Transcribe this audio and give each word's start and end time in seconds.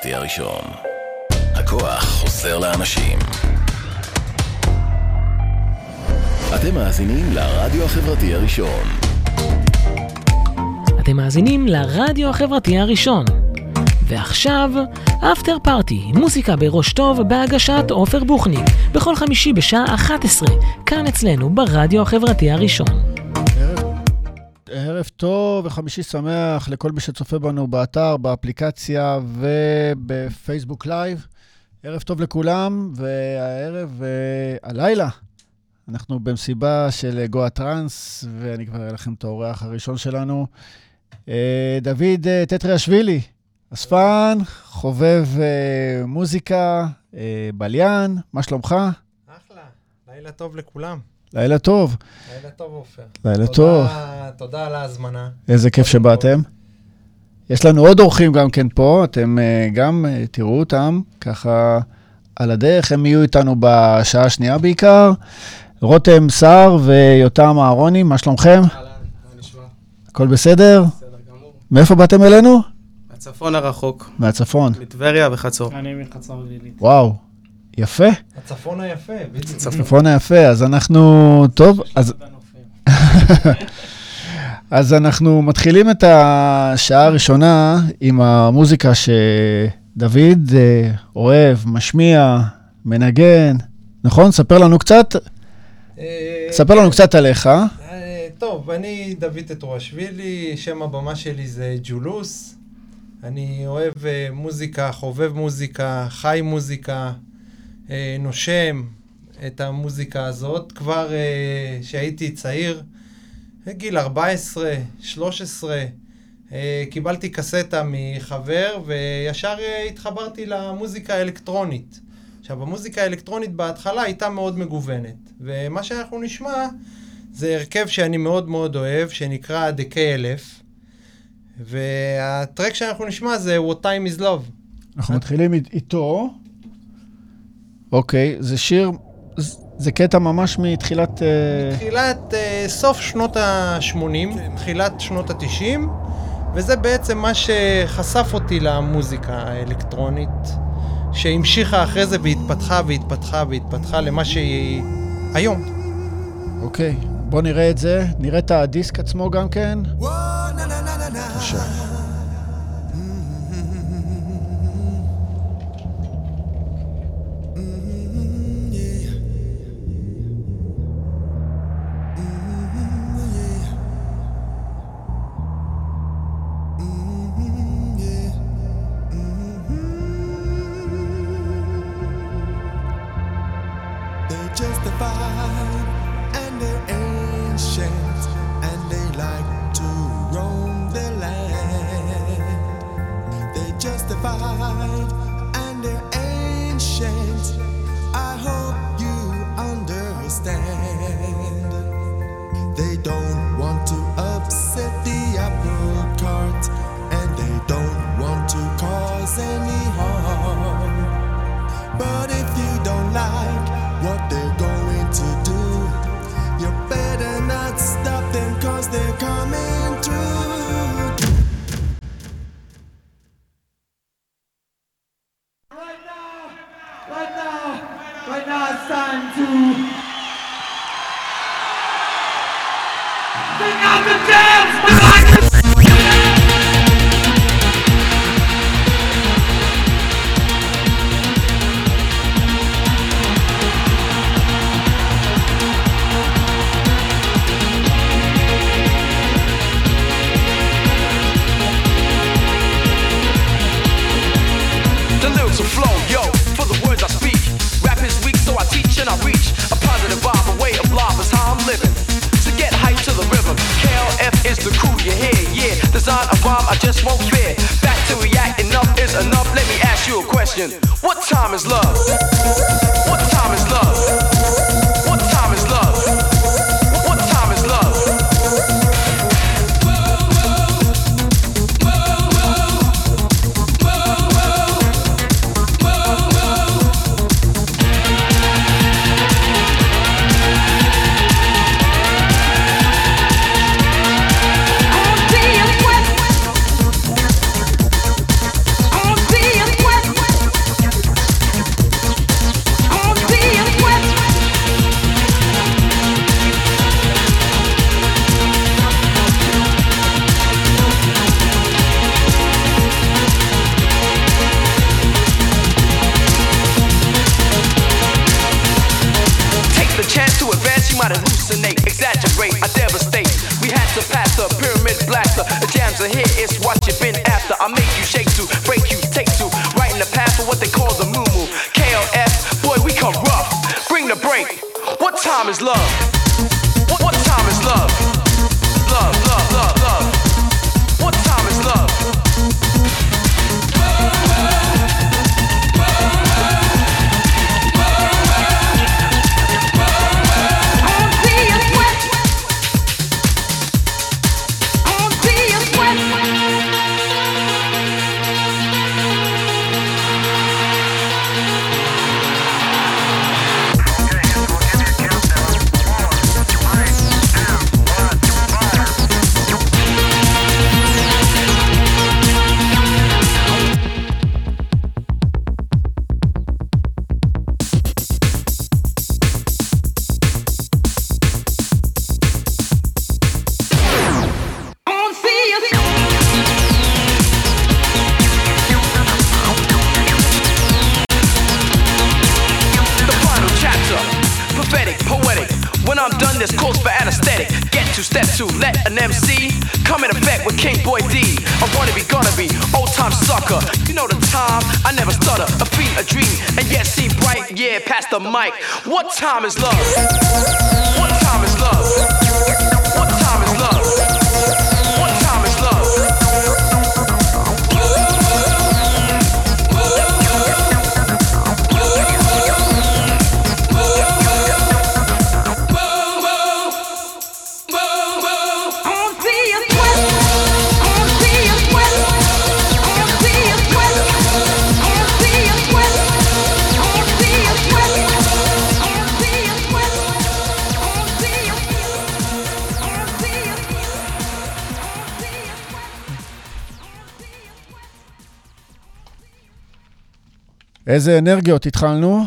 החברתי 0.00 0.14
הראשון. 0.14 0.64
הכוח 1.54 2.04
חוזר 2.04 2.58
לאנשים. 2.58 3.18
אתם 6.54 6.74
מאזינים 6.74 7.32
לרדיו 7.32 7.84
החברתי 7.84 8.34
הראשון. 8.34 8.84
אתם 11.00 11.16
מאזינים 11.16 11.66
לרדיו 11.68 12.28
החברתי 12.28 12.78
הראשון. 12.78 13.24
ועכשיו, 14.06 14.70
after 15.32 15.56
party, 15.62 16.12
מוזיקה 16.14 16.56
בראש 16.56 16.92
טוב 16.92 17.22
בהגשת 17.22 17.90
עופר 17.90 18.24
בוחניק, 18.24 18.66
בכל 18.92 19.16
חמישי 19.16 19.52
בשעה 19.52 19.94
11, 19.94 20.48
כאן 20.86 21.06
אצלנו 21.06 21.50
ברדיו 21.50 22.02
החברתי 22.02 22.50
הראשון. 22.50 23.09
ערב 25.00 25.08
טוב 25.16 25.66
וחמישי 25.66 26.02
שמח 26.02 26.68
לכל 26.68 26.92
מי 26.92 27.00
שצופה 27.00 27.38
בנו 27.38 27.66
באתר, 27.66 28.16
באפליקציה 28.16 29.18
ובפייסבוק 29.24 30.86
live. 30.86 31.26
ערב 31.82 32.02
טוב 32.02 32.20
לכולם, 32.20 32.92
והערב, 32.96 34.02
uh, 34.02 34.68
הלילה, 34.68 35.08
אנחנו 35.88 36.20
במסיבה 36.20 36.90
של 36.90 37.26
גואה 37.26 37.50
טראנס, 37.50 38.24
ואני 38.38 38.66
כבר 38.66 38.76
אראה 38.76 38.92
לכם 38.92 39.12
את 39.12 39.24
האורח 39.24 39.62
הראשון 39.62 39.96
שלנו. 39.96 40.46
Uh, 41.12 41.28
דוד 41.82 42.24
uh, 42.24 42.48
טטריאשווילי, 42.48 43.20
אספן, 43.74 44.38
חובב 44.64 45.26
uh, 45.36 46.06
מוזיקה, 46.06 46.86
uh, 47.12 47.16
בליין, 47.54 48.18
מה 48.32 48.42
שלומך? 48.42 48.74
אחלה, 49.26 49.62
לילה 50.08 50.32
טוב 50.32 50.56
לכולם. 50.56 50.98
לילה 51.34 51.58
טוב. 51.58 51.96
לילה 52.34 52.50
טוב, 52.50 52.72
עופר. 52.72 53.02
לילה 53.24 53.46
תודה, 53.46 53.56
טוב. 53.56 53.86
תודה 54.36 54.66
על 54.66 54.74
ההזמנה. 54.74 55.28
איזה 55.48 55.70
כיף 55.70 55.86
שבאתם. 55.86 56.40
יש 57.50 57.64
לנו 57.64 57.86
עוד 57.86 58.00
אורחים 58.00 58.32
גם 58.32 58.50
כן 58.50 58.68
פה, 58.68 59.04
אתם 59.04 59.38
uh, 59.38 59.74
גם 59.74 60.06
uh, 60.08 60.28
תראו 60.30 60.58
אותם 60.58 61.00
ככה 61.20 61.78
על 62.36 62.50
הדרך, 62.50 62.92
הם 62.92 63.06
יהיו 63.06 63.22
איתנו 63.22 63.56
בשעה 63.60 64.24
השנייה 64.24 64.58
בעיקר. 64.58 65.12
רותם 65.80 66.30
סער 66.30 66.78
ויותם 66.84 67.58
אהרוני, 67.58 68.02
מה 68.02 68.18
שלומכם? 68.18 68.48
אהלן, 68.50 68.64
מה 68.84 69.38
נשמע? 69.38 69.62
הכל 70.08 70.26
בסדר? 70.26 70.84
בסדר 70.84 71.16
גמור. 71.30 71.52
מאיפה 71.70 71.94
באתם 71.94 72.22
אלינו? 72.22 72.60
הצפון 73.10 73.54
הרחוק, 73.54 74.10
מהצפון. 74.18 74.72
מטבריה 74.80 75.28
וחצור. 75.32 75.72
אני 75.72 75.94
מחצור 75.94 76.42
גלילית. 76.46 76.74
וואו, 76.80 77.14
יפה, 77.78 78.08
הצפון 78.36 78.80
היפה, 78.80 79.12
בדיוק. 79.32 79.58
צפון 79.58 80.06
היפה, 80.06 80.38
אז 80.38 80.62
אנחנו, 80.62 81.46
טוב, 81.54 81.80
אז, 81.94 82.14
אז 84.70 84.94
אנחנו 84.94 85.42
מתחילים 85.42 85.90
את 85.90 86.04
השעה 86.06 87.04
הראשונה 87.04 87.80
עם 88.00 88.20
המוזיקה 88.20 88.92
שדוד 88.94 90.50
אה, 90.54 90.90
אוהב, 91.16 91.58
משמיע, 91.66 92.38
מנגן, 92.84 93.56
נכון? 94.04 94.32
ספר 94.32 94.58
לנו 94.58 94.78
קצת, 94.78 95.16
אה, 95.98 96.48
ספר 96.50 96.74
לנו 96.74 96.90
קצת 96.90 97.14
עליך. 97.14 97.46
אה, 97.46 98.28
טוב, 98.38 98.70
אני 98.70 99.14
דוד 99.18 99.40
טטרואשווילי, 99.46 100.56
שם 100.56 100.82
הבמה 100.82 101.16
שלי 101.16 101.46
זה 101.46 101.76
ג'ולוס. 101.82 102.56
אני 103.24 103.62
אוהב 103.66 103.92
מוזיקה, 104.32 104.92
חובב 104.92 105.32
מוזיקה, 105.32 106.06
חי 106.08 106.40
מוזיקה, 106.44 107.12
נושם 108.20 108.82
את 109.46 109.60
המוזיקה 109.60 110.24
הזאת. 110.24 110.72
כבר 110.72 111.10
כשהייתי 111.82 112.30
צעיר, 112.30 112.82
גיל 113.68 113.98
14, 113.98 114.72
13, 115.00 115.84
אה, 116.52 116.84
קיבלתי 116.90 117.28
קסטה 117.28 117.82
מחבר 117.86 118.82
וישר 118.86 119.56
אה, 119.58 119.84
התחברתי 119.88 120.46
למוזיקה 120.46 121.14
האלקטרונית. 121.14 122.00
עכשיו, 122.40 122.62
המוזיקה 122.62 123.02
האלקטרונית 123.02 123.52
בהתחלה 123.52 124.02
הייתה 124.02 124.28
מאוד 124.28 124.58
מגוונת, 124.58 125.16
ומה 125.40 125.82
שאנחנו 125.82 126.20
נשמע 126.22 126.66
זה 127.32 127.54
הרכב 127.56 127.86
שאני 127.86 128.16
מאוד 128.16 128.48
מאוד 128.48 128.76
אוהב, 128.76 129.08
שנקרא 129.08 129.70
The 129.76 129.92
K1000, 129.94 130.62
והטרק 131.60 132.74
שאנחנו 132.74 133.04
נשמע 133.06 133.38
זה 133.38 133.58
What 133.58 133.76
Time 133.82 134.16
is 134.16 134.20
Love. 134.20 134.50
אנחנו 134.96 135.14
מתחילים 135.14 135.54
אית- 135.54 135.72
איתו. 135.72 136.30
אוקיי, 137.92 138.36
זה 138.40 138.58
שיר, 138.58 138.90
זה- 139.36 139.56
זה 139.78 139.92
קטע 139.92 140.18
ממש 140.18 140.58
מתחילת... 140.58 141.22
אה, 141.22 141.76
תחילת, 141.76 142.34
אה, 142.34 142.64
סוף 142.68 143.00
שנות 143.00 143.36
ה-80, 143.36 143.96
תחילת 144.56 145.00
שנות 145.00 145.30
ה-90, 145.30 145.78
וזה 146.54 146.76
בעצם 146.76 147.18
מה 147.18 147.30
שחשף 147.34 148.30
אותי 148.34 148.60
למוזיקה 148.60 149.32
האלקטרונית, 149.32 150.28
שהמשיכה 151.12 151.84
אחרי 151.84 152.06
זה 152.06 152.16
והתפתחה 152.22 152.80
והתפתחה 152.86 153.42
והתפתחה 153.50 154.00
למה 154.00 154.24
שהיא 154.24 154.82
היום. 155.34 155.62
אוקיי, 156.62 156.96
בוא 157.28 157.42
נראה 157.42 157.70
את 157.70 157.78
זה. 157.78 158.06
נראה 158.18 158.38
את 158.38 158.50
הדיסק 158.50 158.98
עצמו 159.00 159.30
גם 159.30 159.48
כן. 159.48 159.78
בבקשה. 159.98 161.58
Might 321.00 321.16
hallucinate, 321.16 321.80
exaggerate, 321.88 322.52
I 322.60 322.68
devastate. 322.76 323.32
We 323.64 323.72
had 323.72 323.88
to 323.96 324.04
pass 324.12 324.36
the 324.36 324.44
pyramid 324.60 325.00
blaster. 325.08 325.48
The 325.64 325.68
jams 325.72 325.96
are 326.04 326.12
here, 326.12 326.28
it's 326.36 326.60
what 326.60 326.76
you've 326.84 327.00
been 327.00 327.16
after. 327.24 327.56
I 327.56 327.72
make 327.72 327.88
you 327.96 328.04
shake 328.04 328.28
to, 328.36 328.44
break 328.68 328.84
you, 328.92 329.00
take 329.08 329.32
to. 329.40 329.48
Right 329.80 329.88
in 329.96 329.98
the 329.98 330.10
path 330.12 330.36
for 330.36 330.44
what 330.44 330.60
they 330.60 330.68
call 330.68 330.92
the 331.00 331.08
moo 331.08 331.24
moo. 331.32 331.48
KLF, 331.72 332.60
boy, 332.60 332.76
we 332.84 332.92
come 332.92 333.16
rough. 333.24 333.48
Bring 333.88 334.08
the 334.12 334.16
break. 334.20 334.60
What 335.00 335.16
time 335.16 335.48
is 335.48 335.64
love? 335.64 335.80
What, 336.92 337.00
what 337.00 337.16
time 337.24 337.48
is? 337.48 337.64
Love, 337.64 337.88
time 409.40 409.46
is 409.46 409.58
love? 409.58 409.79
איזה 451.00 451.18
אנרגיות 451.18 451.66
התחלנו? 451.66 452.24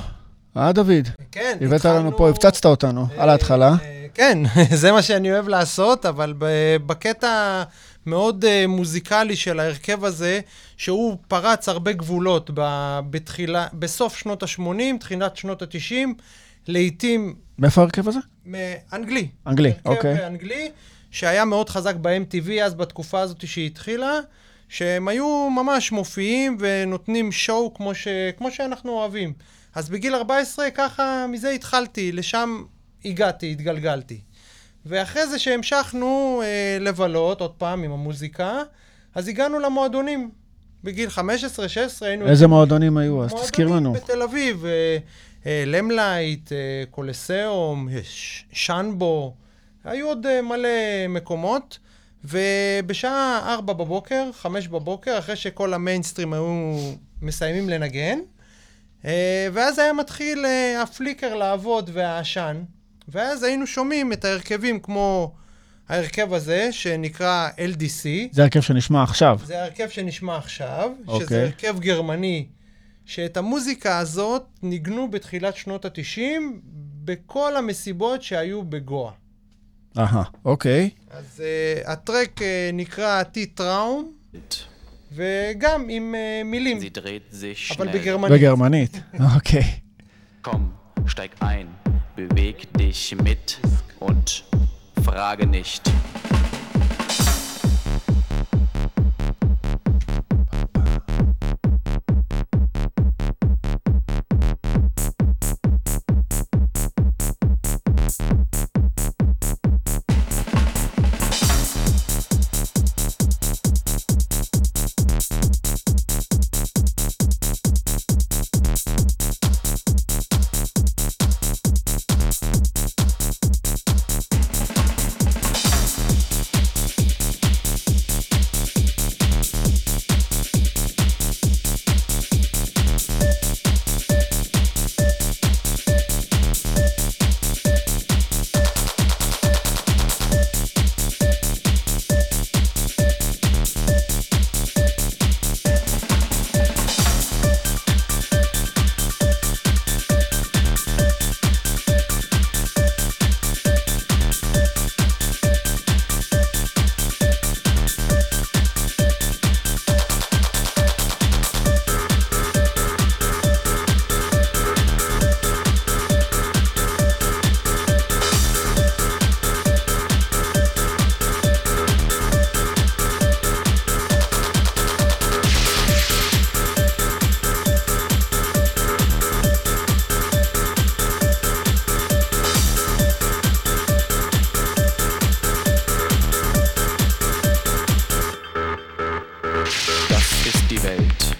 אה, 0.57 0.71
דוד? 0.71 1.07
כן, 1.31 1.57
הבאת 1.61 1.85
לנו 1.85 2.17
פה, 2.17 2.29
הפצצת 2.29 2.65
אותנו 2.65 3.07
על 3.17 3.29
ההתחלה. 3.29 3.75
אה, 3.83 4.05
כן, 4.13 4.37
זה 4.81 4.91
מה 4.91 5.01
שאני 5.01 5.31
אוהב 5.31 5.47
לעשות, 5.47 6.05
אבל 6.05 6.33
בקטע 6.85 7.63
מאוד 8.05 8.45
אה, 8.45 8.67
מוזיקלי 8.67 9.35
של 9.35 9.59
ההרכב 9.59 10.05
הזה, 10.05 10.39
שהוא 10.77 11.17
פרץ 11.27 11.69
הרבה 11.69 11.91
גבולות 11.91 12.49
ב- 12.53 12.99
בתחילה, 13.09 13.67
בסוף 13.73 14.17
שנות 14.17 14.43
ה-80, 14.43 14.99
תחילת 14.99 15.37
שנות 15.37 15.61
ה-90, 15.61 15.95
לעיתים 16.67 17.35
מאיפה 17.59 17.81
ההרכב 17.81 18.07
הזה? 18.07 18.19
אנגלי. 18.93 19.27
אנגלי, 19.47 19.73
הרכב 19.85 19.97
אוקיי. 19.97 20.27
אנגלי, 20.27 20.71
שהיה 21.11 21.45
מאוד 21.45 21.69
חזק 21.69 21.95
ב-MTV 21.95 22.51
אז 22.63 22.73
בתקופה 22.73 23.19
הזאת 23.21 23.47
שהיא 23.47 23.65
התחילה, 23.65 24.19
שהם 24.73 25.07
היו 25.07 25.49
ממש 25.49 25.91
מופיעים 25.91 26.57
ונותנים 26.59 27.31
שואו 27.31 27.73
כמו, 27.73 27.95
ש... 27.95 28.07
כמו 28.37 28.51
שאנחנו 28.51 28.91
אוהבים. 28.91 29.33
אז 29.75 29.89
בגיל 29.89 30.15
14 30.15 30.71
ככה, 30.71 31.25
מזה 31.29 31.49
התחלתי, 31.49 32.11
לשם 32.11 32.63
הגעתי, 33.05 33.51
התגלגלתי. 33.51 34.19
ואחרי 34.85 35.27
זה 35.27 35.39
שהמשכנו 35.39 36.41
אה, 36.45 36.77
לבלות 36.79 37.41
עוד 37.41 37.51
פעם 37.51 37.83
עם 37.83 37.91
המוזיקה, 37.91 38.61
אז 39.15 39.27
הגענו 39.27 39.59
למועדונים. 39.59 40.29
בגיל 40.83 41.09
15-16 41.09 41.19
היינו... 42.01 42.27
איזה 42.27 42.47
מועדונים 42.47 42.97
היו 42.97 43.23
אז? 43.23 43.33
תזכיר 43.33 43.67
לנו. 43.67 43.89
מועדונים 43.89 44.03
בתל 44.03 44.21
אביב, 44.21 44.65
אה, 44.65 44.97
אה, 45.45 45.63
למלייט, 45.65 46.51
אה, 46.51 46.57
קולסיאום, 46.91 47.87
ש- 48.03 48.45
שנבו, 48.51 49.33
היו 49.83 50.07
עוד 50.07 50.25
אה, 50.25 50.41
מלא 50.41 50.69
מקומות, 51.09 51.79
ובשעה 52.23 53.53
4 53.53 53.73
בבוקר, 53.73 54.29
5 54.33 54.67
בבוקר, 54.67 55.19
אחרי 55.19 55.35
שכל 55.35 55.73
המיינסטרים 55.73 56.33
היו 56.33 56.77
מסיימים 57.21 57.69
לנגן, 57.69 58.19
אה, 59.05 59.47
ואז 59.53 59.79
היה 59.79 59.93
מתחיל 59.93 60.45
אה, 60.45 60.81
הפליקר 60.81 61.35
לעבוד 61.35 61.89
והעשן, 61.93 62.63
ואז 63.07 63.43
היינו 63.43 63.67
שומעים 63.67 64.13
את 64.13 64.25
ההרכבים 64.25 64.79
כמו 64.79 65.33
ההרכב 65.89 66.33
הזה, 66.33 66.67
שנקרא 66.71 67.49
LDC, 67.57 68.07
זה 68.31 68.43
הרכב 68.43 68.61
שנשמע 68.61 69.03
עכשיו. 69.03 69.39
זה 69.45 69.61
ההרכב 69.61 69.89
שנשמע 69.89 70.37
עכשיו, 70.37 70.91
אוקיי. 71.07 71.27
שזה 71.27 71.43
הרכב 71.43 71.79
גרמני, 71.79 72.45
שאת 73.05 73.37
המוזיקה 73.37 73.97
הזאת 73.97 74.45
ניגנו 74.63 75.11
בתחילת 75.11 75.55
שנות 75.55 75.85
ה-90 75.85 76.41
בכל 77.05 77.55
המסיבות 77.57 78.23
שהיו 78.23 78.63
בגואה. 78.63 79.11
אהה, 79.97 80.23
אוקיי. 80.45 80.89
אז 81.11 81.43
uh, 81.85 81.89
הטרק 81.89 82.39
uh, 82.39 82.43
נקרא 82.73 83.23
T-טראום, 83.23 84.11
וגם 85.11 85.85
עם 85.89 86.15
uh, 86.15 86.47
מילים, 86.47 86.79
אבל. 87.77 87.91
בגרמנית. 87.91 88.31
בגרמנית. 88.39 88.99
אוקיי. 89.35 89.63
Komm, 90.45 90.73
steig 91.07 91.31
ein, 91.41 91.67
beweg 92.17 92.57
dich 92.77 93.15
mit 93.27 93.59
und 93.99 94.43
frage 95.05 95.45
nicht. 95.47 95.83
this 190.43 190.67
debate. 190.67 191.32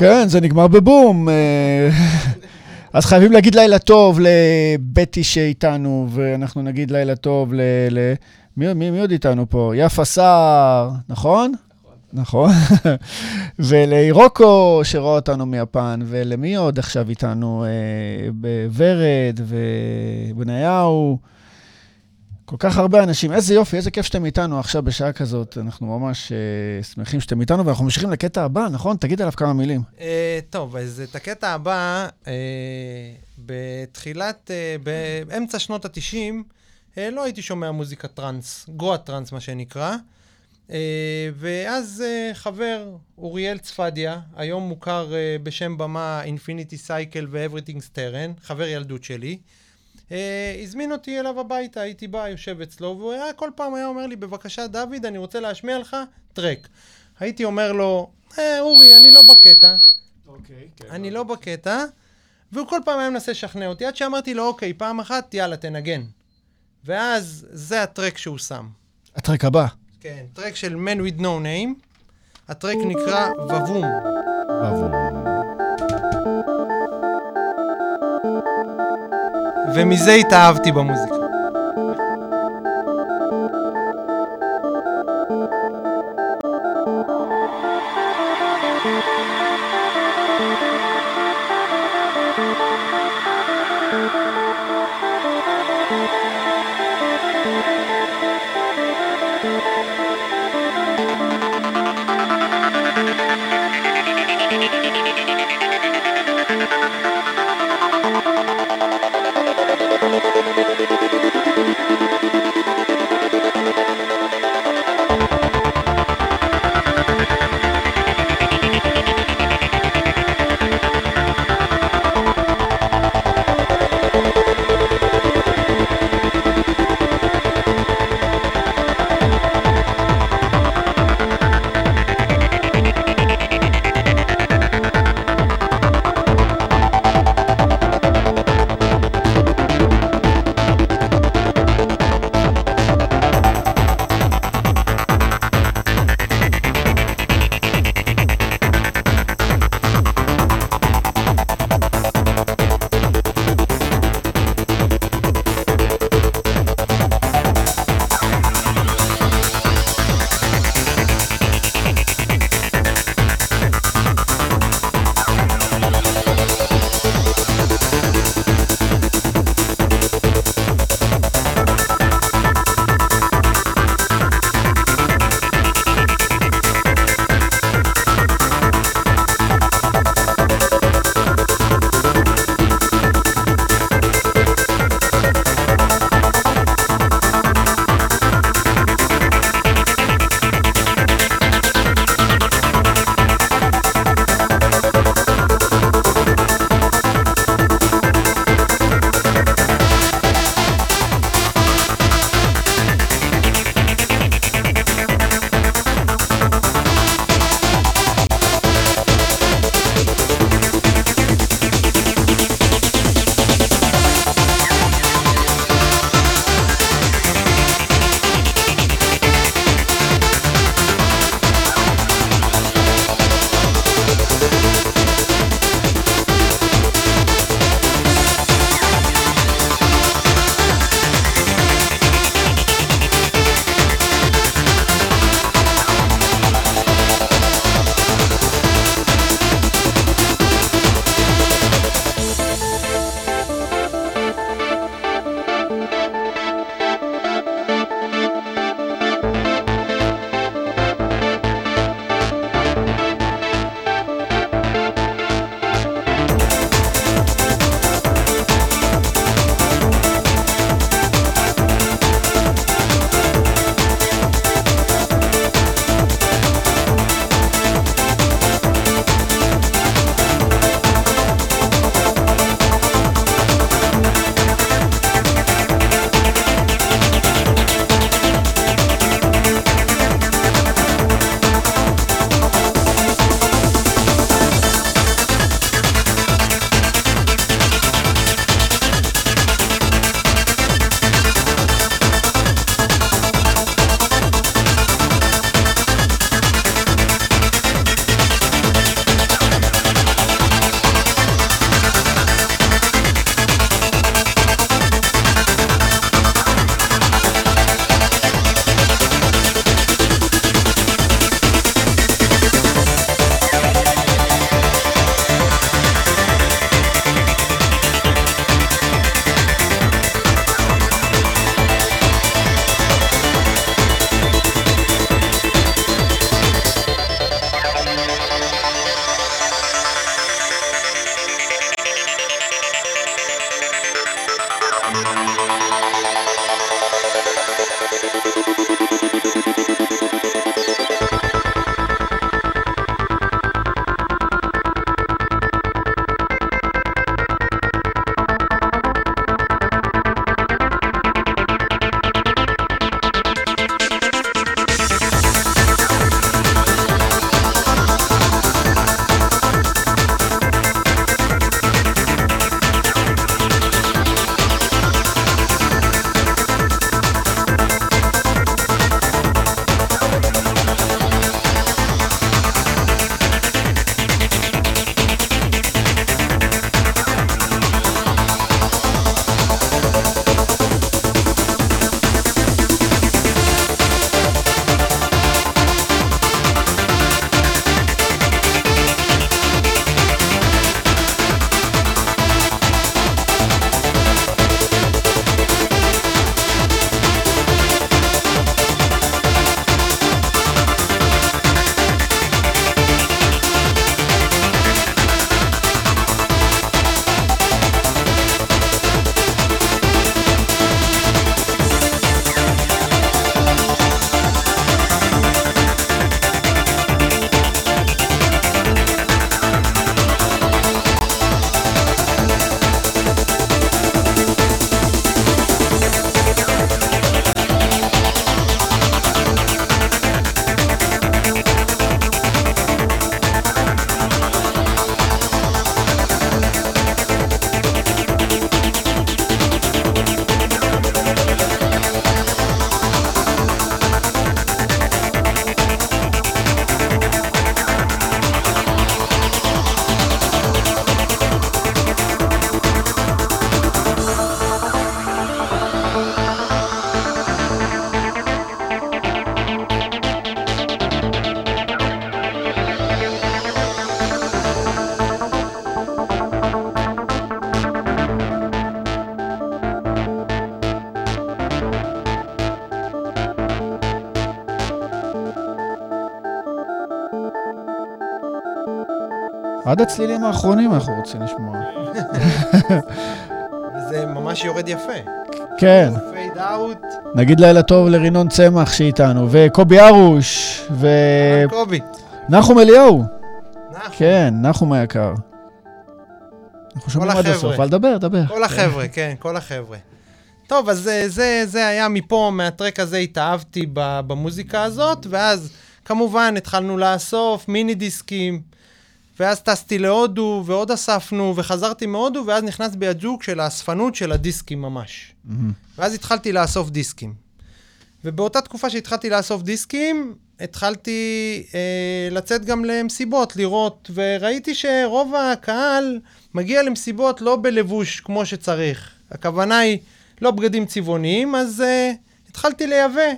כן, 0.00 0.28
זה 0.28 0.40
נגמר 0.40 0.68
בבום. 0.68 1.28
אה, 1.28 1.88
אז 2.92 3.06
חייבים 3.06 3.32
להגיד 3.32 3.54
לילה 3.54 3.78
טוב 3.78 4.20
לבטי 4.20 5.24
שאיתנו, 5.24 6.06
ואנחנו 6.10 6.62
נגיד 6.62 6.90
לילה 6.90 7.16
טוב 7.16 7.54
ל... 7.54 7.60
ל... 7.90 8.14
מי, 8.56 8.74
מי, 8.74 8.90
מי 8.90 9.00
עוד 9.00 9.10
איתנו 9.10 9.48
פה? 9.48 9.72
יפה 9.76 10.04
סער, 10.04 10.90
נכון? 11.08 11.52
נכון. 12.12 12.50
ולאירוקו 13.58 14.80
שרואה 14.82 15.14
אותנו 15.14 15.46
מיפן, 15.46 16.00
ולמי 16.04 16.56
עוד 16.56 16.78
עכשיו 16.78 17.08
איתנו? 17.08 17.64
אה, 17.64 18.30
בוורד 18.32 19.40
ובניהו. 19.46 21.18
כך 22.62 22.78
הרבה 22.78 23.02
אנשים. 23.02 23.32
איזה 23.32 23.54
יופי, 23.54 23.76
איזה 23.76 23.90
כיף 23.90 24.06
שאתם 24.06 24.24
איתנו 24.24 24.60
עכשיו 24.60 24.82
בשעה 24.82 25.12
כזאת. 25.12 25.58
אנחנו 25.58 25.98
ממש 25.98 26.32
אה, 26.32 26.82
שמחים 26.82 27.20
שאתם 27.20 27.40
איתנו, 27.40 27.66
ואנחנו 27.66 27.84
ממשיכים 27.84 28.10
לקטע 28.10 28.44
הבא, 28.44 28.68
נכון? 28.70 28.96
תגיד 28.96 29.20
עליו 29.20 29.32
כמה 29.32 29.52
מילים. 29.52 29.82
אה, 30.00 30.38
טוב, 30.50 30.76
אז 30.76 31.02
את 31.10 31.14
הקטע 31.16 31.48
הבא, 31.48 32.08
אה, 32.26 32.32
בתחילת, 33.38 34.50
אה, 34.50 34.76
באמצע 35.28 35.58
שנות 35.58 35.84
ה-90, 35.84 36.16
אה, 36.98 37.10
לא 37.10 37.24
הייתי 37.24 37.42
שומע 37.42 37.70
מוזיקה 37.70 38.08
טראנס, 38.08 38.66
גואה 38.68 38.98
טראנס 38.98 39.32
מה 39.32 39.40
שנקרא. 39.40 39.96
ואז 41.34 42.04
חבר, 42.32 42.96
אוריאל 43.18 43.58
צפדיה, 43.58 44.20
היום 44.36 44.62
מוכר 44.62 45.12
בשם 45.42 45.78
במה 45.78 46.22
Infinity 46.24 46.76
Cycle 46.76 47.26
ו-Everything 47.30 47.80
סטרן, 47.80 48.32
חבר 48.42 48.66
ילדות 48.66 49.04
שלי, 49.04 49.38
הזמין 50.62 50.92
אותי 50.92 51.20
אליו 51.20 51.40
הביתה, 51.40 51.80
הייתי 51.80 52.08
בא, 52.08 52.28
יושב 52.28 52.60
אצלו, 52.60 52.96
והוא 52.98 53.12
היה, 53.12 53.32
כל 53.32 53.50
פעם 53.54 53.74
היה 53.74 53.86
אומר 53.86 54.06
לי, 54.06 54.16
בבקשה, 54.16 54.66
דוד, 54.66 55.06
אני 55.06 55.18
רוצה 55.18 55.40
להשמיע 55.40 55.78
לך 55.78 55.96
טרק. 56.32 56.68
הייתי 57.20 57.44
אומר 57.44 57.72
לו, 57.72 58.10
אה, 58.38 58.60
אורי, 58.60 58.96
אני 58.96 59.10
לא 59.10 59.22
בקטע, 59.22 59.76
אוקיי, 60.28 60.68
אני 60.90 61.10
לא 61.10 61.22
בקטע, 61.22 61.84
והוא 62.52 62.66
כל 62.66 62.80
פעם 62.84 62.98
היה 62.98 63.10
מנסה 63.10 63.32
לשכנע 63.32 63.66
אותי, 63.66 63.86
עד 63.86 63.96
שאמרתי 63.96 64.34
לו, 64.34 64.46
אוקיי, 64.46 64.72
פעם 64.72 65.00
אחת, 65.00 65.34
יאללה, 65.34 65.56
תנגן. 65.56 66.02
ואז 66.84 67.46
זה 67.50 67.82
הטרק 67.82 68.18
שהוא 68.18 68.38
שם. 68.38 68.68
הטרק 69.16 69.44
הבא. 69.44 69.66
כן, 70.00 70.24
טרק 70.32 70.56
של 70.56 70.74
Man 70.74 70.98
with 70.98 71.20
No 71.20 71.22
Name, 71.22 71.86
הטרק 72.48 72.76
נקרא 72.76 73.30
ובום. 73.30 73.84
ומזה 79.74 80.12
התאהבתי 80.12 80.72
במוזיקה. 80.72 81.16
עד 479.80 479.86
הצלילים 479.86 480.24
האחרונים 480.24 480.74
אנחנו 480.74 480.94
רוצים 480.94 481.22
לשמוע. 481.22 481.58
וזה 483.76 484.06
ממש 484.06 484.44
יורד 484.44 484.68
יפה. 484.68 484.92
כן, 485.58 485.92
פייד 486.12 486.38
אאוט, 486.38 486.78
נגיד 487.14 487.40
לילה 487.40 487.62
טוב 487.62 487.88
לרינון 487.88 488.28
צמח 488.28 488.72
שאיתנו, 488.72 489.28
וקובי 489.30 489.80
ארוש, 489.80 490.60
קובי. 491.50 491.80
ונחום 492.28 492.58
אליהו. 492.58 493.04
נחום. 493.70 493.90
כן, 493.92 494.34
נחום 494.42 494.72
היקר. 494.72 495.14
אנחנו 496.76 496.90
שומעים 496.90 497.10
עד. 497.10 497.26
הסוף, 497.26 497.54
אבל 497.54 497.68
דבר, 497.68 497.96
דבר. 497.98 498.26
כל 498.26 498.44
החבר'ה, 498.44 498.88
כן, 498.88 499.14
כל 499.18 499.36
החבר'ה. 499.36 499.78
טוב, 500.46 500.68
אז 500.68 500.78
זה, 500.78 501.04
זה, 501.08 501.42
זה 501.46 501.66
היה 501.66 501.88
מפה, 501.88 502.30
מהטרק 502.32 502.80
הזה 502.80 502.96
התאהבתי 502.96 503.66
במוזיקה 503.72 504.62
הזאת, 504.62 505.06
ואז 505.10 505.52
כמובן 505.84 506.34
התחלנו 506.36 506.78
לאסוף 506.78 507.48
מיני 507.48 507.74
דיסקים, 507.74 508.49
ואז 509.20 509.40
טסתי 509.40 509.78
להודו, 509.78 510.42
ועוד 510.46 510.70
אספנו, 510.70 511.36
וחזרתי 511.36 511.86
מהודו, 511.86 512.24
ואז 512.26 512.44
נכנס 512.44 512.74
בי 512.74 512.88
הג'וק 512.88 513.22
של 513.22 513.40
האספנות 513.40 513.94
של 513.94 514.12
הדיסקים 514.12 514.62
ממש. 514.62 515.12
מהמם. 515.24 515.52
ואז 515.78 515.94
התחלתי 515.94 516.32
לאסוף 516.32 516.70
דיסקים. 516.70 517.14
ובאותה 518.04 518.40
תקופה 518.40 518.70
שהתחלתי 518.70 519.10
לאסוף 519.10 519.42
דיסקים, 519.42 520.14
התחלתי 520.40 521.42
אה, 521.54 522.08
לצאת 522.10 522.44
גם 522.44 522.64
למסיבות, 522.64 523.36
לראות, 523.36 523.90
וראיתי 523.94 524.54
שרוב 524.54 525.14
הקהל 525.14 526.00
מגיע 526.34 526.62
למסיבות 526.62 527.20
לא 527.20 527.36
בלבוש 527.42 528.00
כמו 528.00 528.26
שצריך. 528.26 528.90
הכוונה 529.10 529.58
היא 529.58 529.78
לא 530.22 530.30
בגדים 530.30 530.66
צבעוניים, 530.66 531.34
אז 531.34 531.60
אה, 531.60 531.92
התחלתי 532.28 532.66
לייבא 532.66 533.10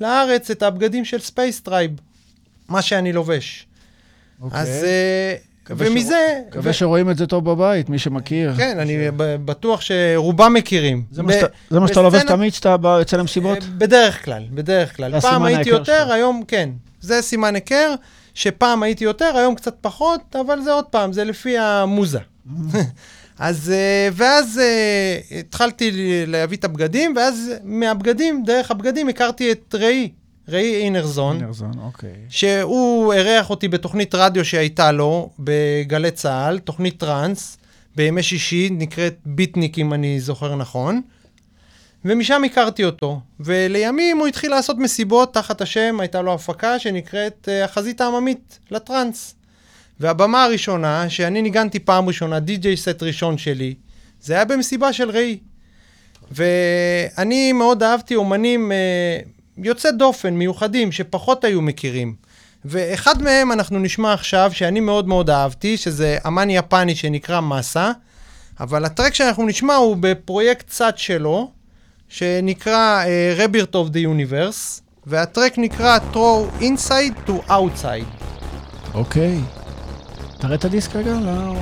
לארץ 0.00 0.50
את 0.50 0.62
הבגדים 0.62 1.04
של 1.04 1.18
Space 1.18 1.60
Tribe, 1.60 1.90
מה 2.68 2.82
שאני 2.82 3.12
לובש. 3.12 3.66
אוקיי. 4.40 4.60
אז... 4.60 4.68
אה, 4.68 5.47
ומזה... 5.70 6.40
מקווה 6.48 6.72
שרואים 6.72 7.10
את 7.10 7.16
זה 7.16 7.26
טוב 7.26 7.50
בבית, 7.50 7.88
מי 7.88 7.98
שמכיר. 7.98 8.54
כן, 8.56 8.78
אני 8.78 8.96
ב- 9.16 9.36
בטוח 9.44 9.80
שרובם 9.80 10.54
מכירים. 10.54 11.02
זה 11.10 11.22
מה 11.22 11.32
שאתה- 11.32 12.02
לובש 12.02 12.22
תמיד 12.22 12.52
כשאתה 12.52 12.76
בא- 12.76 12.96
יוצא 12.98 13.16
למסיבות? 13.16 13.58
אה, 13.62 13.68
בדרך 13.78 14.24
כלל, 14.24 14.42
בדרך 14.50 14.96
כלל. 14.96 15.20
פעם 15.20 15.42
הייתי 15.44 15.68
יותר. 15.70 16.12
היום 16.12 16.42
כן. 16.48 16.70
זה 17.00 17.22
סימן 17.22 17.54
היכר, 17.54 17.94
שפעם 18.34 18.82
הייתי 18.82 19.04
יותר, 19.04 19.32
היום 19.36 19.54
קצת 19.54 19.74
פחות, 19.80 20.36
אבל 20.40 20.60
זה 20.60 20.72
עוד 20.72 20.84
פעם, 20.84 21.12
זה 21.12 21.24
לפי 21.24 21.58
המוזה. 21.58 22.18
אז, 23.38 23.70
אה, 23.74 24.08
ואז 24.12 24.58
אה, 24.62 25.38
התחלתי 25.40 25.90
להביא 26.26 26.56
את 26.56 26.64
הבגדים, 26.64 27.14
ואז 27.16 27.50
מהבגדים, 27.64 28.42
דרך 28.46 28.70
הבגדים, 28.70 29.08
הכרתי 29.08 29.52
את 29.52 29.74
ראי, 29.74 30.08
ראי 30.48 30.74
אינרזון. 30.74 31.36
אינרזון, 31.36 31.72
אוקיי. 31.78 32.14
שהוא 32.28 33.12
אירח 33.12 33.50
אותי 33.50 33.68
בתוכנית 33.68 34.14
רדיו 34.14 34.44
שהייתה 34.44 34.92
לו 34.92 35.30
בגלי 35.38 36.10
צה"ל, 36.10 36.58
תוכנית 36.58 37.00
טראנס, 37.00 37.58
בימי 37.96 38.22
שישי, 38.22 38.68
נקראת 38.72 39.16
ביטניק 39.26 39.78
אם 39.78 39.94
אני 39.94 40.20
זוכר 40.20 40.56
נכון. 40.56 41.00
ומשם 42.04 42.44
הכרתי 42.44 42.84
אותו. 42.84 43.20
ולימים 43.40 44.18
הוא 44.18 44.26
התחיל 44.26 44.50
לעשות 44.50 44.78
מסיבות 44.78 45.34
תחת 45.34 45.60
השם, 45.60 45.96
הייתה 46.00 46.22
לו 46.22 46.34
הפקה 46.34 46.78
שנקראת 46.78 47.48
אה, 47.48 47.64
החזית 47.64 48.00
העממית 48.00 48.58
לטראנס. 48.70 49.34
והבמה 50.00 50.44
הראשונה, 50.44 51.10
שאני 51.10 51.42
ניגנתי 51.42 51.78
פעם 51.78 52.08
ראשונה, 52.08 52.40
די.ג'יי 52.40 52.76
סט 52.76 53.02
ראשון 53.02 53.38
שלי, 53.38 53.74
זה 54.20 54.34
היה 54.34 54.44
במסיבה 54.44 54.92
של 54.92 55.10
ראי. 55.10 55.38
ואני 56.30 57.52
מאוד 57.52 57.82
אהבתי 57.82 58.14
אומנים 58.14 58.72
אה, 58.72 59.20
יוצאי 59.62 59.92
דופן, 59.92 60.34
מיוחדים, 60.34 60.92
שפחות 60.92 61.44
היו 61.44 61.62
מכירים. 61.62 62.14
ואחד 62.64 63.22
מהם 63.22 63.52
אנחנו 63.52 63.78
נשמע 63.78 64.12
עכשיו, 64.12 64.50
שאני 64.54 64.80
מאוד 64.80 65.08
מאוד 65.08 65.30
אהבתי, 65.30 65.76
שזה 65.76 66.18
אמן 66.26 66.50
יפני 66.50 66.94
שנקרא 66.94 67.40
מסה, 67.40 67.92
אבל 68.60 68.84
הטרק 68.84 69.14
שאנחנו 69.14 69.46
נשמע 69.46 69.74
הוא 69.74 69.96
בפרויקט 70.00 70.68
צד 70.68 70.98
שלו, 70.98 71.50
שנקרא 72.08 73.04
uh, 73.04 73.40
Rebirth 73.40 73.72
of 73.72 73.92
the 73.92 73.98
Universe, 73.98 74.80
והטרק 75.06 75.58
נקרא 75.58 75.98
Throw 76.12 76.62
Inside 76.62 77.28
to 77.28 77.50
Outside. 77.50 78.24
אוקיי. 78.94 79.40
תראה 80.38 80.54
את 80.54 80.64
הדיסק 80.64 80.96
רגע, 80.96 81.12
לא... 81.12 81.54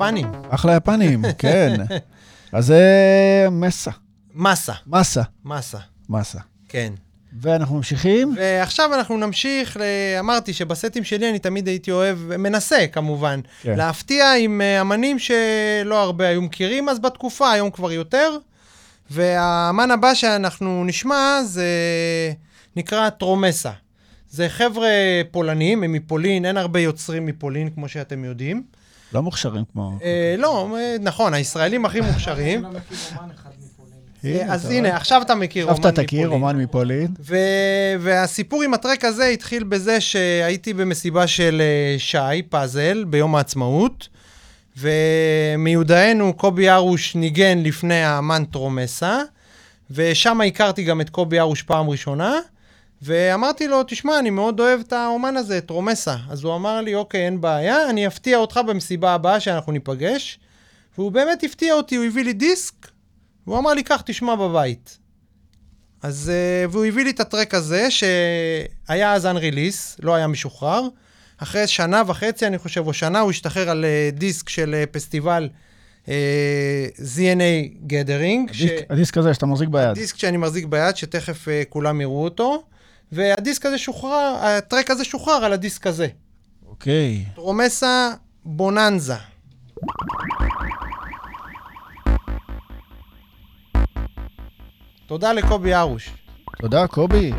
יפנים. 0.00 0.32
אחלה 0.50 0.76
יפנים, 0.76 1.24
כן. 1.38 1.76
אז 2.52 2.66
זה 2.66 2.84
מסה. 3.50 3.90
מסה, 4.34 4.72
מסה. 4.86 5.22
מסה, 5.44 5.78
מסה. 6.08 6.38
כן. 6.68 6.92
ואנחנו 7.40 7.76
ממשיכים. 7.76 8.34
ועכשיו 8.36 8.94
אנחנו 8.94 9.18
נמשיך. 9.18 9.76
אמרתי 10.20 10.52
שבסטים 10.52 11.04
שלי 11.04 11.30
אני 11.30 11.38
תמיד 11.38 11.66
הייתי 11.66 11.90
אוהב, 11.90 12.18
מנסה 12.36 12.86
כמובן, 12.92 13.40
כן. 13.62 13.76
להפתיע 13.76 14.32
עם 14.34 14.60
אה, 14.60 14.80
אמנים 14.80 15.18
שלא 15.18 16.02
הרבה 16.02 16.28
היו 16.28 16.42
מכירים 16.42 16.88
אז 16.88 16.98
בתקופה, 16.98 17.50
היום 17.50 17.70
כבר 17.70 17.92
יותר. 17.92 18.36
והאמן 19.10 19.90
הבא 19.90 20.14
שאנחנו 20.14 20.84
נשמע 20.84 21.40
זה 21.44 21.66
נקרא 22.76 23.10
טרומסה. 23.10 23.70
זה 24.30 24.48
חבר'ה 24.48 24.90
פולנים, 25.30 25.82
הם 25.82 25.92
מפולין, 25.92 26.44
אין 26.44 26.56
הרבה 26.56 26.80
יוצרים 26.80 27.26
מפולין, 27.26 27.70
כמו 27.70 27.88
שאתם 27.88 28.24
יודעים. 28.24 28.62
לא 29.12 29.22
מוכשרים 29.22 29.64
כמו... 29.72 29.98
אה, 30.02 30.34
לא, 30.38 30.76
אה, 30.76 30.96
נכון, 31.00 31.34
הישראלים 31.34 31.84
הכי 31.84 32.00
מוכשרים. 32.00 32.64
הנה, 34.24 34.54
אז 34.54 34.64
אתה 34.66 34.74
הנה? 34.74 34.96
עכשיו 34.96 35.22
אתה 35.22 35.34
מכיר 35.34 35.64
אומן 35.64 35.72
עכשיו 35.72 35.90
מפולין. 35.90 35.94
אתה 35.94 36.02
תכיר 36.06 36.28
אומן 36.28 36.56
מפולין. 36.56 37.08
ו- 37.20 37.36
והסיפור 38.00 38.62
עם 38.62 38.74
הטרק 38.74 39.04
הזה 39.04 39.26
התחיל 39.26 39.64
בזה 39.64 40.00
שהייתי 40.00 40.74
במסיבה 40.74 41.26
של 41.26 41.62
אה, 41.64 41.98
שי 41.98 42.42
פאזל 42.48 43.04
ביום 43.04 43.36
העצמאות, 43.36 44.08
ומיודענו 44.76 46.32
קובי 46.32 46.70
ארוש 46.70 47.14
ניגן 47.14 47.58
לפני 47.58 48.02
האמן 48.02 48.44
טרומסה, 48.44 49.22
ושם 49.90 50.40
הכרתי 50.40 50.84
גם 50.84 51.00
את 51.00 51.10
קובי 51.10 51.40
ארוש 51.40 51.62
פעם 51.62 51.90
ראשונה, 51.90 52.38
ואמרתי 53.02 53.68
לו, 53.68 53.82
תשמע, 53.86 54.18
אני 54.18 54.30
מאוד 54.30 54.60
אוהב 54.60 54.80
את 54.80 54.92
האומן 54.92 55.36
הזה, 55.36 55.58
את 55.58 55.66
טרומסה. 55.66 56.16
אז 56.30 56.44
הוא 56.44 56.56
אמר 56.56 56.80
לי, 56.80 56.94
אוקיי, 56.94 57.24
אין 57.24 57.40
בעיה, 57.40 57.90
אני 57.90 58.06
אפתיע 58.06 58.36
אותך 58.38 58.60
במסיבה 58.66 59.14
הבאה 59.14 59.40
שאנחנו 59.40 59.72
ניפגש. 59.72 60.38
והוא 60.98 61.12
באמת 61.12 61.42
הפתיע 61.44 61.74
אותי, 61.74 61.96
הוא 61.96 62.04
הביא 62.04 62.24
לי 62.24 62.32
דיסק, 62.32 62.74
והוא 63.46 63.58
אמר 63.58 63.74
לי, 63.74 63.82
קח, 63.82 64.02
תשמע 64.06 64.34
בבית. 64.34 64.98
אז, 66.02 66.32
uh, 66.66 66.70
והוא 66.72 66.84
הביא 66.84 67.04
לי 67.04 67.10
את 67.10 67.20
הטרק 67.20 67.54
הזה, 67.54 67.88
שהיה 67.90 69.12
אז 69.14 69.26
unrelease, 69.26 69.96
לא 70.02 70.14
היה 70.14 70.26
משוחרר. 70.26 70.82
אחרי 71.38 71.66
שנה 71.66 72.02
וחצי, 72.06 72.46
אני 72.46 72.58
חושב, 72.58 72.86
או 72.86 72.92
שנה, 72.92 73.20
הוא 73.20 73.30
השתחרר 73.30 73.70
על 73.70 73.84
uh, 73.84 74.18
דיסק 74.18 74.48
של 74.48 74.74
uh, 74.82 74.92
פסטיבל 74.92 75.48
uh, 76.04 76.08
ZNA 76.98 77.90
Gathering. 77.90 78.50
הדיסק- 78.50 78.84
הדיסק 78.90 79.18
הזה 79.18 79.34
שאתה 79.34 79.46
מחזיק 79.46 79.68
ביד. 79.68 79.94
דיסק 79.94 80.16
שאני 80.16 80.36
מחזיק 80.36 80.64
ביד, 80.64 80.96
שתכף 80.96 81.48
uh, 81.48 81.68
כולם 81.68 82.00
יראו 82.00 82.24
אותו. 82.24 82.62
והדיסק 83.12 83.66
הזה 83.66 83.78
שוחרר, 83.78 84.36
הטרק 84.40 84.90
הזה 84.90 85.04
שוחרר 85.04 85.44
על 85.44 85.52
הדיסק 85.52 85.86
הזה. 85.86 86.06
אוקיי. 86.66 87.24
טרומסה 87.34 88.10
בוננזה. 88.44 89.14
תודה 95.06 95.32
לקובי 95.32 95.74
ארוש. 95.74 96.10
תודה, 96.58 96.86
קובי. 96.86 97.32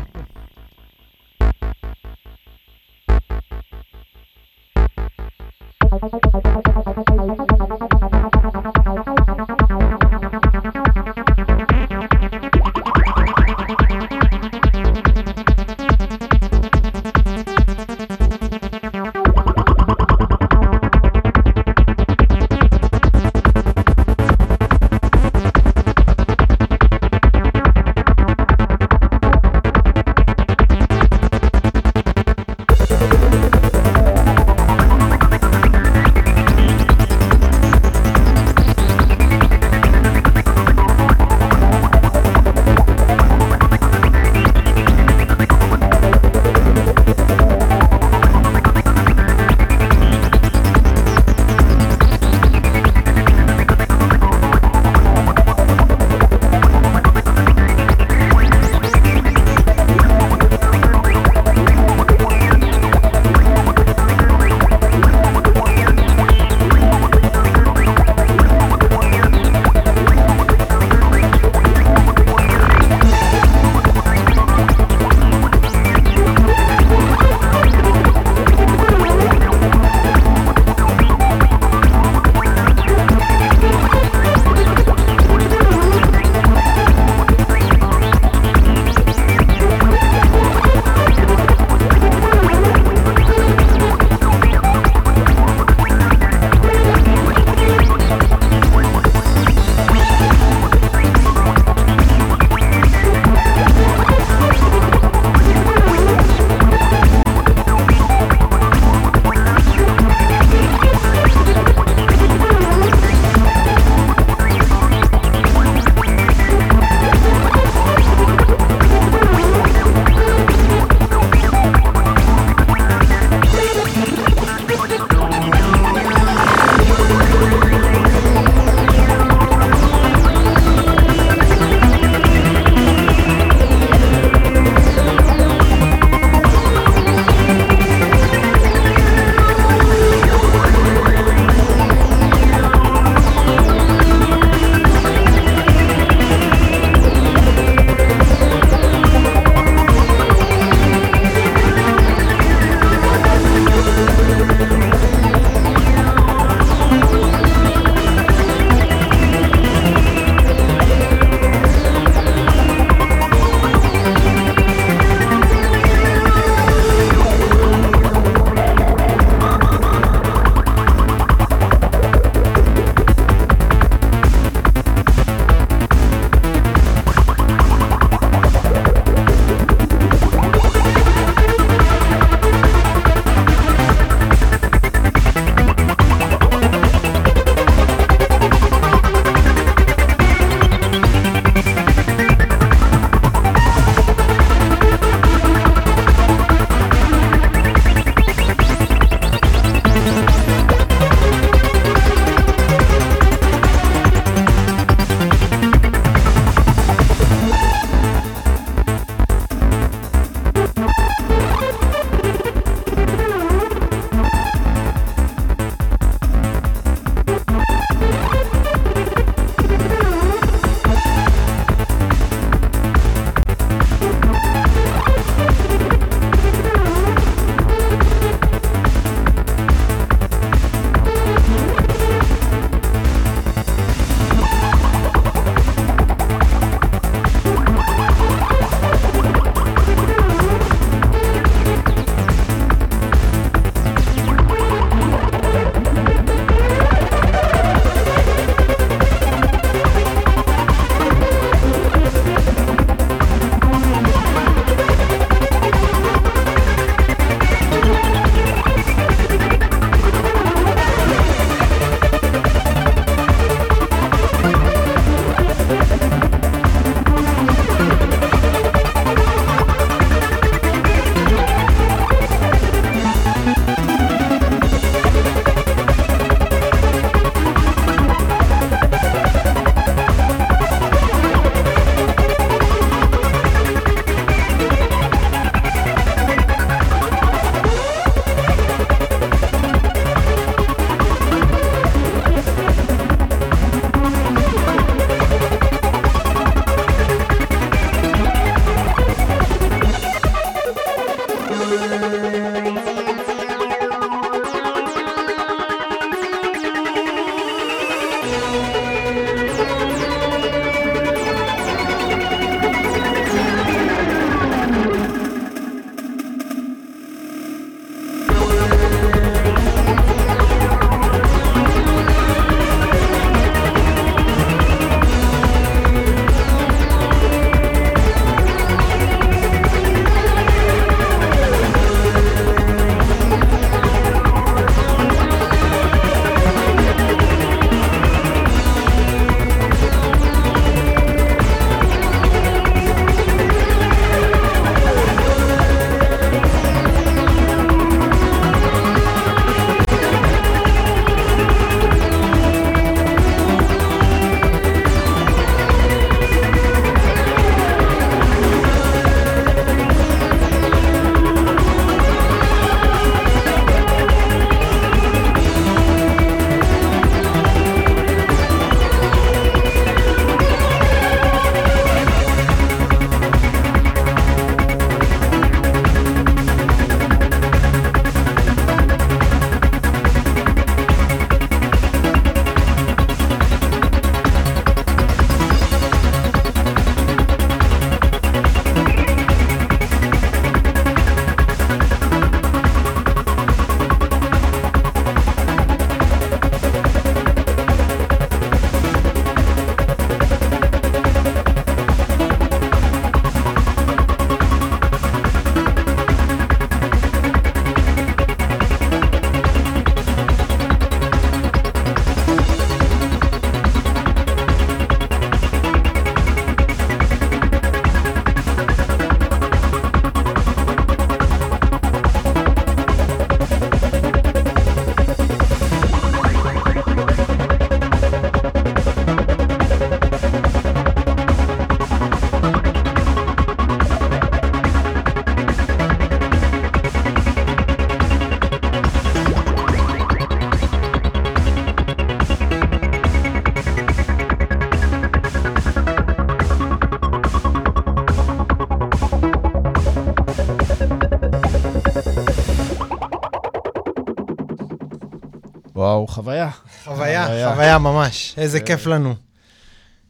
חוויה, 456.12 456.50
חוויה. 456.84 457.50
חוויה 457.52 457.78
ממש. 457.78 458.34
איזה 458.36 458.60
כן. 458.60 458.66
כיף 458.66 458.86
לנו. 458.86 459.14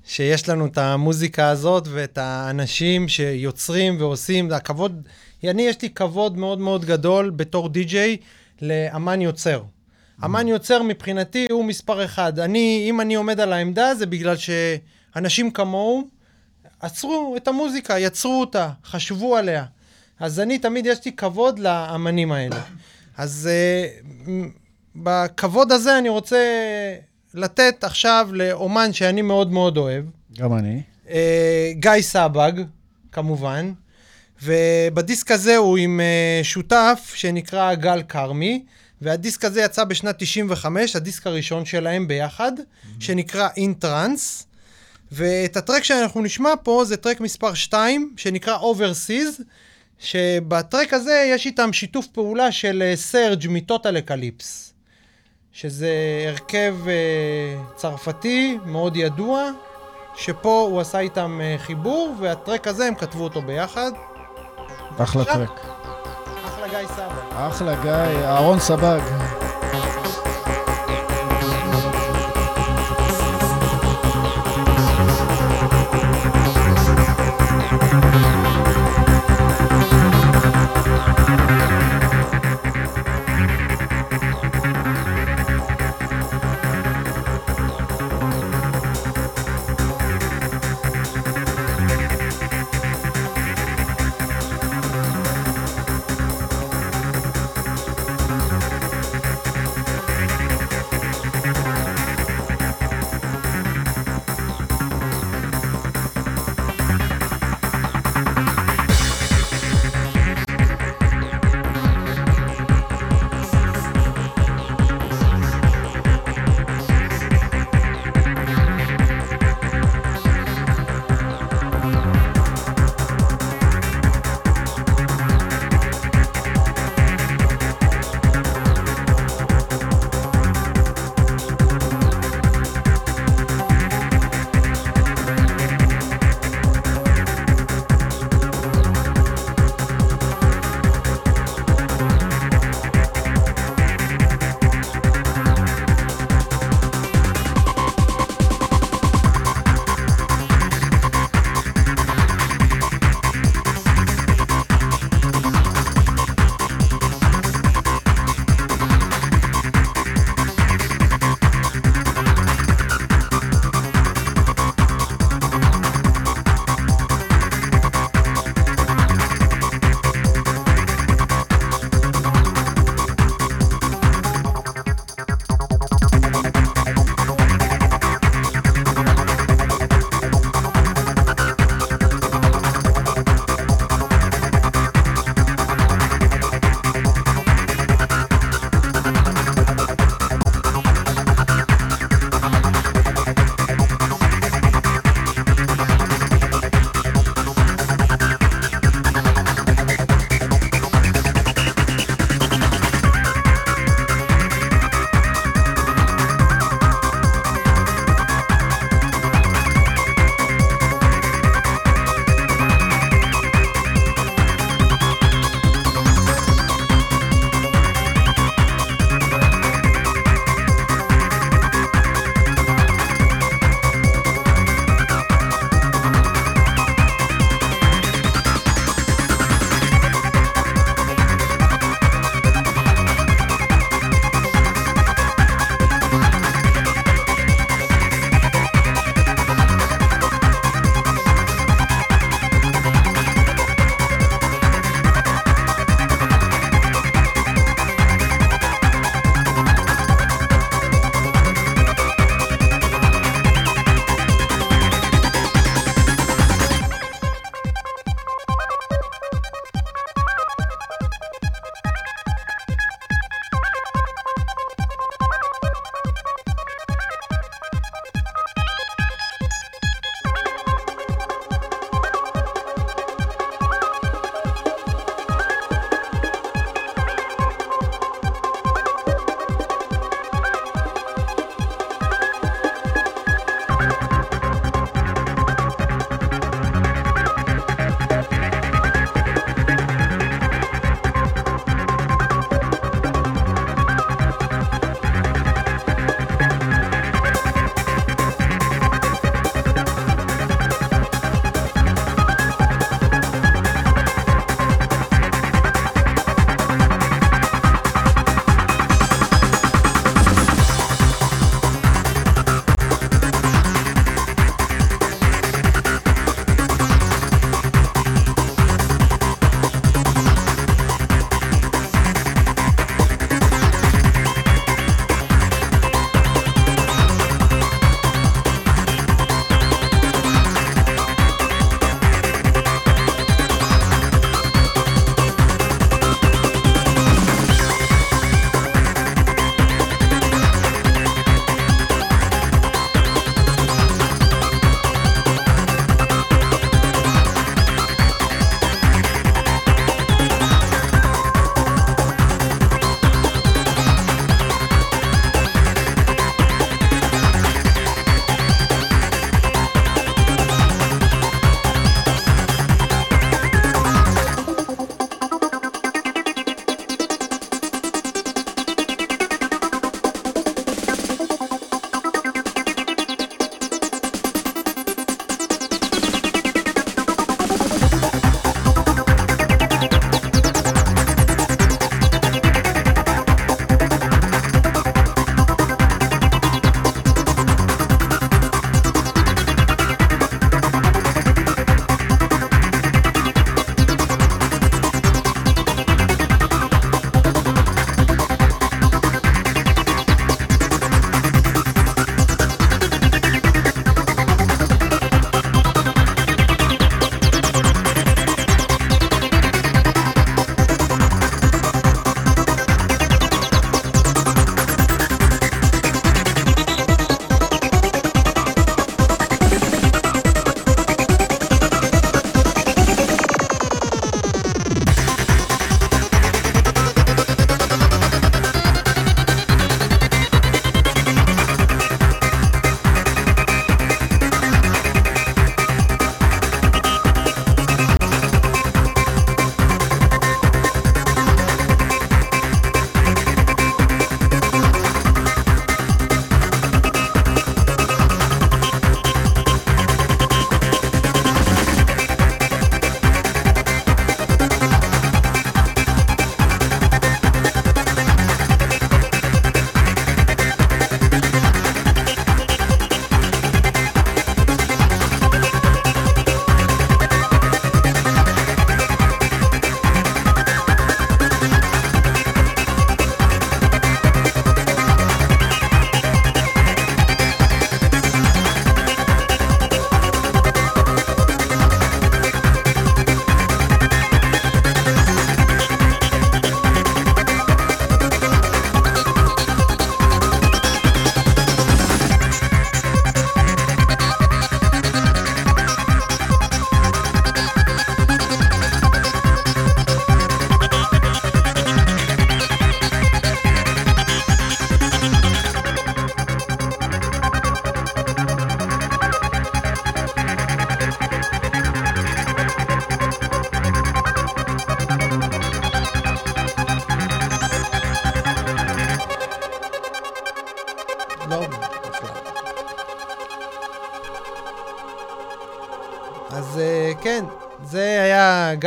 שיש 0.04 0.48
לנו 0.48 0.66
את 0.66 0.78
המוזיקה 0.78 1.48
הזאת 1.48 1.88
ואת 1.90 2.18
האנשים 2.18 3.08
שיוצרים 3.08 3.96
ועושים, 4.00 4.52
הכבוד, 4.52 5.08
אני, 5.44 5.62
יש 5.62 5.82
לי 5.82 5.90
כבוד 5.90 6.38
מאוד 6.38 6.58
מאוד 6.58 6.84
גדול 6.84 7.30
בתור 7.30 7.68
די-ג'יי 7.68 8.16
לאמן 8.62 9.20
יוצר. 9.20 9.62
אמן 10.24 10.48
יוצר 10.48 10.82
מבחינתי 10.82 11.46
הוא 11.50 11.64
מספר 11.64 12.04
אחד. 12.04 12.38
אני, 12.38 12.86
אם 12.88 13.00
אני 13.00 13.14
עומד 13.14 13.40
על 13.40 13.52
העמדה, 13.52 13.94
זה 13.94 14.06
בגלל 14.06 14.36
שאנשים 14.36 15.50
כמוהו 15.50 16.08
עצרו 16.80 17.34
את 17.36 17.48
המוזיקה, 17.48 17.98
יצרו 17.98 18.40
אותה, 18.40 18.70
חשבו 18.84 19.36
עליה. 19.36 19.64
אז 20.20 20.40
אני, 20.40 20.58
תמיד 20.58 20.86
יש 20.86 21.04
לי 21.04 21.12
כבוד 21.12 21.58
לאמנים 21.58 22.32
האלה. 22.32 22.60
אז 23.16 23.50
uh, 23.50 24.28
בכבוד 25.02 25.72
הזה 25.72 25.98
אני 25.98 26.08
רוצה 26.08 26.38
לתת 27.34 27.84
עכשיו 27.84 28.28
לאומן 28.32 28.92
שאני 28.92 29.22
מאוד 29.22 29.52
מאוד 29.52 29.76
אוהב, 29.76 30.04
גם 30.38 30.58
אני. 30.58 30.82
אה, 31.10 31.72
גיא 31.74 32.00
סבג, 32.00 32.52
כמובן, 33.12 33.72
ובדיסק 34.42 35.30
הזה 35.30 35.56
הוא 35.56 35.78
עם 35.78 36.00
אה, 36.00 36.40
שותף 36.42 37.12
שנקרא 37.14 37.74
גל 37.74 38.02
כרמי, 38.08 38.64
והדיסק 39.02 39.44
הזה 39.44 39.62
יצא 39.62 39.84
בשנת 39.84 40.14
95, 40.18 40.96
הדיסק 40.96 41.26
הראשון 41.26 41.64
שלהם 41.64 42.08
ביחד, 42.08 42.52
שנקרא 43.00 43.48
אינטרנס, 43.56 44.46
ואת 45.12 45.56
הטרק 45.56 45.84
שאנחנו 45.84 46.22
נשמע 46.22 46.50
פה 46.62 46.84
זה 46.84 46.96
טרק 46.96 47.20
מספר 47.20 47.54
2, 47.54 48.14
שנקרא 48.16 48.58
Overseas, 48.58 49.42
שבטרק 49.98 50.94
הזה 50.94 51.30
יש 51.34 51.46
איתם 51.46 51.72
שיתוף 51.72 52.06
פעולה 52.06 52.52
של 52.52 52.92
סרג' 52.94 53.46
מ 53.48 53.56
Total 53.56 53.98
Eclipse, 53.98 54.71
שזה 55.52 55.90
הרכב 56.28 56.76
אה, 56.86 56.94
צרפתי 57.74 58.58
מאוד 58.64 58.96
ידוע, 58.96 59.50
שפה 60.16 60.66
הוא 60.70 60.80
עשה 60.80 60.98
איתם 60.98 61.40
אה, 61.42 61.56
חיבור, 61.58 62.14
והטרק 62.20 62.66
הזה 62.66 62.86
הם 62.86 62.94
כתבו 62.94 63.24
אותו 63.24 63.42
ביחד. 63.42 63.92
אחלה. 64.98 65.24
טרק. 65.24 65.60
אחלה 66.44 66.68
גיא 66.68 66.88
סבג. 66.88 67.48
אחלה 67.48 67.74
גיא, 67.82 68.26
אהרון 68.26 68.60
סבג. 68.60 69.00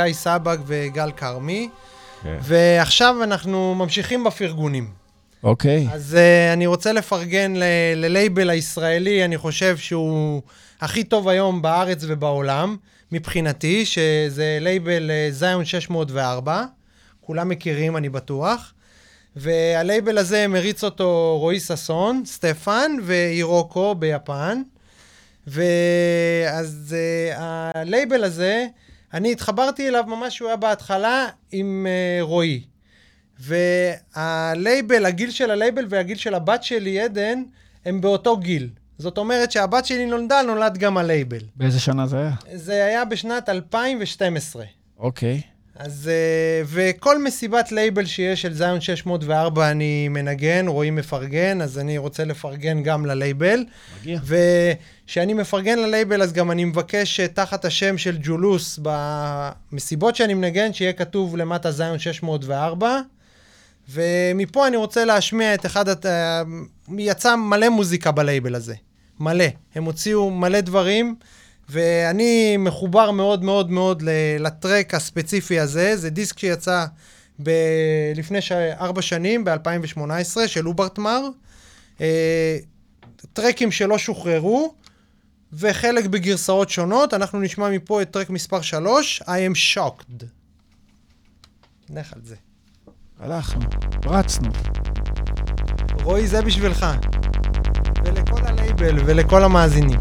גיא 0.06 0.14
סבג 0.14 0.58
וגל 0.66 1.12
כרמי, 1.12 1.70
כן. 2.24 2.38
ועכשיו 2.42 3.24
אנחנו 3.24 3.76
ממשיכים 3.76 4.24
בפרגונים. 4.24 4.88
אוקיי. 5.44 5.88
אז 5.92 6.18
אה, 6.18 6.54
אני 6.54 6.68
רוצה 6.68 6.94
לפרגן 6.94 7.54
ללייבל 7.96 8.50
הישראלי, 8.50 9.26
אני 9.26 9.38
חושב 9.38 9.78
שהוא 9.78 10.42
הכי 10.82 11.04
טוב 11.04 11.30
היום 11.30 11.62
בארץ 11.62 12.04
ובעולם, 12.08 12.78
מבחינתי, 13.12 13.86
שזה 13.86 14.58
לייבל 14.62 15.12
אה, 15.12 15.28
Zion 15.32 15.66
604, 15.66 16.66
כולם 17.22 17.50
מכירים, 17.50 17.98
אני 17.98 18.10
בטוח. 18.10 18.74
והלייבל 19.36 20.18
הזה 20.18 20.48
מריץ 20.48 20.84
אותו 20.84 21.38
רועי 21.40 21.60
ששון, 21.60 22.24
סטפן 22.26 22.92
ואירוקו 23.04 23.96
ביפן. 23.96 24.62
ואז 25.48 26.96
אה, 26.96 27.36
הלייבל 27.38 28.24
הזה, 28.24 28.66
אני 29.16 29.32
התחברתי 29.32 29.88
אליו 29.88 30.04
ממש 30.08 30.36
שהוא 30.36 30.48
היה 30.48 30.58
בהתחלה 30.58 31.28
עם 31.52 31.88
אה, 31.88 32.24
רועי. 32.24 32.64
והלייבל, 33.40 35.06
הגיל 35.06 35.32
של 35.32 35.52
הלייבל 35.52 35.86
והגיל 35.90 36.18
של 36.18 36.34
הבת 36.34 36.64
שלי, 36.64 37.02
עדן, 37.02 37.44
הם 37.86 38.02
באותו 38.02 38.38
גיל. 38.38 38.70
זאת 38.98 39.18
אומרת 39.18 39.52
שהבת 39.52 39.86
שלי 39.86 40.06
נולדה, 40.06 40.42
נולד 40.42 40.78
גם 40.78 40.98
הלייבל. 40.98 41.42
באיזה 41.56 41.80
שנה 41.80 42.08
זה 42.08 42.18
היה? 42.18 42.32
זה 42.54 42.86
היה 42.86 43.06
בשנת 43.06 43.50
2012. 43.50 44.66
אוקיי. 44.98 45.42
אז, 45.76 46.10
אה, 46.14 46.62
וכל 46.66 47.24
מסיבת 47.24 47.72
לייבל 47.72 48.06
שיש 48.06 48.42
של 48.42 48.54
Zion 48.54 48.82
604 48.82 49.72
אני 49.72 50.08
מנגן, 50.08 50.68
רועי 50.68 50.96
מפרגן, 50.96 51.62
אז 51.62 51.80
אני 51.80 51.98
רוצה 51.98 52.24
לפרגן 52.26 52.84
גם 52.84 53.06
ללייבל. 53.06 53.66
מגיע. 54.02 54.20
וכשאני 55.06 55.34
מפרגן 55.34 55.80
ללייבל, 55.80 56.22
אז 56.22 56.34
גם 56.34 56.52
אני 56.52 56.66
מבקש 56.66 57.16
שתחת 57.16 57.66
השם 57.66 57.98
של 57.98 58.18
ג'ולוס, 58.24 58.80
במסיבות 59.72 60.16
שאני 60.16 60.34
מנגן, 60.34 60.74
שיהיה 60.74 60.94
כתוב 60.94 61.38
למטה 61.38 61.72
זיון 61.72 62.00
604. 62.00 63.00
ומפה 63.90 64.68
אני 64.68 64.78
רוצה 64.78 65.06
להשמיע 65.06 65.54
את 65.54 65.66
אחד, 65.66 65.90
הת- 65.90 66.06
אה, 66.06 66.42
יצא 66.98 67.36
מלא 67.36 67.70
מוזיקה 67.70 68.12
בלייבל 68.12 68.56
הזה. 68.56 68.76
מלא. 69.20 69.46
הם 69.76 69.84
הוציאו 69.84 70.32
מלא 70.32 70.62
דברים, 70.62 71.16
ואני 71.70 72.58
מחובר 72.58 73.12
מאוד 73.12 73.44
מאוד 73.44 73.72
מאוד 73.72 74.04
לטרק 74.40 74.94
הספציפי 74.94 75.60
הזה. 75.60 75.98
זה 75.98 76.10
דיסק 76.10 76.40
שיצא 76.40 76.86
ב- 77.44 78.12
לפני 78.16 78.42
ש- 78.42 78.52
ארבע 78.52 79.02
שנים, 79.02 79.44
ב-2018, 79.46 80.02
של 80.48 80.68
אוברטמר. 80.68 81.22
אה, 82.02 82.58
טרקים 83.34 83.72
שלא 83.72 83.98
שוחררו, 83.98 84.74
וחלק 85.54 86.06
בגרסאות 86.06 86.70
שונות. 86.70 87.14
אנחנו 87.14 87.40
נשמע 87.40 87.70
מפה 87.70 88.02
את 88.02 88.12
טרק 88.12 88.30
מספר 88.30 88.62
3, 88.62 89.22
I 89.22 89.26
am 89.26 89.76
shocked. 89.76 90.24
נלך 91.90 92.14
על 92.14 92.20
זה. 92.24 92.36
הלכנו, 93.20 93.66
רצנו. 94.06 94.50
רועי, 96.04 96.28
זה 96.28 96.42
בשבילך. 96.42 96.86
ולכל 98.06 98.46
הלייבל 98.46 98.96
ולכל 99.06 99.44
המאזינים. 99.44 100.00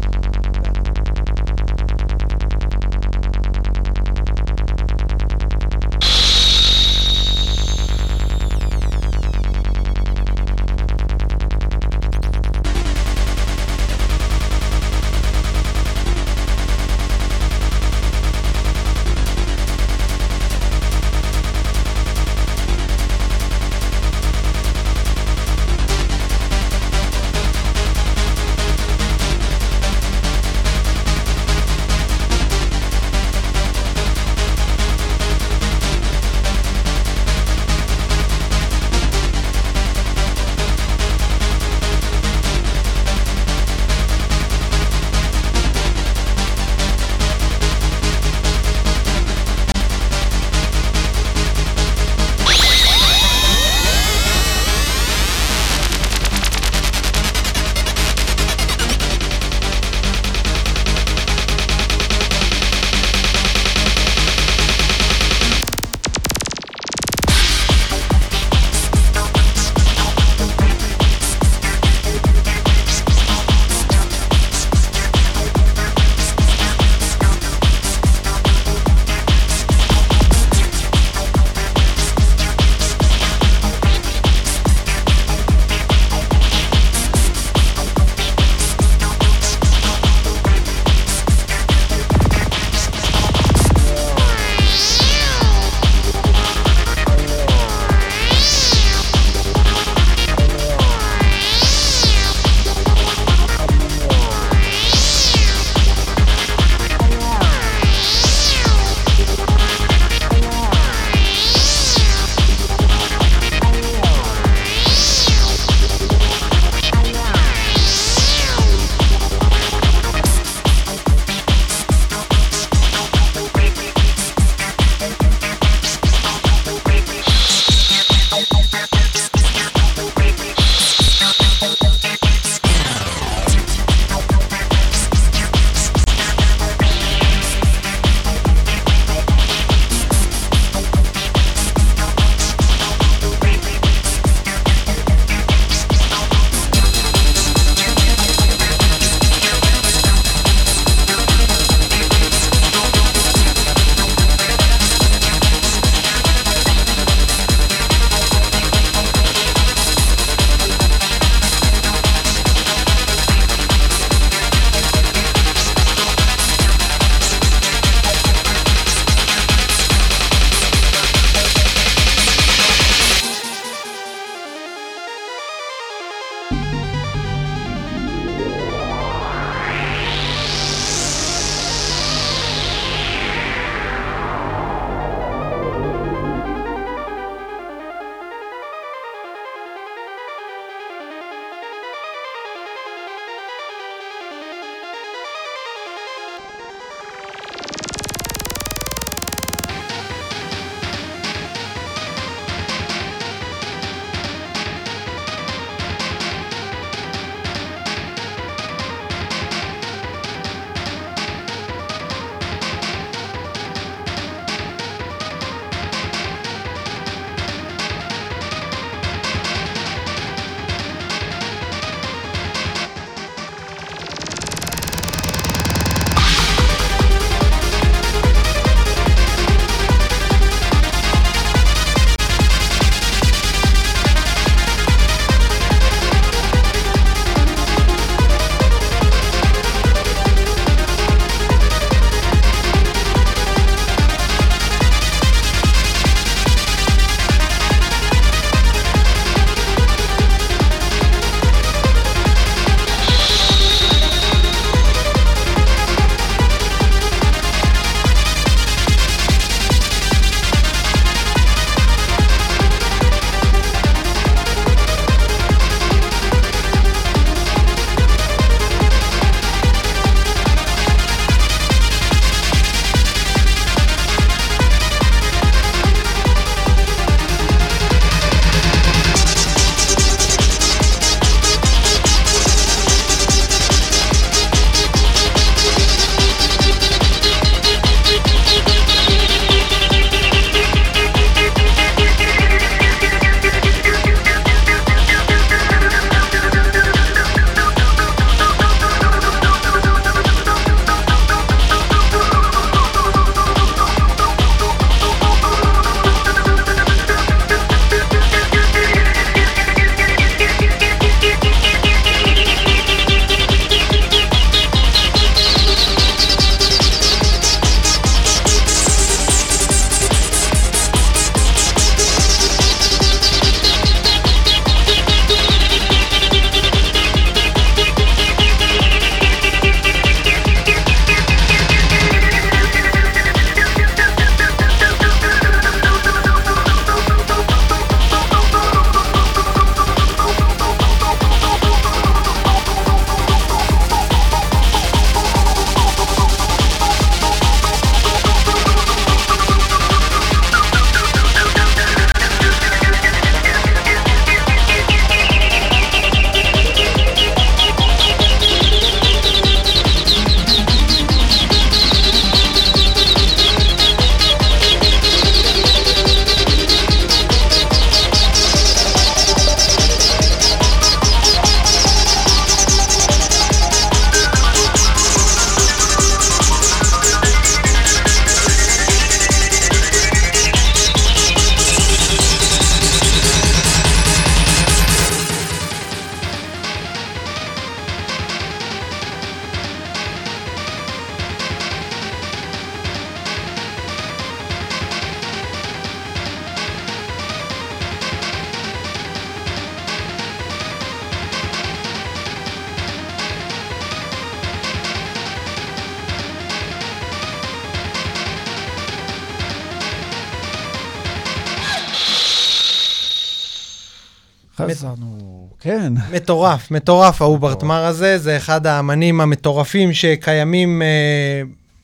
חזרנו, 414.75 415.47
כן. 415.59 415.93
מטורף, 416.13 416.71
מטורף 416.71 417.21
האוברטמר 417.21 417.85
הזה, 417.85 418.17
זה 418.17 418.37
אחד 418.37 418.67
האמנים 418.67 419.21
המטורפים 419.21 419.93
שקיימים 419.93 420.81
אה, 420.81 421.41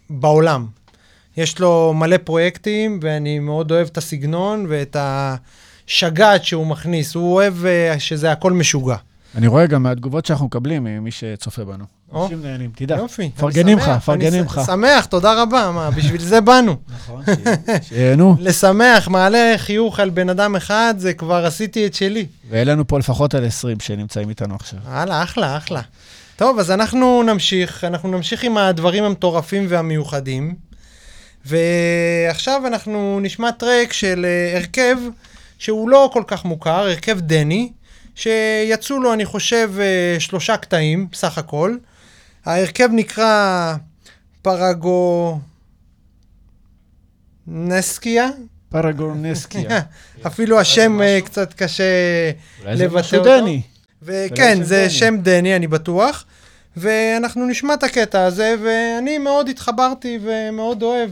בעולם. 0.09 0.65
יש 1.37 1.59
לו 1.59 1.93
מלא 1.95 2.17
פרויקטים, 2.17 2.99
ואני 3.01 3.39
מאוד 3.39 3.71
אוהב 3.71 3.87
את 3.87 3.97
הסגנון 3.97 4.65
ואת 4.69 4.97
השגעת 4.99 6.43
שהוא 6.43 6.67
מכניס. 6.67 7.15
הוא 7.15 7.33
אוהב 7.33 7.65
אה, 7.65 7.99
שזה 7.99 8.31
הכל 8.31 8.53
משוגע. 8.53 8.95
אני 9.35 9.47
רואה 9.47 9.65
גם 9.65 9.83
מהתגובות 9.83 10.25
שאנחנו 10.25 10.45
מקבלים 10.45 10.83
ממי 10.83 11.11
שצופה 11.11 11.63
בנו. 11.65 11.85
אנשים 12.15 12.41
נהנים, 12.41 12.71
תדע. 12.75 12.97
יופי. 12.97 13.27
מפרגנים 13.27 13.77
לך, 13.77 13.87
מפרגנים 13.87 14.43
לך. 14.43 14.61
שמח, 14.65 15.05
תודה 15.05 15.41
רבה, 15.41 15.71
מה, 15.71 15.91
בשביל 15.91 16.21
זה 16.21 16.41
באנו. 16.41 16.75
נכון, 16.95 17.23
שיהנו. 17.81 18.35
לשמח, 18.39 19.07
מעלה 19.07 19.53
חיוך 19.57 19.99
על 19.99 20.09
בן 20.09 20.29
אדם 20.29 20.55
אחד, 20.55 20.93
זה 20.97 21.13
כבר 21.13 21.45
עשיתי 21.45 21.85
את 21.85 21.93
שלי. 21.93 22.25
והעלינו 22.49 22.87
פה 22.87 22.99
לפחות 22.99 23.35
על 23.35 23.45
20 23.45 23.79
שנמצאים 23.79 24.29
איתנו 24.29 24.55
עכשיו. 24.55 24.79
הלאה, 24.85 25.23
אחלה, 25.23 25.57
אחלה. 25.57 25.81
טוב, 26.35 26.59
אז 26.59 26.71
אנחנו 26.71 27.23
נמשיך, 27.23 27.83
אנחנו 27.83 28.11
נמשיך 28.11 28.43
עם 28.43 28.57
הדברים 28.57 29.03
המטורפים 29.03 29.65
והמיוחדים. 29.69 30.55
ועכשיו 31.45 32.67
אנחנו 32.67 33.19
נשמע 33.21 33.51
טרק 33.51 33.93
של 33.93 34.25
אה, 34.25 34.57
הרכב 34.57 34.97
שהוא 35.57 35.89
לא 35.89 36.09
כל 36.13 36.23
כך 36.27 36.45
מוכר, 36.45 36.69
הרכב 36.69 37.19
דני, 37.19 37.71
שיצאו 38.15 38.99
לו, 38.99 39.13
אני 39.13 39.25
חושב, 39.25 39.71
אה, 39.79 40.19
שלושה 40.19 40.57
קטעים, 40.57 41.07
בסך 41.11 41.37
הכל. 41.37 41.75
ההרכב 42.45 42.89
נקרא 42.91 43.75
פרגו... 44.41 45.39
נסקיה? 47.47 48.29
פרגורנסקיה. 48.69 49.79
אפילו 50.27 50.59
השם 50.59 51.01
אה, 51.01 51.19
קצת 51.25 51.53
קשה 51.53 51.83
אולי 52.61 52.77
זה 52.77 52.83
לבטא 52.83 52.99
משהו 52.99 53.17
אותו. 53.17 53.29
דני. 53.41 53.61
וכן, 54.01 54.63
זה. 54.63 54.89
שם 54.89 55.17
דני, 55.21 55.55
אני 55.55 55.67
בטוח. 55.67 56.25
ואנחנו 56.77 57.47
נשמע 57.47 57.73
את 57.73 57.83
הקטע 57.83 58.25
הזה, 58.25 58.55
ואני 58.63 59.17
מאוד 59.17 59.49
התחברתי 59.49 60.19
ומאוד 60.21 60.83
אוהב. 60.83 61.11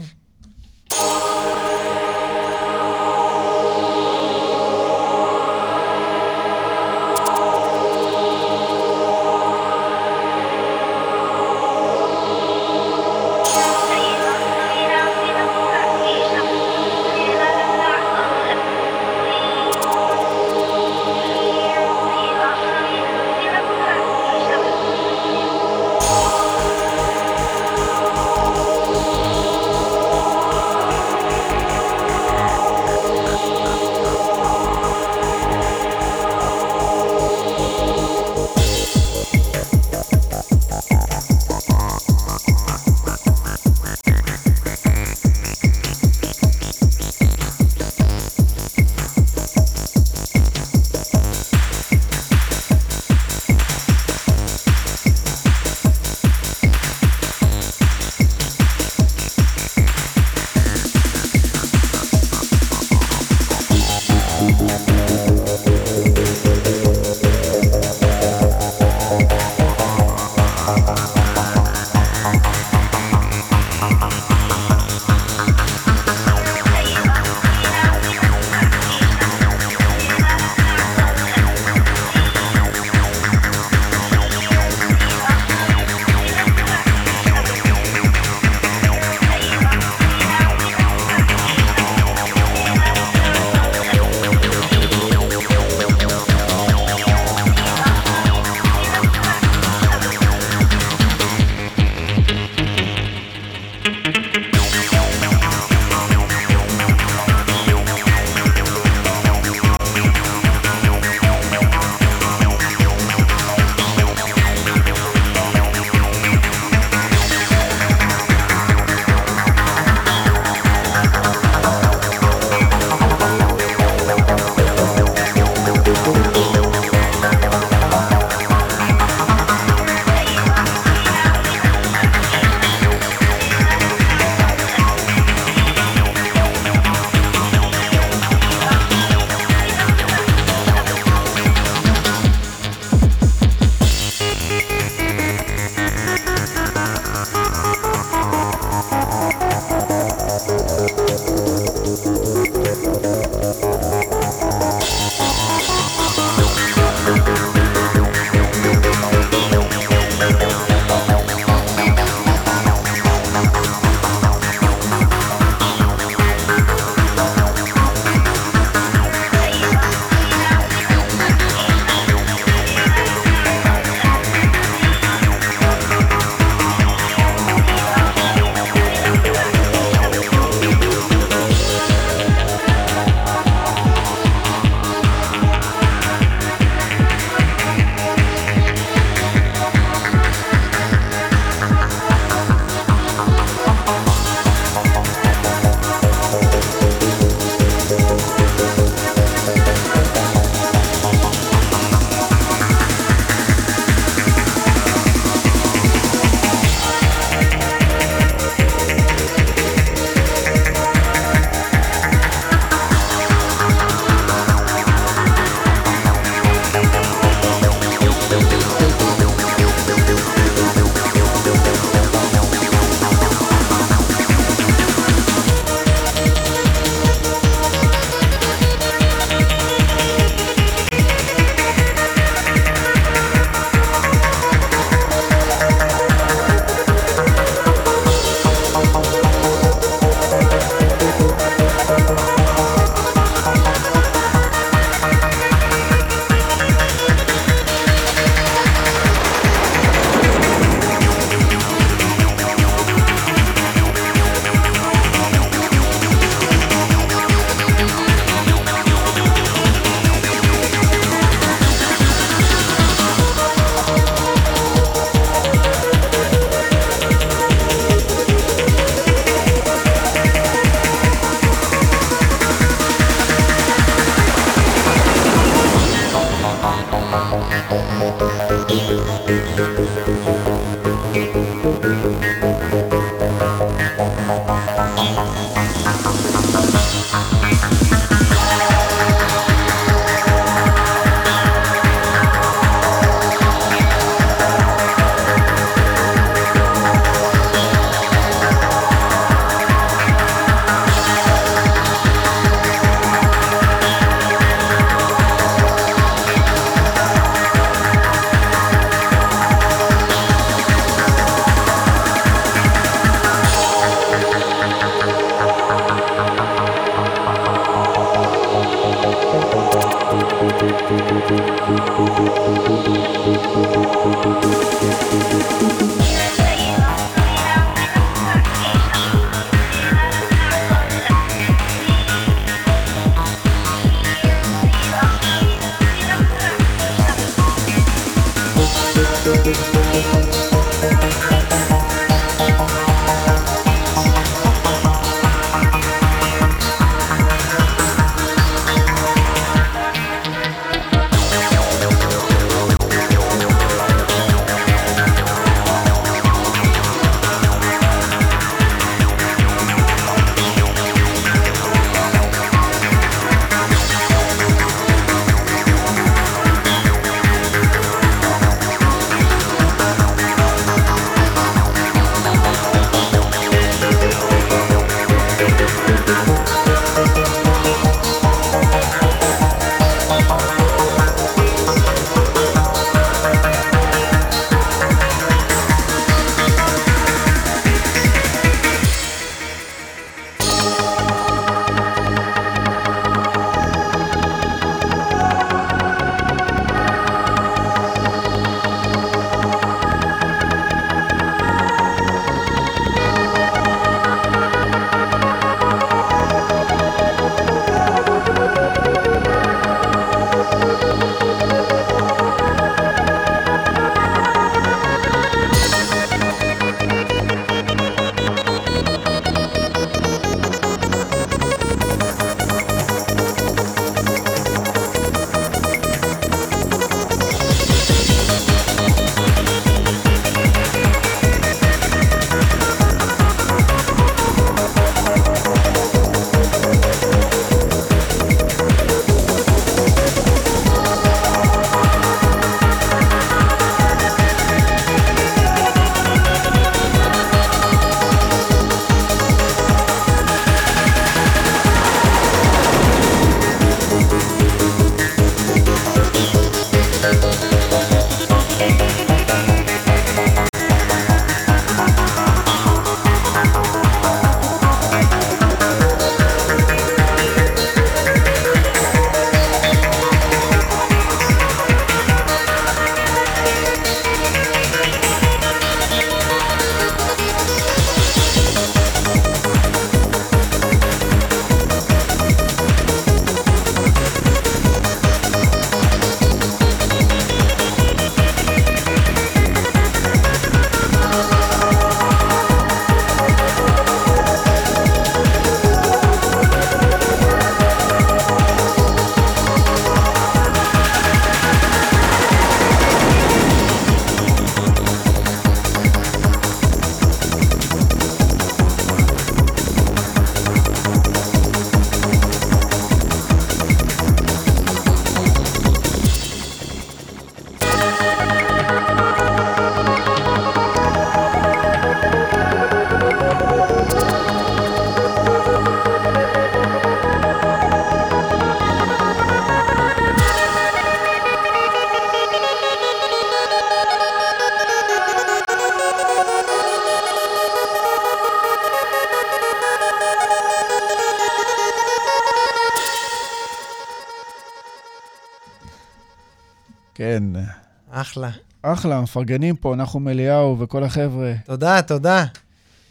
אחלה. 548.72 549.00
מפרגנים 549.00 549.56
פה, 549.56 549.74
נחום 549.76 550.08
אליהו 550.08 550.58
וכל 550.58 550.84
החבר'ה. 550.84 551.32
תודה, 551.44 551.82
תודה. 551.82 552.24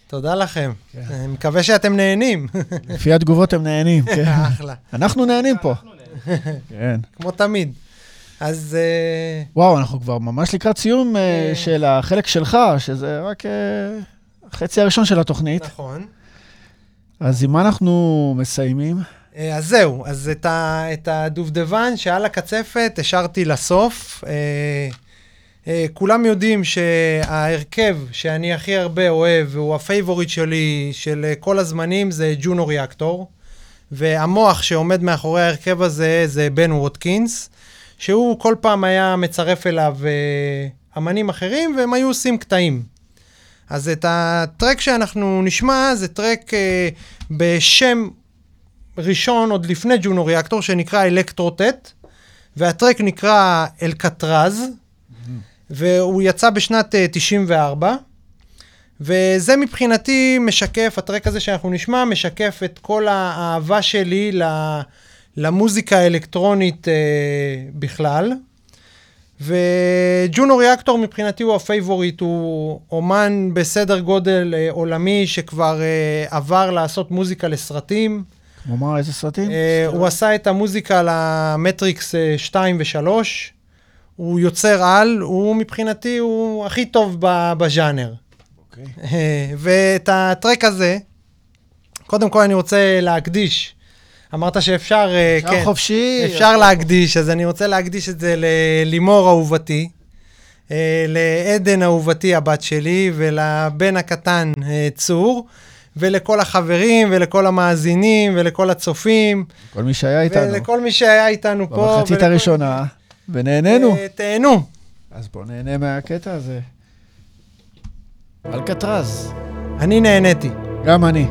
תודה 0.07 0.35
לכם. 0.35 0.71
אני 1.09 1.27
מקווה 1.27 1.63
שאתם 1.63 1.95
נהנים. 1.95 2.47
לפי 2.89 3.13
התגובות 3.13 3.53
הם 3.53 3.63
נהנים, 3.63 4.05
כן. 4.05 4.23
אחלה. 4.53 4.73
אנחנו 4.93 5.25
נהנים 5.25 5.57
פה. 5.61 5.73
כן. 6.69 6.99
כמו 7.15 7.31
תמיד. 7.31 7.73
אז 8.39 8.77
אה, 8.79 9.43
וואו, 9.55 9.77
אנחנו 9.77 10.01
כבר 10.01 10.17
ממש 10.17 10.53
לקראת 10.55 10.77
סיום 10.77 11.15
אה, 11.15 11.21
אה. 11.21 11.55
של 11.55 11.85
החלק 11.85 12.27
שלך, 12.27 12.57
שזה 12.77 13.21
רק 13.21 13.45
אה, 13.45 13.51
החצי 14.51 14.81
הראשון 14.81 15.05
של 15.05 15.19
התוכנית. 15.19 15.65
נכון. 15.65 16.05
אז 17.19 17.43
עם 17.43 17.51
מה 17.51 17.61
אנחנו 17.61 18.33
מסיימים? 18.37 18.97
אז 19.35 19.67
זהו, 19.67 20.05
אז 20.05 20.29
את, 20.29 20.45
ה, 20.45 20.85
את 20.93 21.07
הדובדבן 21.07 21.97
שעל 21.97 22.25
הקצפת 22.25 22.95
השארתי 22.99 23.45
לסוף. 23.45 24.23
אה, 24.27 24.89
כולם 25.93 26.25
יודעים 26.25 26.63
שההרכב 26.63 27.97
שאני 28.11 28.53
הכי 28.53 28.75
הרבה 28.75 29.09
אוהב, 29.09 29.47
והוא 29.49 29.75
ה 29.75 29.81
favorite 29.81 30.29
שלי 30.29 30.89
של 30.91 31.25
אה, 31.29 31.35
כל 31.35 31.59
הזמנים, 31.59 32.11
זה 32.11 32.35
Juno 32.39 32.67
Reactor. 32.67 33.31
והמוח 33.91 34.61
שעומד 34.61 35.03
מאחורי 35.03 35.41
ההרכב 35.41 35.81
הזה 35.81 36.23
זה 36.25 36.49
בן 36.49 36.71
ווטקינס, 36.71 37.49
שהוא 37.97 38.39
כל 38.39 38.55
פעם 38.61 38.83
היה 38.83 39.15
מצרף 39.15 39.67
אליו 39.67 39.97
אה, 40.05 40.67
אמנים 40.97 41.29
אחרים, 41.29 41.75
והם 41.77 41.93
היו 41.93 42.07
עושים 42.07 42.37
קטעים. 42.37 42.83
אז 43.69 43.89
את 43.89 44.05
הטרק 44.07 44.81
שאנחנו 44.81 45.41
נשמע, 45.41 45.95
זה 45.95 46.07
טרק 46.07 46.53
אה, 46.53 46.89
בשם 47.31 48.07
ראשון, 48.97 49.51
עוד 49.51 49.65
לפני 49.65 49.95
Juno 50.01 50.25
Reactor, 50.25 50.61
שנקרא 50.61 51.03
Electrotete, 51.03 51.91
והטרק 52.57 53.01
נקרא 53.01 53.65
Alcatraz, 53.81 54.61
והוא 55.69 56.21
יצא 56.21 56.49
בשנת 56.49 56.95
אה, 56.95 57.05
94. 57.11 57.95
וזה 59.01 59.55
מבחינתי 59.55 60.39
משקף, 60.39 60.93
הטרק 60.97 61.27
הזה 61.27 61.39
שאנחנו 61.39 61.69
נשמע, 61.69 62.05
משקף 62.05 62.59
את 62.65 62.79
כל 62.79 63.07
האהבה 63.07 63.81
שלי 63.81 64.31
למוזיקה 65.37 65.97
האלקטרונית 65.97 66.87
אה, 66.87 66.93
בכלל. 67.73 68.33
ו 69.41 69.64
Juno 69.64 70.57
Reactor 70.57 70.97
מבחינתי 70.97 71.43
הוא 71.43 71.55
ה 71.55 71.62
favorite, 71.62 72.21
הוא 72.21 72.81
אומן 72.91 73.49
בסדר 73.53 73.99
גודל 73.99 74.53
אה, 74.57 74.67
עולמי 74.71 75.27
שכבר 75.27 75.81
אה, 75.81 76.25
עבר 76.29 76.71
לעשות 76.71 77.11
מוזיקה 77.11 77.47
לסרטים. 77.47 78.23
כמו 78.63 78.77
מה, 78.77 78.97
איזה 78.97 79.13
סרטים? 79.13 79.51
אה, 79.51 79.85
הוא 79.87 80.05
עשה 80.05 80.35
את 80.35 80.47
המוזיקה 80.47 81.01
למטריקס 81.05 82.15
אה, 82.15 82.33
2 82.37 82.77
ו-3. 82.79 83.07
הוא 84.19 84.39
יוצר 84.39 84.83
על, 84.83 85.17
הוא 85.21 85.55
מבחינתי, 85.55 86.17
הוא 86.17 86.65
הכי 86.65 86.85
טוב 86.85 87.15
בז'אנר. 87.57 88.13
אוקיי. 88.69 88.83
אה, 89.03 89.51
ואת 89.57 90.09
הטרק 90.11 90.63
הזה, 90.63 90.97
קודם 92.07 92.29
כל 92.29 92.41
אני 92.41 92.53
רוצה 92.53 92.99
להקדיש. 93.01 93.75
אמרת 94.33 94.61
שאפשר, 94.61 95.09
אה, 95.13 95.37
אפשר 95.37 95.49
כן, 95.51 95.61
חופשי. 95.63 96.21
אפשר 96.25 96.57
להקדיש, 96.57 97.17
אז 97.17 97.29
אני 97.29 97.45
רוצה 97.45 97.67
להקדיש 97.67 98.09
את 98.09 98.19
זה 98.19 98.35
ללימור 98.37 99.27
אהובתי, 99.29 99.89
אה, 100.71 101.05
לעדן 101.07 101.83
אהובתי 101.83 102.35
הבת 102.35 102.61
שלי, 102.61 103.11
ולבן 103.15 103.97
הקטן 103.97 104.51
צור, 104.95 105.45
ולכל 105.97 106.39
החברים, 106.39 107.07
ולכל 107.11 107.45
המאזינים, 107.45 108.33
ולכל 108.35 108.69
הצופים, 108.69 109.45
כל 109.73 109.83
מי 109.83 109.93
שהיה 109.93 110.21
איתנו. 110.21 110.51
ולכל 110.51 110.81
מי 110.81 110.91
שהיה 110.91 111.27
איתנו 111.27 111.69
פה. 111.69 111.75
במחצית 111.97 112.11
ולכל- 112.17 112.25
הראשונה, 112.25 112.83
ונהנינו. 113.31 113.95
אה, 113.95 114.07
תהנו. 114.15 114.63
אז 115.11 115.27
בואו 115.27 115.45
נהנה 115.45 115.77
מהקטע 115.77 116.33
הזה. 116.33 116.59
אלקטרז, 118.45 119.31
אני 119.79 120.01
נהניתי. 120.01 120.49
גם 120.85 121.05
אני. 121.05 121.27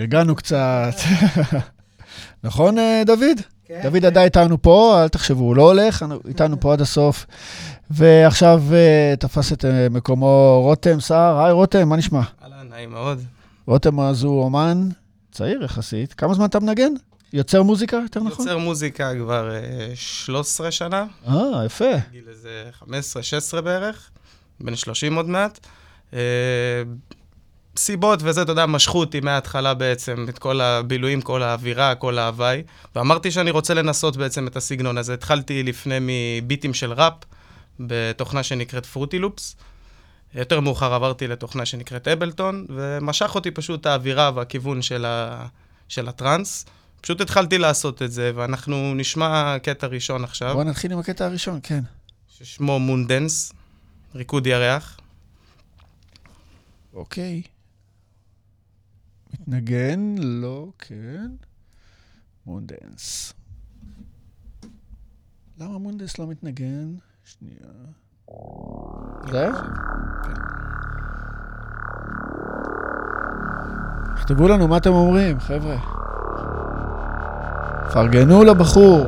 נרגענו 0.00 0.34
קצת. 0.34 0.94
נכון, 2.44 2.78
אה, 2.78 3.02
דוד? 3.06 3.40
כן, 3.64 3.80
דוד 3.82 4.04
עדיין 4.04 4.24
איתנו 4.24 4.62
פה, 4.62 5.02
אל 5.02 5.08
תחשבו, 5.08 5.44
הוא 5.44 5.56
לא 5.56 5.62
הולך, 5.62 6.04
איתנו 6.28 6.60
פה 6.60 6.72
עד 6.72 6.80
הסוף. 6.80 7.26
ועכשיו 7.90 8.62
אה, 8.72 9.14
תפס 9.18 9.52
את 9.52 9.64
אה, 9.64 9.86
מקומו 9.90 10.60
רותם 10.64 11.00
סער. 11.00 11.44
היי, 11.44 11.52
רותם, 11.52 11.88
מה 11.88 11.96
נשמע? 11.96 12.20
אהלן, 12.42 12.68
נעים 12.68 12.90
מאוד. 12.90 13.22
רותם 13.66 14.00
אז 14.00 14.24
הוא 14.24 14.44
אומן 14.44 14.88
צעיר 15.32 15.64
יחסית. 15.64 16.14
כמה 16.14 16.34
זמן 16.34 16.44
אתה 16.44 16.60
מנגן? 16.60 16.92
יוצר 17.32 17.62
מוזיקה, 17.62 17.96
יותר 17.96 18.20
נכון? 18.20 18.46
יוצר 18.46 18.58
מוזיקה 18.58 19.12
כבר 19.18 19.54
אה, 19.54 19.92
13 19.94 20.70
שנה, 20.70 21.04
אה, 21.28 21.64
יפה. 21.66 21.94
גיל 22.12 22.24
איזה 22.28 22.64
15-16 23.58 23.60
בערך, 23.60 24.10
בן 24.60 24.76
30 24.76 25.14
עוד 25.16 25.28
מעט. 25.28 25.66
סיבות 27.90 28.20
וזה, 28.22 28.42
אתה 28.42 28.52
יודע, 28.52 28.66
משכו 28.66 28.98
אותי 28.98 29.20
מההתחלה 29.20 29.74
בעצם, 29.74 30.26
את 30.28 30.38
כל 30.38 30.60
הבילויים, 30.60 31.20
כל 31.22 31.42
האווירה, 31.42 31.94
כל 31.94 32.18
ההוואי. 32.18 32.62
ואמרתי 32.94 33.30
שאני 33.30 33.50
רוצה 33.50 33.74
לנסות 33.74 34.16
בעצם 34.16 34.46
את 34.46 34.56
הסגנון 34.56 34.98
הזה. 34.98 35.14
התחלתי 35.14 35.62
לפני 35.62 35.98
מביטים 36.00 36.74
של 36.74 36.92
ראפ, 36.92 37.14
בתוכנה 37.80 38.42
שנקראת 38.42 38.86
פרוטי 38.86 39.18
לופס. 39.18 39.56
יותר 40.34 40.60
מאוחר 40.60 40.94
עברתי 40.94 41.28
לתוכנה 41.28 41.66
שנקראת 41.66 42.08
אבלטון, 42.08 42.66
ומשך 42.68 43.34
אותי 43.34 43.50
פשוט 43.50 43.86
האווירה 43.86 44.30
והכיוון 44.34 44.82
של, 44.82 45.04
ה... 45.04 45.46
של 45.88 46.08
הטראנס. 46.08 46.66
פשוט 47.00 47.20
התחלתי 47.20 47.58
לעשות 47.58 48.02
את 48.02 48.12
זה, 48.12 48.32
ואנחנו 48.34 48.94
נשמע 48.94 49.56
קטע 49.62 49.86
ראשון 49.86 50.24
עכשיו, 50.24 50.54
בוא 50.54 50.64
נתחיל 50.64 50.92
עם 50.92 50.98
הקטע 50.98 51.24
הראשון, 51.24 51.60
כן. 51.62 51.80
ששמו 52.38 52.78
מונדנס, 52.78 53.52
ריקוד 54.14 54.46
ירח. 54.46 54.98
אוקיי. 56.94 57.42
מתנגן, 59.50 60.14
לא, 60.18 60.66
כן. 60.78 61.30
מונדנס. 62.46 63.32
למה 65.58 65.78
מונדנס 65.78 66.18
לא 66.18 66.26
מתנגן? 66.26 66.94
שנייה. 67.24 67.70
זה? 69.30 69.48
תכתבו 74.16 74.48
לנו 74.48 74.68
מה 74.68 74.76
אתם 74.76 74.90
אומרים, 74.90 75.40
חבר'ה. 75.40 75.76
פרגנו 77.92 78.44
לבחור. 78.44 79.06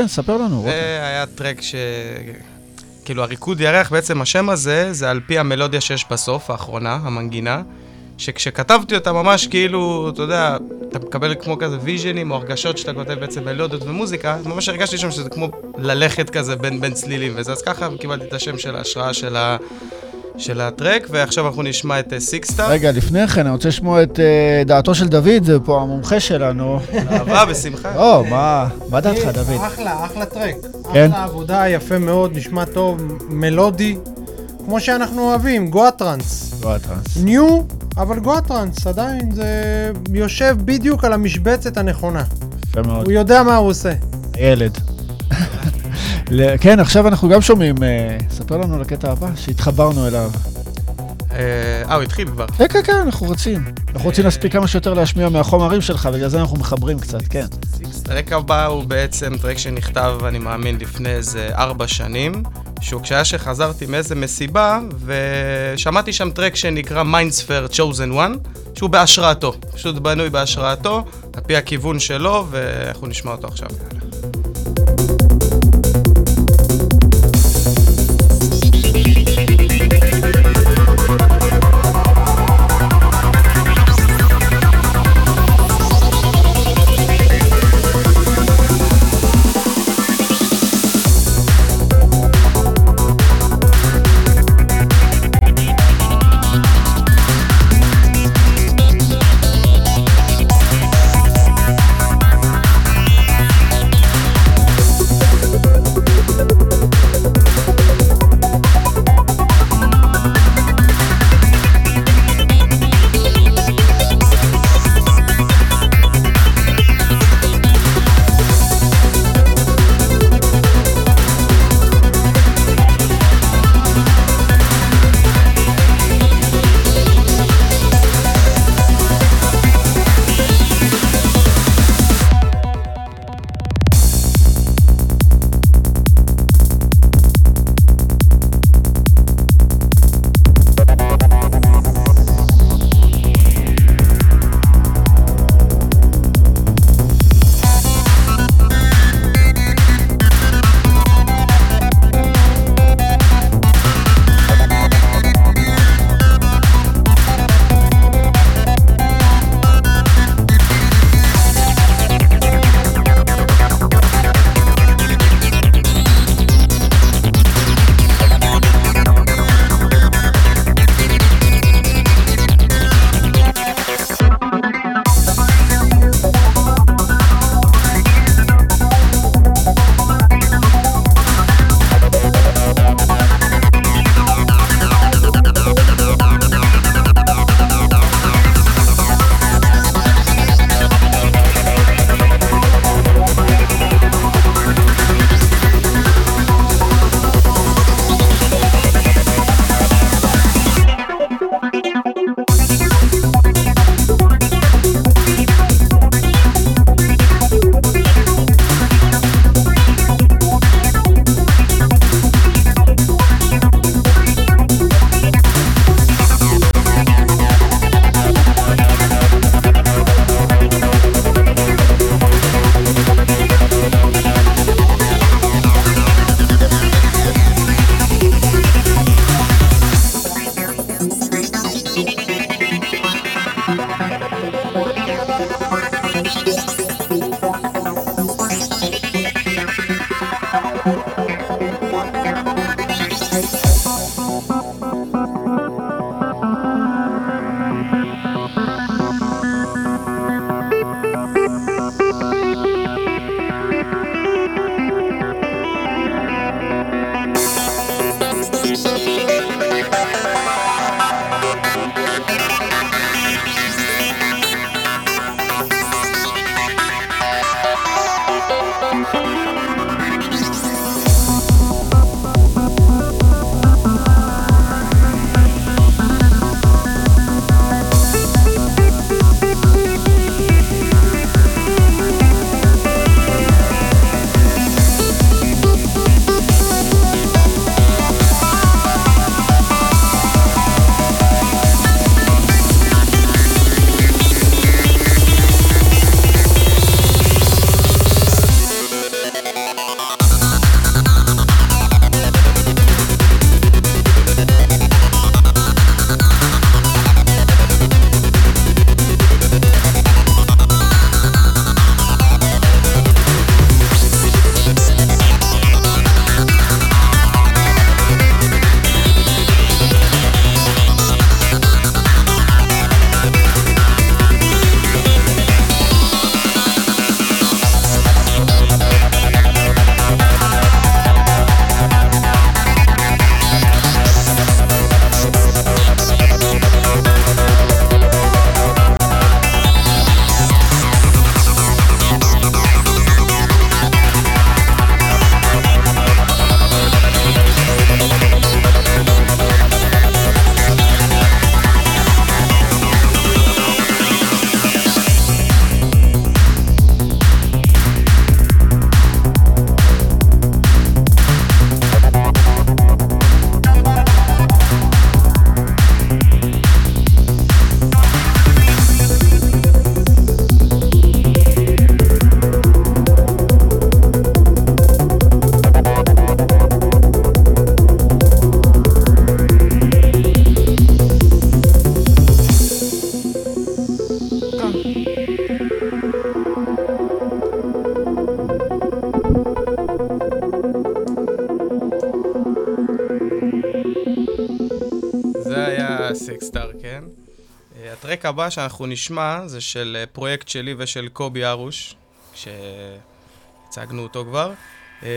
כן, 0.00 0.08
ספר 0.08 0.36
לנו. 0.36 0.62
זה 0.62 1.00
היה 1.02 1.26
טרק 1.26 1.60
ש... 1.60 1.74
כאילו, 3.04 3.22
הריקוד 3.22 3.60
ירח, 3.60 3.90
בעצם 3.90 4.22
השם 4.22 4.50
הזה, 4.50 4.92
זה 4.92 5.10
על 5.10 5.20
פי 5.26 5.38
המלודיה 5.38 5.80
שיש 5.80 6.04
בסוף, 6.10 6.50
האחרונה, 6.50 6.98
המנגינה, 7.02 7.62
שכשכתבתי 8.18 8.94
אותה 8.94 9.12
ממש 9.12 9.46
כאילו, 9.46 10.10
אתה 10.14 10.22
יודע, 10.22 10.56
אתה 10.88 10.98
מקבל 10.98 11.34
כמו 11.34 11.58
כזה 11.58 11.78
ויז'נים 11.82 12.30
או 12.30 12.36
הרגשות 12.36 12.78
שאתה 12.78 12.92
כותב 12.92 13.12
בעצם 13.12 13.44
מלודיות 13.44 13.82
ומוזיקה, 13.82 14.36
ממש 14.44 14.68
הרגשתי 14.68 14.98
שם 14.98 15.10
שזה 15.10 15.30
כמו 15.30 15.50
ללכת 15.78 16.30
כזה 16.30 16.56
בין, 16.56 16.80
בין 16.80 16.92
צלילים 16.92 17.32
וזה, 17.36 17.52
אז 17.52 17.62
ככה 17.62 17.88
קיבלתי 18.00 18.24
את 18.24 18.32
השם 18.32 18.58
של 18.58 18.76
ההשראה 18.76 19.14
של, 19.14 19.36
ה... 19.36 19.56
של 20.40 20.60
הטרק, 20.60 21.06
ועכשיו 21.10 21.46
אנחנו 21.46 21.62
נשמע 21.62 22.00
את 22.00 22.12
אה, 22.12 22.20
סיקסטאר. 22.20 22.70
רגע, 22.70 22.92
לפני 22.92 23.28
כן, 23.28 23.40
אני 23.40 23.50
רוצה 23.50 23.68
לשמוע 23.68 24.02
את 24.02 24.20
אה, 24.20 24.62
דעתו 24.66 24.94
של 24.94 25.08
דוד, 25.08 25.44
זה 25.44 25.60
פה 25.64 25.82
המומחה 25.82 26.20
שלנו. 26.20 26.80
אהבה, 27.10 27.44
בשמחה. 27.50 27.96
או, 27.96 28.24
מה 28.24 28.68
מה 28.90 29.00
דעתך, 29.00 29.24
דוד? 29.34 29.60
אחלה, 29.66 30.04
אחלה 30.04 30.26
טרק. 30.26 30.54
כן? 30.92 31.10
אחלה 31.10 31.24
עבודה, 31.24 31.68
יפה 31.68 31.98
מאוד, 31.98 32.36
נשמע 32.36 32.64
טוב, 32.64 33.00
מלודי, 33.28 33.96
כמו 34.64 34.80
שאנחנו 34.80 35.22
אוהבים, 35.22 35.70
Goa 35.70 35.90
trance. 35.90 36.60
לא 36.62 36.74
הטרנס. 36.74 37.16
new, 37.16 37.62
אבל 37.96 38.18
Goa 38.18 38.40
trance, 38.40 38.86
עדיין 38.86 39.30
זה 39.30 39.44
יושב 40.12 40.56
בדיוק 40.64 41.04
על 41.04 41.12
המשבצת 41.12 41.76
הנכונה. 41.76 42.22
יפה 42.70 42.82
מאוד. 42.82 43.04
הוא 43.04 43.12
יודע 43.12 43.42
מה 43.42 43.56
הוא 43.56 43.68
עושה. 43.68 43.92
ילד. 44.38 44.78
כן, 46.60 46.80
עכשיו 46.80 47.08
אנחנו 47.08 47.28
גם 47.28 47.40
שומעים, 47.40 47.82
אה, 47.82 48.18
ספר 48.50 48.58
לנו 48.58 48.74
על 48.74 48.82
הקטע 48.82 49.12
הבא 49.12 49.28
שהתחברנו 49.36 50.06
אליו. 50.06 50.30
אה, 51.32 51.82
אה, 51.88 51.94
הוא 51.94 52.02
התחיל 52.02 52.28
כבר. 52.28 52.46
כן, 52.46 52.66
כן, 52.68 52.82
כן, 52.82 52.96
אנחנו 53.04 53.26
רוצים. 53.26 53.64
אנחנו 53.88 54.08
רוצים 54.08 54.24
להספיק 54.24 54.52
כמה 54.52 54.68
שיותר 54.68 54.94
להשמיע 54.94 55.28
מהחומרים 55.28 55.80
שלך, 55.80 56.06
בגלל 56.06 56.28
זה 56.28 56.40
אנחנו 56.40 56.56
מחברים 56.56 56.98
קצת, 57.00 57.22
כן. 57.30 57.46
הטרק 58.00 58.32
הבא 58.32 58.66
הוא 58.66 58.84
בעצם 58.84 59.38
טרק 59.42 59.58
שנכתב, 59.58 60.18
אני 60.24 60.38
מאמין, 60.38 60.76
לפני 60.80 61.08
איזה 61.08 61.50
ארבע 61.54 61.88
שנים, 61.88 62.42
שהוא 62.80 63.02
כשהיה 63.02 63.24
שחזרתי 63.24 63.86
מאיזה 63.86 64.14
מסיבה, 64.14 64.80
ושמעתי 65.04 66.12
שם 66.12 66.30
טרק 66.30 66.56
שנקרא 66.56 67.02
Mindsphere 67.02 67.72
Chosen 67.72 68.14
One, 68.14 68.48
שהוא 68.74 68.90
בהשראתו, 68.90 69.54
פשוט 69.74 69.96
בנוי 69.96 70.30
בהשראתו, 70.30 71.04
על 71.34 71.40
פי 71.46 71.56
הכיוון 71.56 71.98
שלו, 71.98 72.46
ואנחנו 72.50 73.06
נשמע 73.06 73.32
אותו 73.32 73.46
עכשיו. 73.48 73.68
הבא 398.30 398.50
שאנחנו 398.50 398.86
נשמע 398.86 399.40
זה 399.46 399.60
של 399.60 399.96
אה, 400.00 400.06
פרויקט 400.06 400.48
שלי 400.48 400.74
ושל 400.78 401.08
קובי 401.12 401.46
ארוש, 401.46 401.94
שהצגנו 402.34 404.02
אותו 404.02 404.24
כבר. 404.24 404.52
אה, 405.02 405.08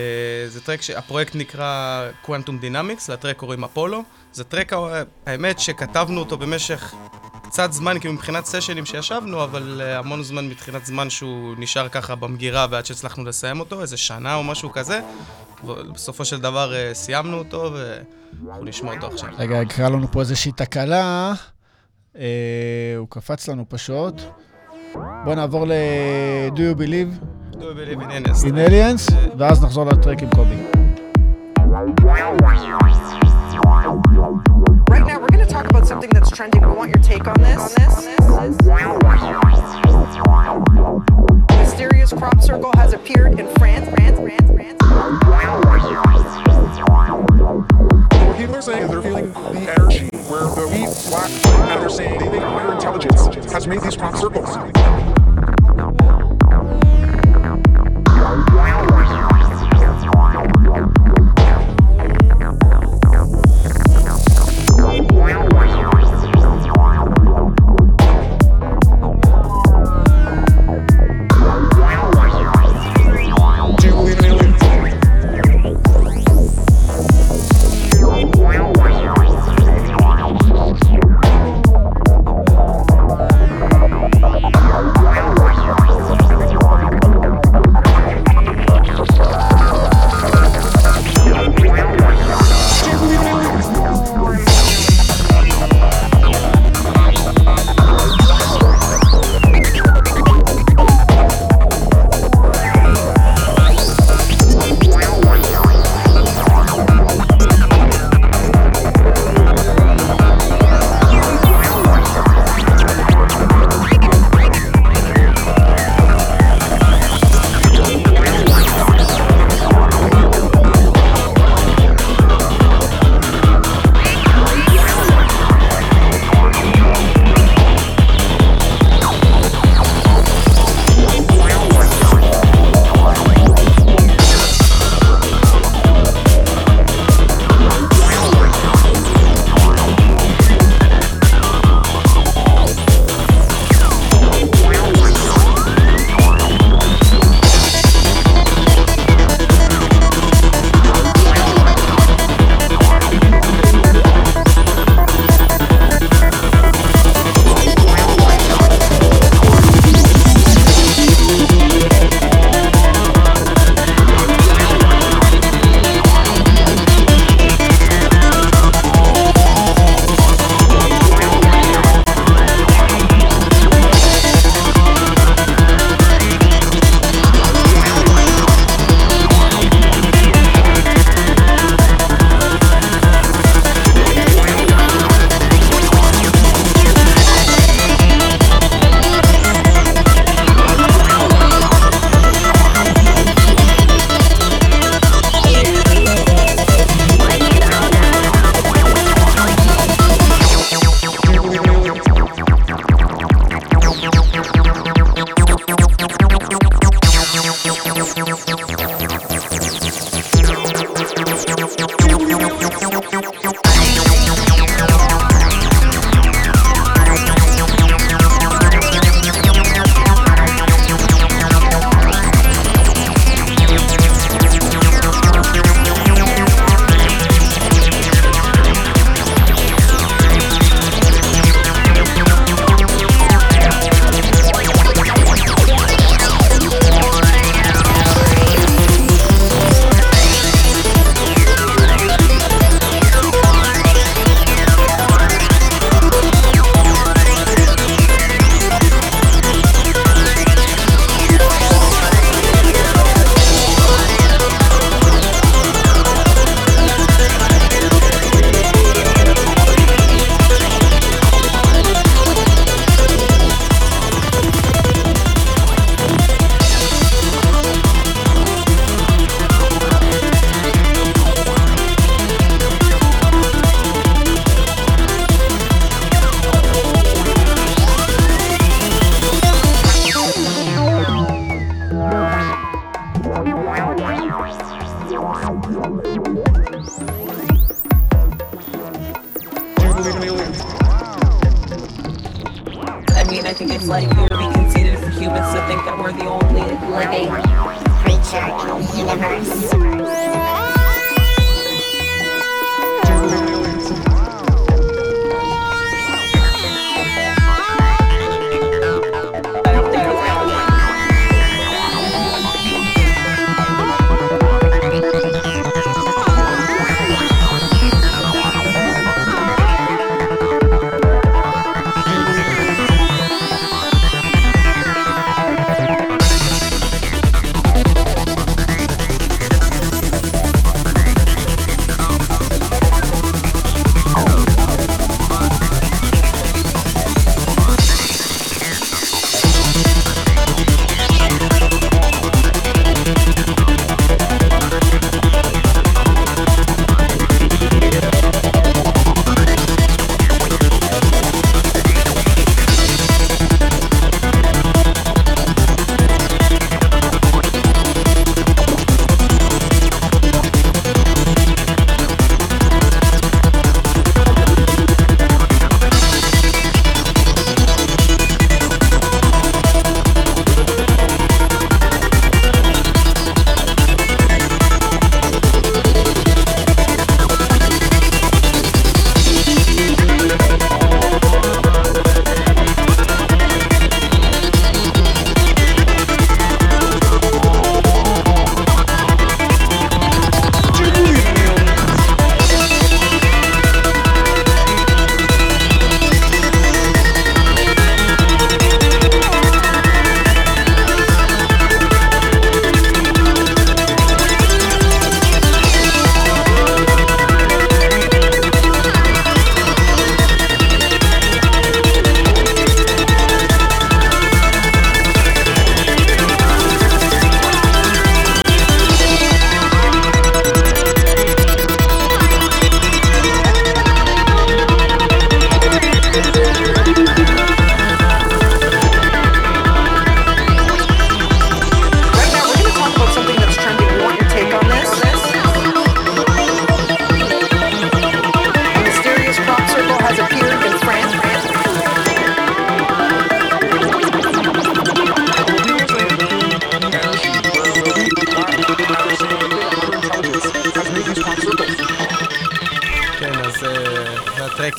זה 0.48 0.62
טרק, 0.62 0.82
ש... 0.82 0.90
הפרויקט 0.90 1.36
נקרא 1.36 2.04
Quantum 2.26 2.64
Dynamics, 2.64 3.12
לטרק 3.12 3.38
קוראים 3.38 3.64
אפולו. 3.64 4.04
זה 4.34 4.44
טרק, 4.44 4.74
ה- 4.74 5.04
האמת 5.26 5.60
שכתבנו 5.60 6.20
אותו 6.20 6.38
במשך 6.38 6.94
קצת 7.44 7.72
זמן, 7.74 8.00
כאילו 8.00 8.14
מבחינת 8.14 8.46
סשנים 8.46 8.86
שישבנו, 8.86 9.44
אבל 9.44 9.82
אה, 9.84 9.98
המון 10.00 10.24
זמן 10.24 10.48
מבחינת 10.50 10.86
זמן 10.86 11.10
שהוא 11.10 11.56
נשאר 11.58 11.90
ככה 11.90 12.16
במגירה 12.16 12.68
ועד 12.70 12.86
שהצלחנו 12.86 13.24
לסיים 13.24 13.60
אותו, 13.60 13.82
איזה 13.82 13.98
שנה 13.98 14.36
או 14.36 14.44
משהו 14.44 14.72
כזה. 14.72 15.00
ובסופו 15.66 16.26
של 16.26 16.40
דבר 16.42 16.76
אה, 16.76 16.94
סיימנו 16.94 17.38
אותו, 17.40 17.72
ואנחנו 17.74 18.66
נשמע 18.66 18.94
אותו 18.96 19.08
עכשיו. 19.08 19.30
רגע, 19.38 19.60
קרה 19.70 19.90
לנו 19.90 20.08
פה 20.12 20.20
איזושהי 20.20 20.52
תקלה. 20.52 21.34
קפץ 23.14 23.48
לנו 23.50 23.66
פשוט. 23.70 24.22
בואו 25.24 25.36
נעבור 25.36 25.66
ל-Do 25.68 26.58
you 26.58 26.80
believe 26.80 27.26
Do 27.54 27.56
you 27.56 27.60
believe 27.60 28.02
in 28.02 28.12
aliens? 28.12 28.44
in 28.44 28.56
aliens, 28.70 29.14
ואז 29.38 29.64
נחזור 29.64 29.86
לטרק 29.86 30.24
עם 30.24 30.30
קובי. 30.36 30.63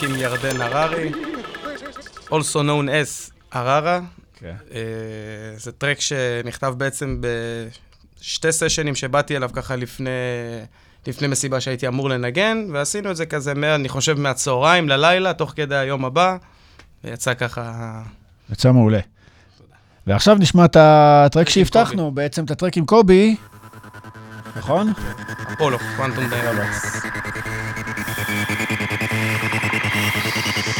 עם 0.04 0.16
ירדן 0.16 0.60
הררי, 0.60 1.12
also 2.30 2.56
known 2.56 2.88
as 2.88 3.32
הררה. 3.52 4.00
כן. 4.34 4.54
אה, 4.72 4.78
זה 5.56 5.72
טרק 5.72 6.00
שנכתב 6.00 6.74
בעצם 6.76 7.20
בשתי 7.20 8.52
סשנים 8.52 8.94
שבאתי 8.94 9.36
אליו 9.36 9.50
ככה 9.52 9.76
לפני, 9.76 10.10
לפני 11.06 11.28
מסיבה 11.28 11.60
שהייתי 11.60 11.88
אמור 11.88 12.08
לנגן, 12.08 12.66
ועשינו 12.72 13.10
את 13.10 13.16
זה 13.16 13.26
כזה, 13.26 13.54
מה, 13.54 13.74
אני 13.74 13.88
חושב, 13.88 14.20
מהצהריים 14.20 14.88
ללילה, 14.88 15.32
תוך 15.32 15.52
כדי 15.56 15.76
היום 15.76 16.04
הבא, 16.04 16.36
ויצא 17.04 17.34
ככה... 17.34 18.02
יצא 18.52 18.72
מעולה. 18.72 19.00
ועכשיו 20.06 20.36
נשמע 20.40 20.64
את 20.64 20.76
הטרק 20.80 21.48
שהבטחנו, 21.48 22.10
בעצם 22.10 22.44
את 22.44 22.50
הטרק 22.50 22.76
עם 22.76 22.86
קובי, 22.86 23.36
נכון? 24.56 24.92
אפולו, 25.52 25.78
קוונטום 25.78 26.28
דיינמיקס. 26.28 27.02
I 30.66 30.70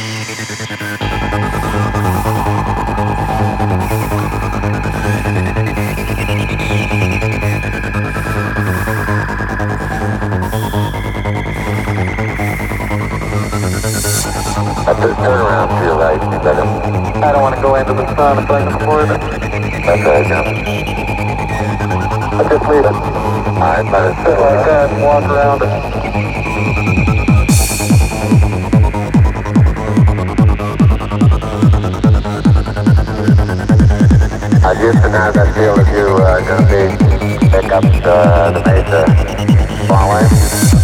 just 22.49 22.65
leave 22.65 22.85
it. 22.85 22.95
Let 23.91 24.09
it 24.09 24.15
sit 24.25 24.39
like 24.39 24.65
that 24.65 24.89
and 24.89 25.03
walk 25.03 25.25
around 25.25 25.61
it. 25.61 27.14
I 34.85 34.91
just 34.91 35.11
now 35.11 35.31
that 35.31 35.55
feel 35.55 35.75
that 35.77 35.91
you 35.91 36.05
uh, 36.21 36.41
going 36.45 36.61
to 36.61 37.39
be 37.39 37.49
pick 37.49 37.71
up 37.71 37.83
uh, 38.05 38.51
the 38.51 38.61
mesa 38.61 39.87
following. 39.87 40.74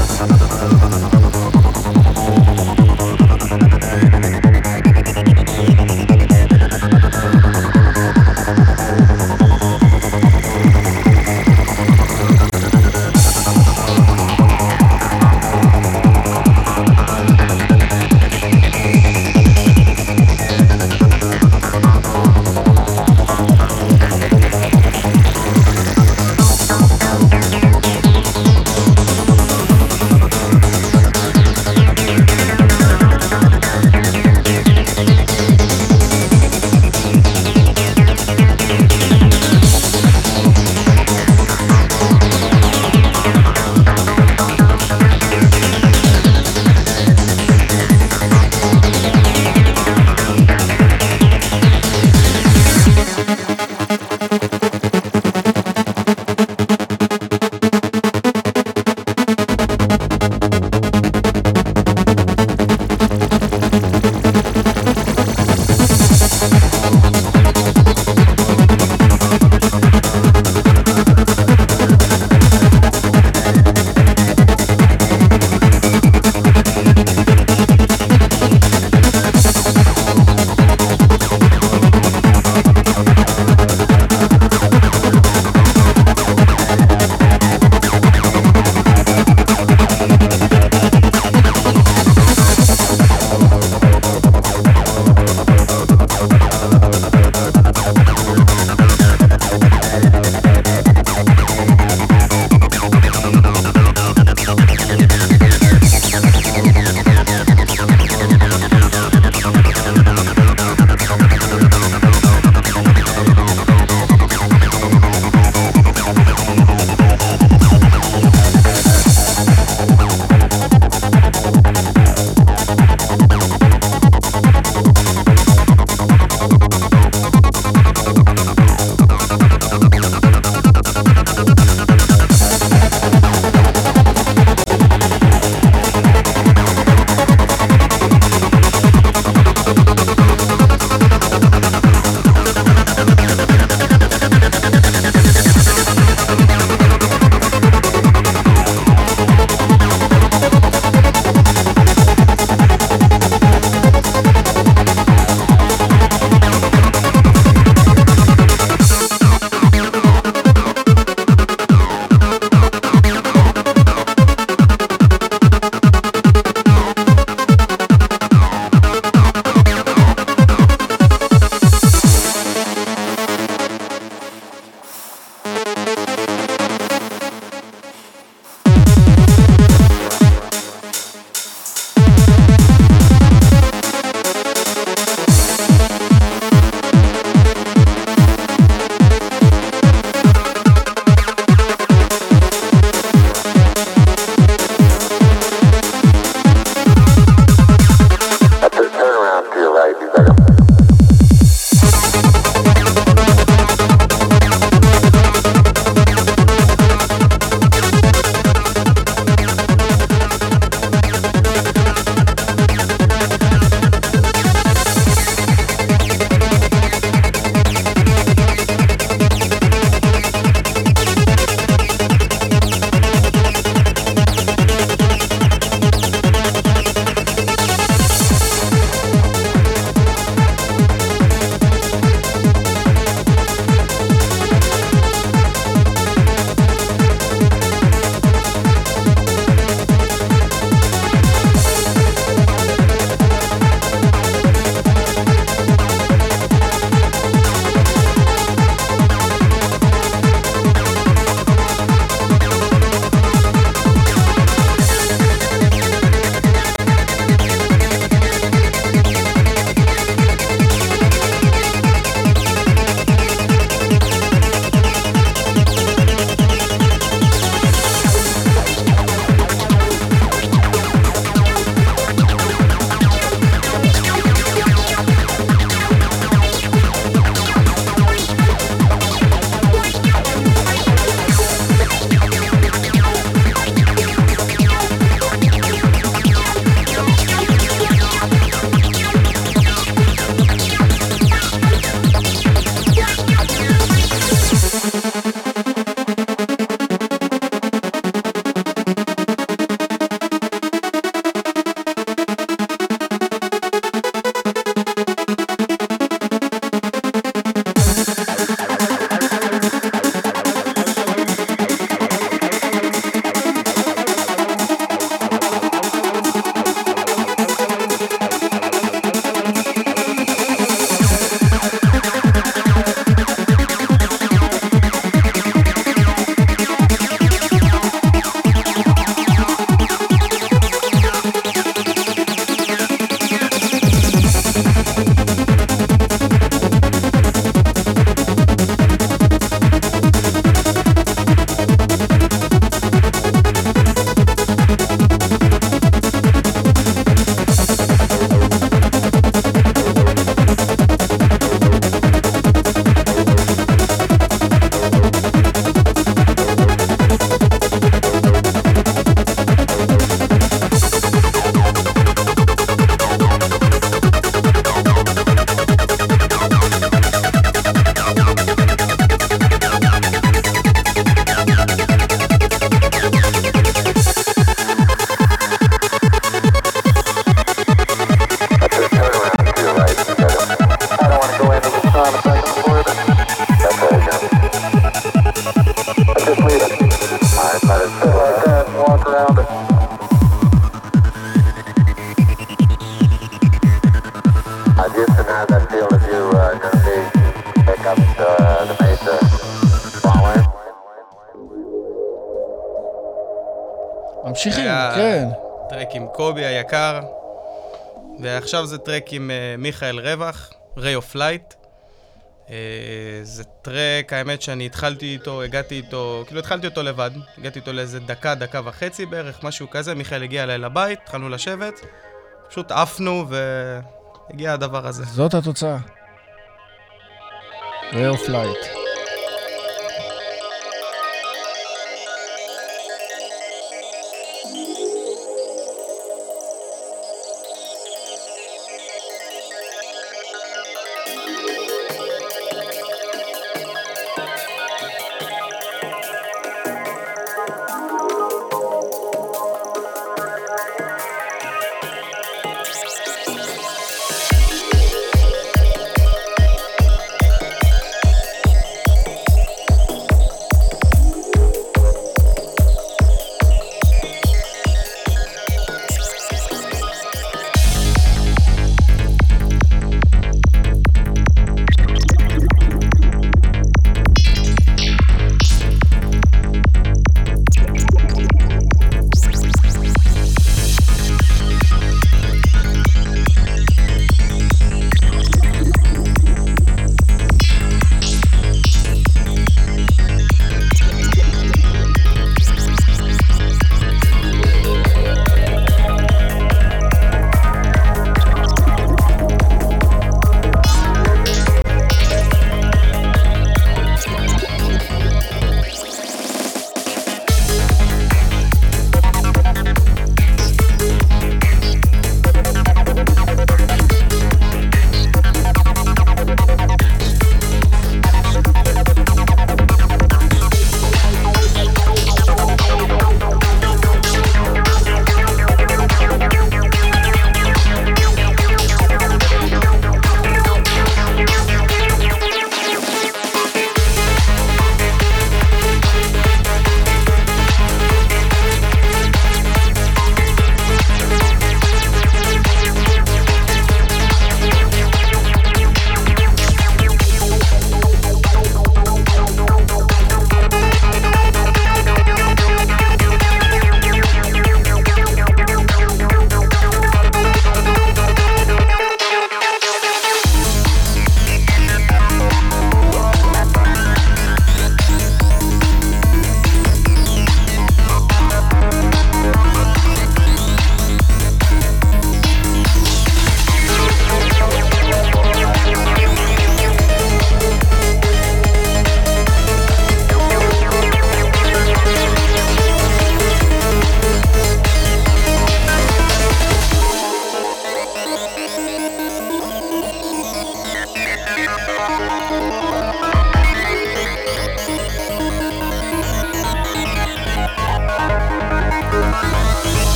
היקר, 406.62 407.00
ועכשיו 408.20 408.66
זה 408.66 408.78
טרק 408.78 409.14
עם 409.14 409.32
אה, 409.32 409.56
מיכאל 409.58 410.00
רווח, 410.00 410.50
of 410.78 411.16
light. 411.16 411.56
אה, 412.50 412.56
זה 413.24 413.44
טרק, 413.44 414.14
האמת 414.14 414.42
שאני 414.42 414.66
התחלתי 414.66 415.06
איתו, 415.06 415.42
הגעתי 415.42 415.76
איתו, 415.76 416.24
כאילו 416.28 416.40
התחלתי 416.40 416.68
אותו 416.68 416.84
לבד, 416.84 417.12
הגעתי 417.38 417.60
איתו 417.60 417.74
לאיזה 417.74 418.00
דקה, 418.00 418.36
דקה 418.36 418.62
וחצי 418.66 419.06
בערך, 419.06 419.44
משהו 419.44 419.70
כזה, 419.70 419.96
מיכאל 419.96 420.24
הגיע 420.24 420.44
אליי 420.44 420.58
לבית, 420.58 421.00
התחלנו 421.04 421.30
לשבת, 421.30 421.80
פשוט 422.50 422.72
עפנו 422.72 423.26
והגיע 423.30 424.54
הדבר 424.54 424.88
הזה. 424.88 425.06
זאת 425.06 425.34
התוצאה. 425.34 425.78
ray 427.92 428.16
of 428.16 428.30
light. 428.30 428.81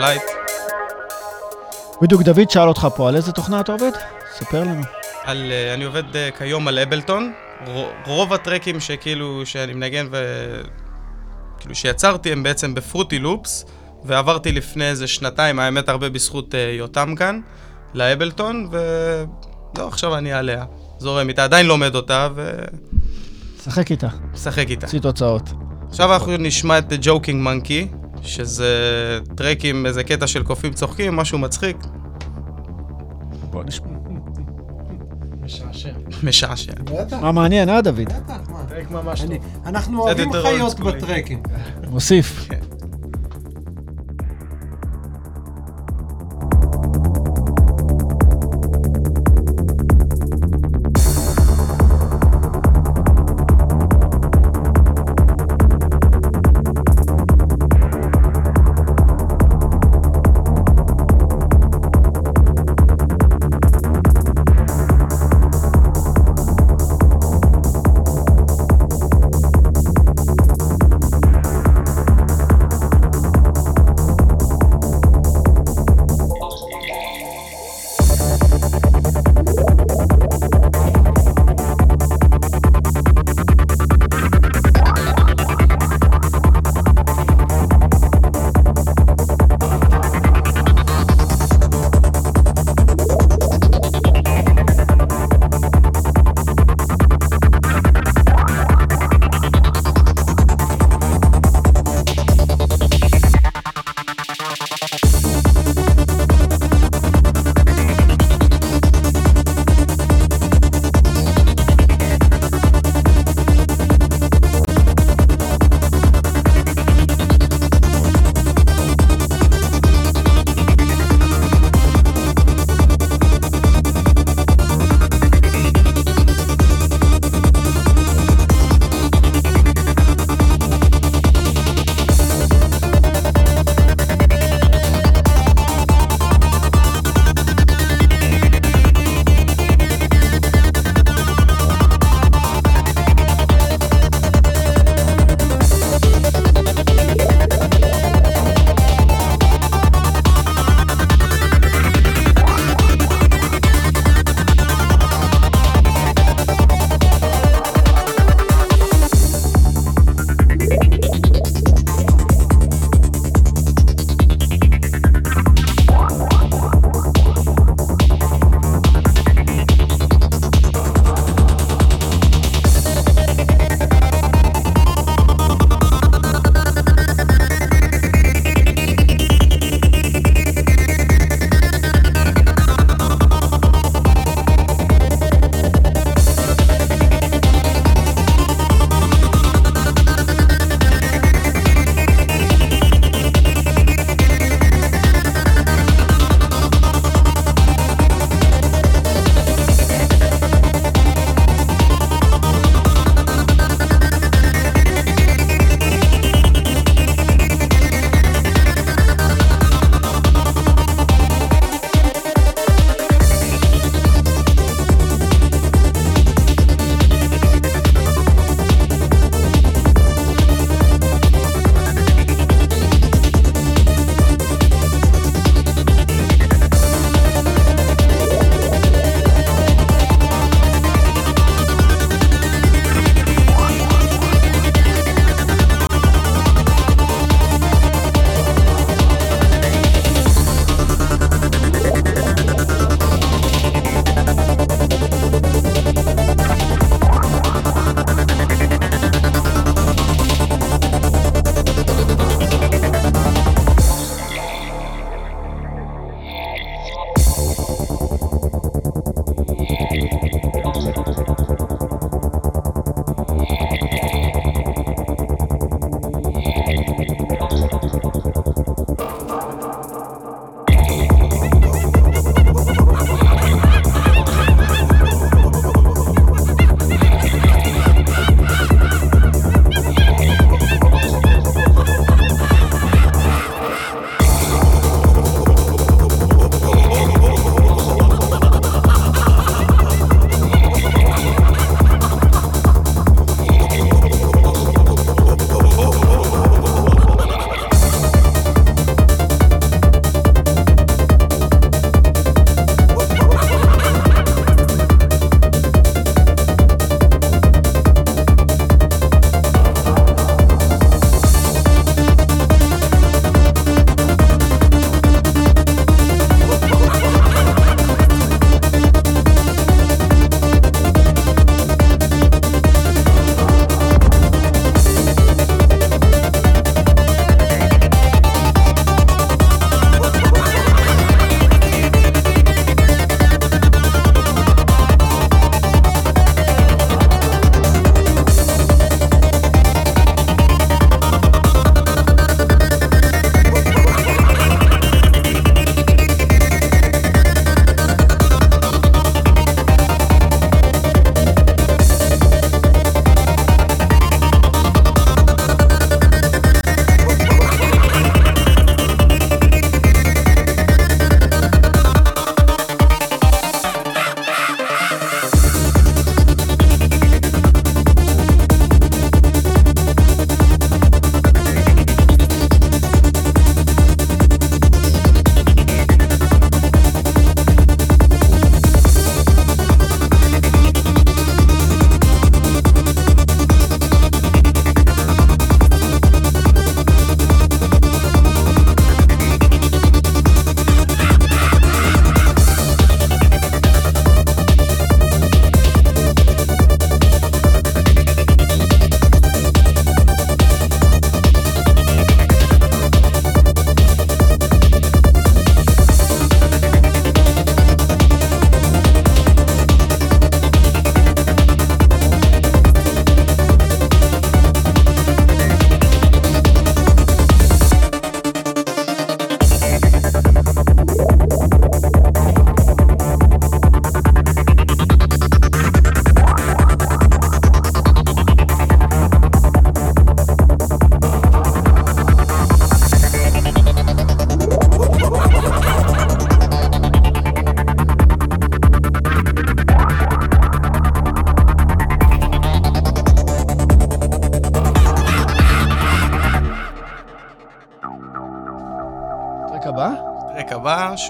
Flight. 0.00 0.22
בדיוק 2.02 2.22
דוד 2.22 2.50
שאל 2.50 2.68
אותך 2.68 2.88
פה, 2.96 3.08
על 3.08 3.16
איזה 3.16 3.32
תוכנה 3.32 3.60
אתה 3.60 3.72
עובד? 3.72 3.90
ספר 4.38 4.60
לנו. 4.60 4.82
על, 5.24 5.52
אה, 5.52 5.74
אני 5.74 5.84
עובד 5.84 6.16
אה, 6.16 6.28
כיום 6.38 6.68
על 6.68 6.78
Ableton. 6.78 7.32
רוב 8.06 8.32
הטרקים 8.32 8.80
שכאילו, 8.80 9.46
שאני 9.46 9.72
מנגן 9.72 10.06
ו... 10.10 10.16
כאילו 11.58 11.74
שיצרתי 11.74 12.32
הם 12.32 12.42
בעצם 12.42 12.74
ב 12.74 12.80
Fruity 12.80 13.18
Loops, 13.18 13.64
ועברתי 14.04 14.52
לפני 14.52 14.88
איזה 14.88 15.06
שנתיים, 15.06 15.58
האמת 15.58 15.88
הרבה 15.88 16.08
בזכות 16.08 16.54
אה, 16.54 16.60
יותם 16.78 17.14
כאן, 17.14 17.40
ל 17.94 18.02
Ableton, 18.02 18.68
וזהו, 18.70 19.88
עכשיו 19.88 20.16
אני 20.16 20.32
עליה. 20.32 20.64
זורם 20.98 21.28
איתה, 21.28 21.44
עדיין 21.44 21.66
לומד 21.66 21.94
אותה, 21.94 22.28
שחק 23.64 23.90
איתה. 23.90 24.08
ומשחק 24.30 24.70
איתה. 24.70 24.86
עושה 24.86 25.00
תוצאות. 25.00 25.50
עכשיו 25.88 26.12
אנחנו 26.14 26.36
נשמע 26.36 26.78
את 26.78 26.92
Joking 27.00 27.42
Monkey, 27.42 27.88
שזה 28.22 28.68
טרק 29.34 29.64
עם 29.64 29.86
איזה 29.86 30.04
קטע 30.04 30.26
של 30.26 30.42
קופים 30.42 30.72
צוחקים, 30.72 31.16
משהו 31.16 31.38
מצחיק. 31.38 31.76
בוא 33.50 33.64
נשמע. 33.64 33.86
משעשע. 35.42 35.90
משעשע. 36.22 36.72
מה 37.20 37.32
מעניין, 37.32 37.68
אה, 37.68 37.82
דוד? 37.82 38.08
טרק 38.68 38.90
ממש 38.90 39.20
טוב. 39.20 39.32
אנחנו 39.66 40.02
אוהבים 40.02 40.32
חיות. 40.32 40.80
בטרקים. 40.80 41.42
מוסיף. 41.88 42.48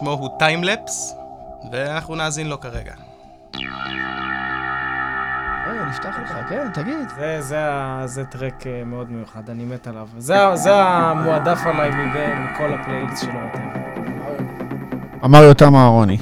שמו 0.01 0.11
הוא 0.11 0.29
טיימלפס, 0.39 1.17
ואנחנו 1.73 2.15
נאזין 2.15 2.49
לו 2.49 2.61
כרגע. 2.61 2.93
רגע, 5.67 5.85
נפתח 5.89 6.17
לך, 6.23 6.33
כן, 6.49 6.69
תגיד. 6.75 7.09
זה, 7.17 7.37
זה, 7.41 7.63
זה 8.05 8.25
טרק 8.25 8.67
אה, 8.67 8.83
מאוד 8.85 9.11
מיוחד, 9.11 9.51
אני 9.51 9.65
מת 9.65 9.87
עליו. 9.87 10.09
זה, 10.19 10.37
זה 10.55 10.75
המועדף 10.75 11.59
עליי 11.67 11.91
מבין 11.91 12.47
כל 12.57 12.75
הפלייליסט 12.75 13.23
שלו. 13.23 13.33
יותר. 13.33 13.59
אמר 15.25 15.43
יותם 15.43 15.77
אהרוני. 15.77 16.19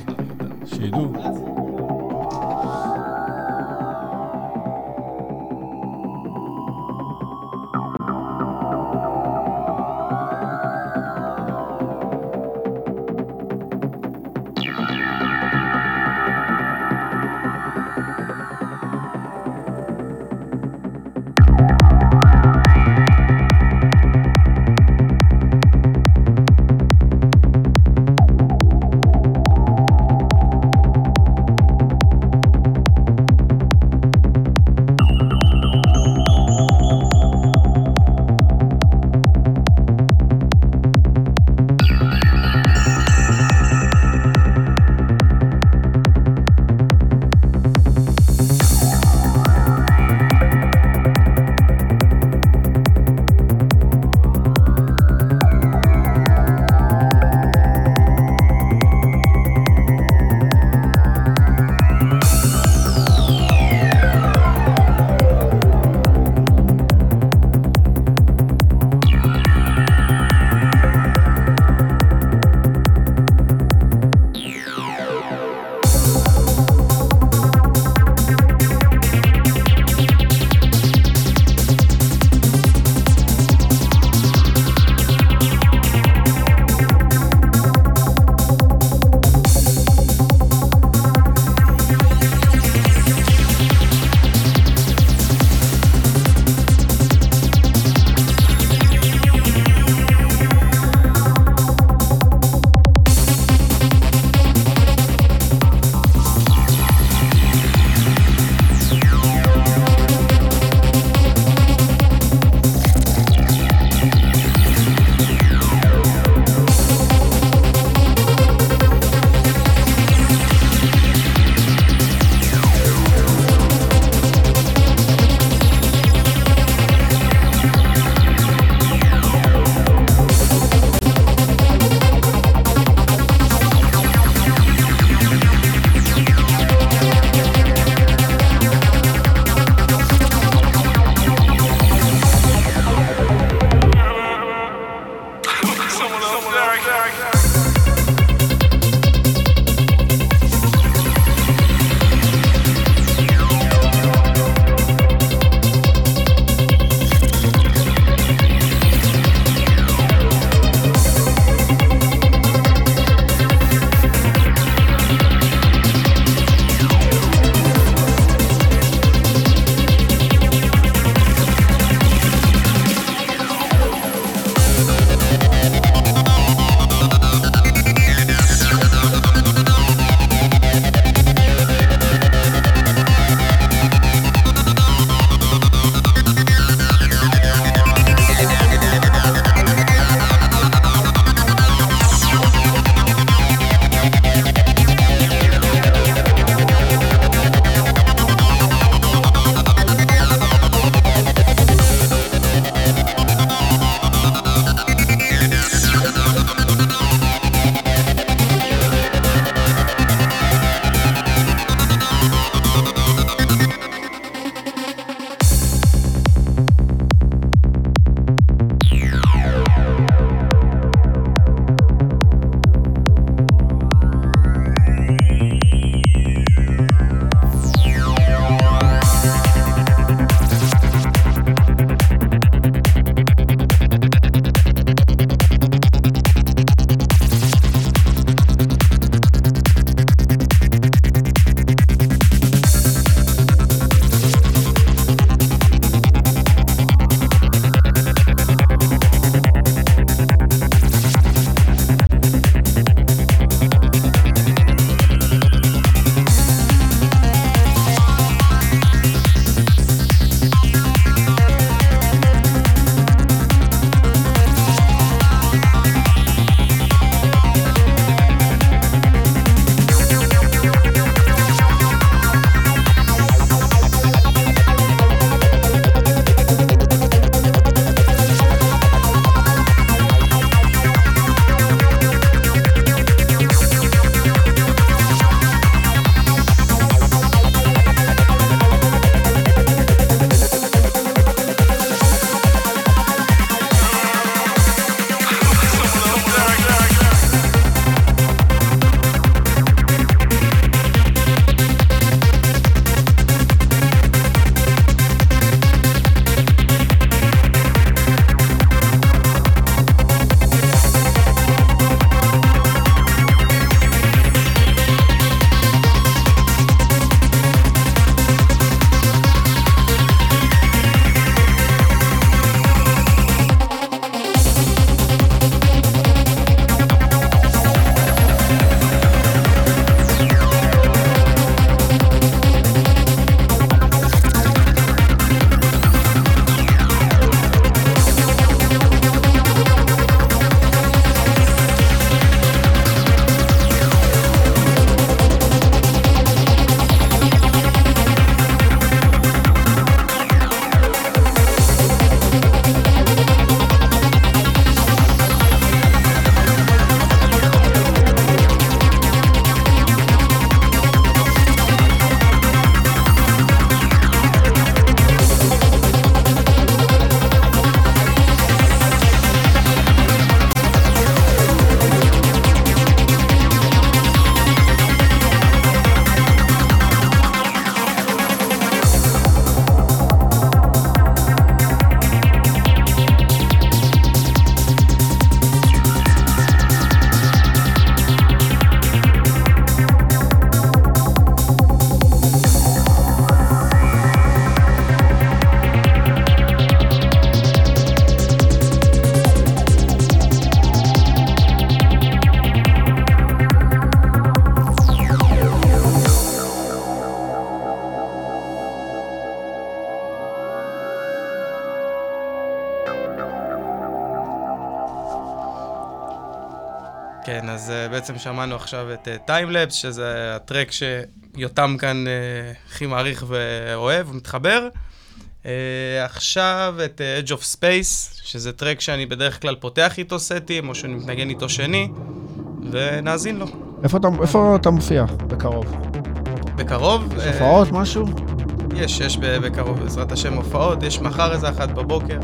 אז 417.68 417.72
uh, 417.72 417.92
בעצם 417.92 418.18
שמענו 418.18 418.54
עכשיו 418.54 418.92
את 418.92 419.08
טיימלפס, 419.26 419.74
uh, 419.74 419.78
שזה 419.78 420.36
הטרק 420.36 420.70
שיותם 420.72 421.76
כאן 421.78 422.04
uh, 422.06 422.70
הכי 422.70 422.86
מעריך 422.86 423.24
ואוהב 423.28 424.10
ומתחבר. 424.10 424.68
Uh, 425.42 425.46
עכשיו 426.04 426.74
את 426.84 427.00
uh, 427.00 427.26
Edge 427.26 427.30
of 427.30 427.56
Space, 427.56 428.20
שזה 428.22 428.52
טרק 428.52 428.80
שאני 428.80 429.06
בדרך 429.06 429.42
כלל 429.42 429.54
פותח 429.54 429.98
איתו 429.98 430.18
סטים, 430.18 430.68
או 430.68 430.74
שאני 430.74 430.94
מתנגן 430.94 431.28
איתו 431.28 431.48
שני, 431.48 431.88
ונאזין 432.70 433.36
לו. 433.36 433.46
איפה 433.82 433.98
אתה, 433.98 434.08
איפה 434.22 434.56
אתה 434.60 434.70
מופיע? 434.70 435.04
בקרוב. 435.04 435.76
בקרוב? 436.56 437.14
יש 437.18 437.24
הופעות, 437.24 437.72
משהו? 437.72 438.06
יש, 438.76 439.00
יש 439.00 439.16
בקרוב, 439.16 439.80
בעזרת 439.80 440.12
השם, 440.12 440.34
הופעות. 440.34 440.82
יש 440.82 441.00
מחר 441.00 441.32
איזה 441.32 441.48
אחת 441.48 441.68
בבוקר. 441.68 442.18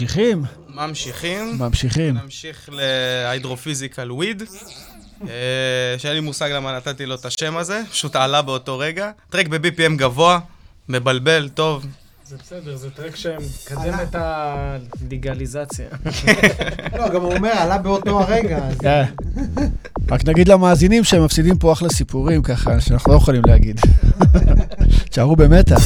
ממשיכים. 0.00 0.42
ממשיכים. 0.68 1.58
ממשיכים. 1.58 2.14
נמשיך 2.14 2.68
להידרופיזיקל 2.72 4.12
וויד. 4.12 4.42
אה, 5.28 5.94
שאין 5.98 6.14
לי 6.14 6.20
מושג 6.20 6.50
למה 6.52 6.76
נתתי 6.76 7.06
לו 7.06 7.14
את 7.14 7.24
השם 7.24 7.56
הזה, 7.56 7.82
פשוט 7.90 8.16
עלה 8.16 8.42
באותו 8.42 8.78
רגע. 8.78 9.10
טרק 9.30 9.48
ב-BPM 9.48 9.96
גבוה, 9.96 10.38
מבלבל, 10.88 11.48
טוב. 11.54 11.86
זה 12.26 12.36
בסדר, 12.36 12.76
זה 12.76 12.90
טרק 12.90 13.16
שמקדם 13.16 13.94
את 14.02 14.16
הליגליזציה. 14.18 15.86
לא, 16.98 17.08
גם 17.08 17.22
הוא 17.22 17.34
אומר, 17.34 17.50
עלה 17.50 17.78
באותו 17.78 18.20
הרגע. 18.20 18.60
כן. 18.78 19.04
רק 20.10 20.24
נגיד 20.28 20.48
למאזינים 20.48 21.04
שהם 21.04 21.24
מפסידים 21.24 21.58
פה 21.58 21.72
אחלה 21.72 21.88
סיפורים 21.88 22.42
ככה, 22.42 22.80
שאנחנו 22.80 23.12
לא 23.12 23.16
יכולים 23.16 23.42
להגיד. 23.46 23.80
תשארו 25.10 25.36
במתח. 25.36 25.82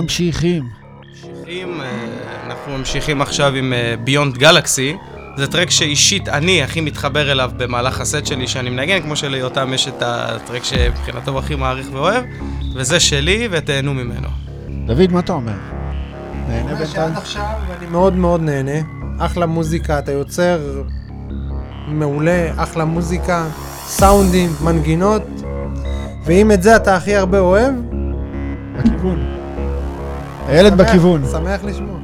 ממשיכים. 0.00 0.68
ממשיכים, 1.30 1.80
אה, 1.80 1.86
אנחנו 2.46 2.78
ממשיכים 2.78 3.22
עכשיו 3.22 3.54
עם 3.54 3.72
ביונד 4.04 4.38
גלקסי. 4.38 4.96
זה 5.36 5.46
טרק 5.46 5.70
שאישית 5.70 6.28
אני 6.28 6.62
הכי 6.62 6.80
מתחבר 6.80 7.32
אליו 7.32 7.50
במהלך 7.56 8.00
הסט 8.00 8.26
שלי 8.26 8.48
שאני 8.48 8.70
מנגן, 8.70 9.02
כמו 9.02 9.16
שליותם 9.16 9.72
יש 9.74 9.88
את 9.88 10.02
הטרק 10.02 10.64
שמבחינתו 10.64 11.30
הוא 11.30 11.38
הכי 11.38 11.54
מעריך 11.54 11.86
ואוהב, 11.92 12.24
וזה 12.74 13.00
שלי 13.00 13.48
ותהנו 13.50 13.94
ממנו. 13.94 14.28
דוד, 14.86 15.12
מה 15.12 15.20
אתה 15.20 15.32
אומר? 15.32 15.52
נהנה 16.48 16.72
מה 16.72 16.74
בינתיים? 16.74 16.86
שעד 16.86 17.16
עכשיו 17.16 17.44
אני 17.78 17.86
מאוד 17.86 18.16
מאוד 18.16 18.42
נהנה. 18.42 18.80
אחלה 19.18 19.46
מוזיקה, 19.46 19.98
אתה 19.98 20.12
יוצר 20.12 20.82
מעולה, 21.86 22.52
אחלה 22.56 22.84
מוזיקה, 22.84 23.46
סאונדים, 23.86 24.50
מנגינות, 24.60 25.22
ואם 26.24 26.52
את 26.52 26.62
זה 26.62 26.76
אתה 26.76 26.96
הכי 26.96 27.16
הרבה 27.16 27.38
אוהב, 27.38 27.74
בכיוון. 28.76 29.33
הילד 30.48 30.76
בכיוון. 30.76 31.22
שמח 31.32 31.64
לשמוע. 31.64 32.03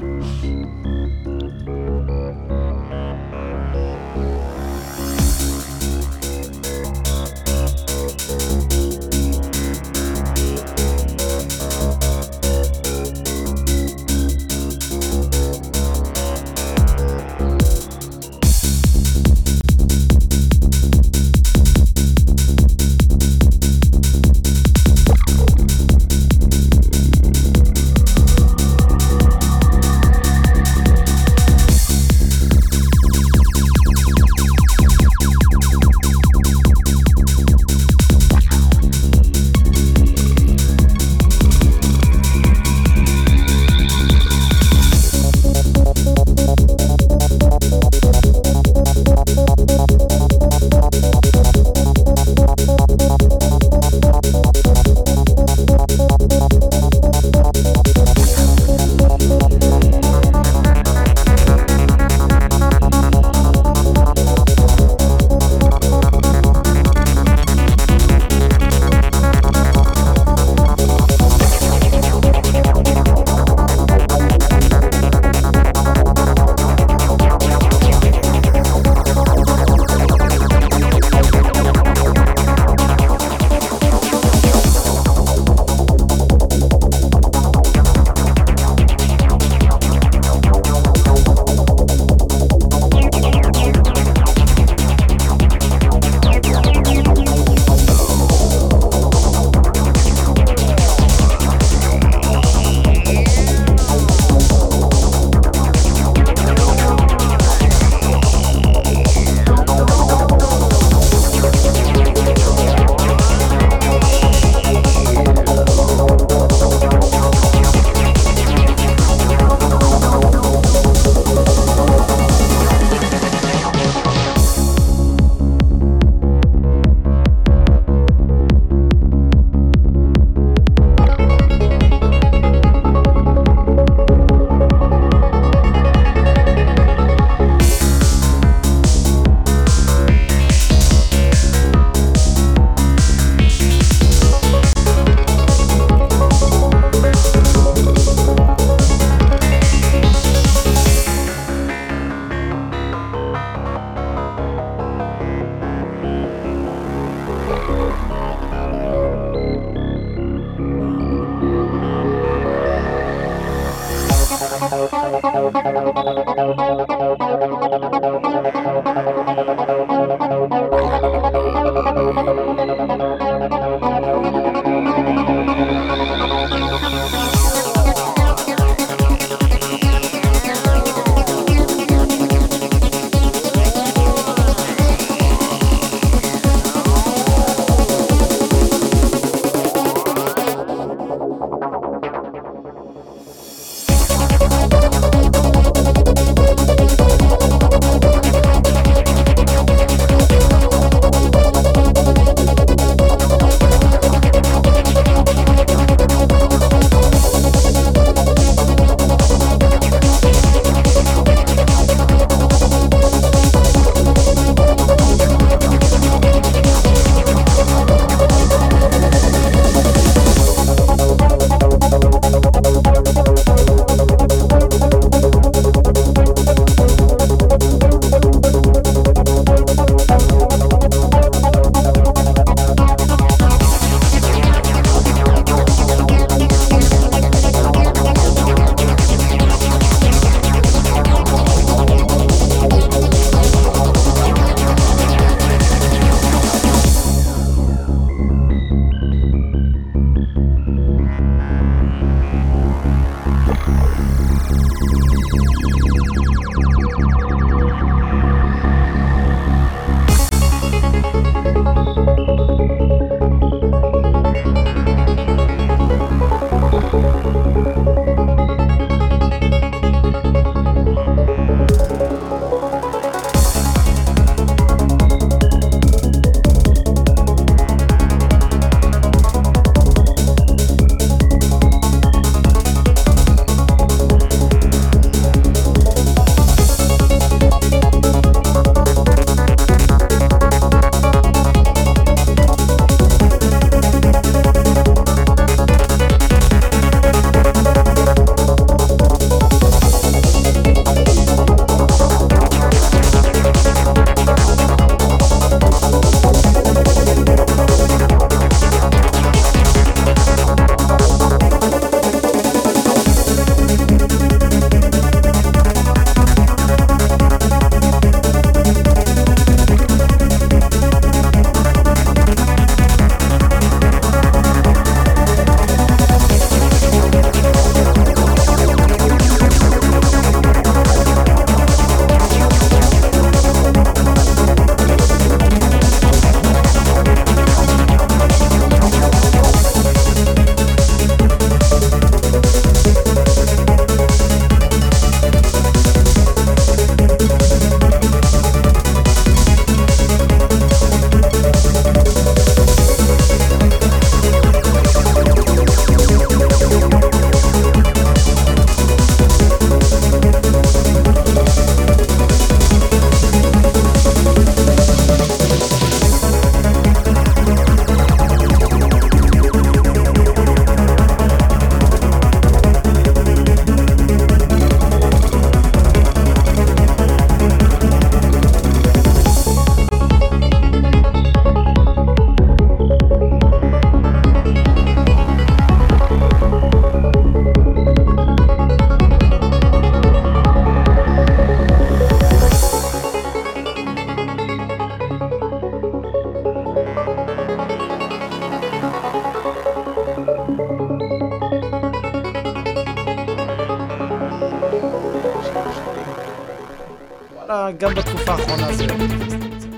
גם 407.79 407.95
בתקופה 407.95 408.33
האחרונה 408.33 408.73
זה... 408.73 408.87
לא 408.87 408.95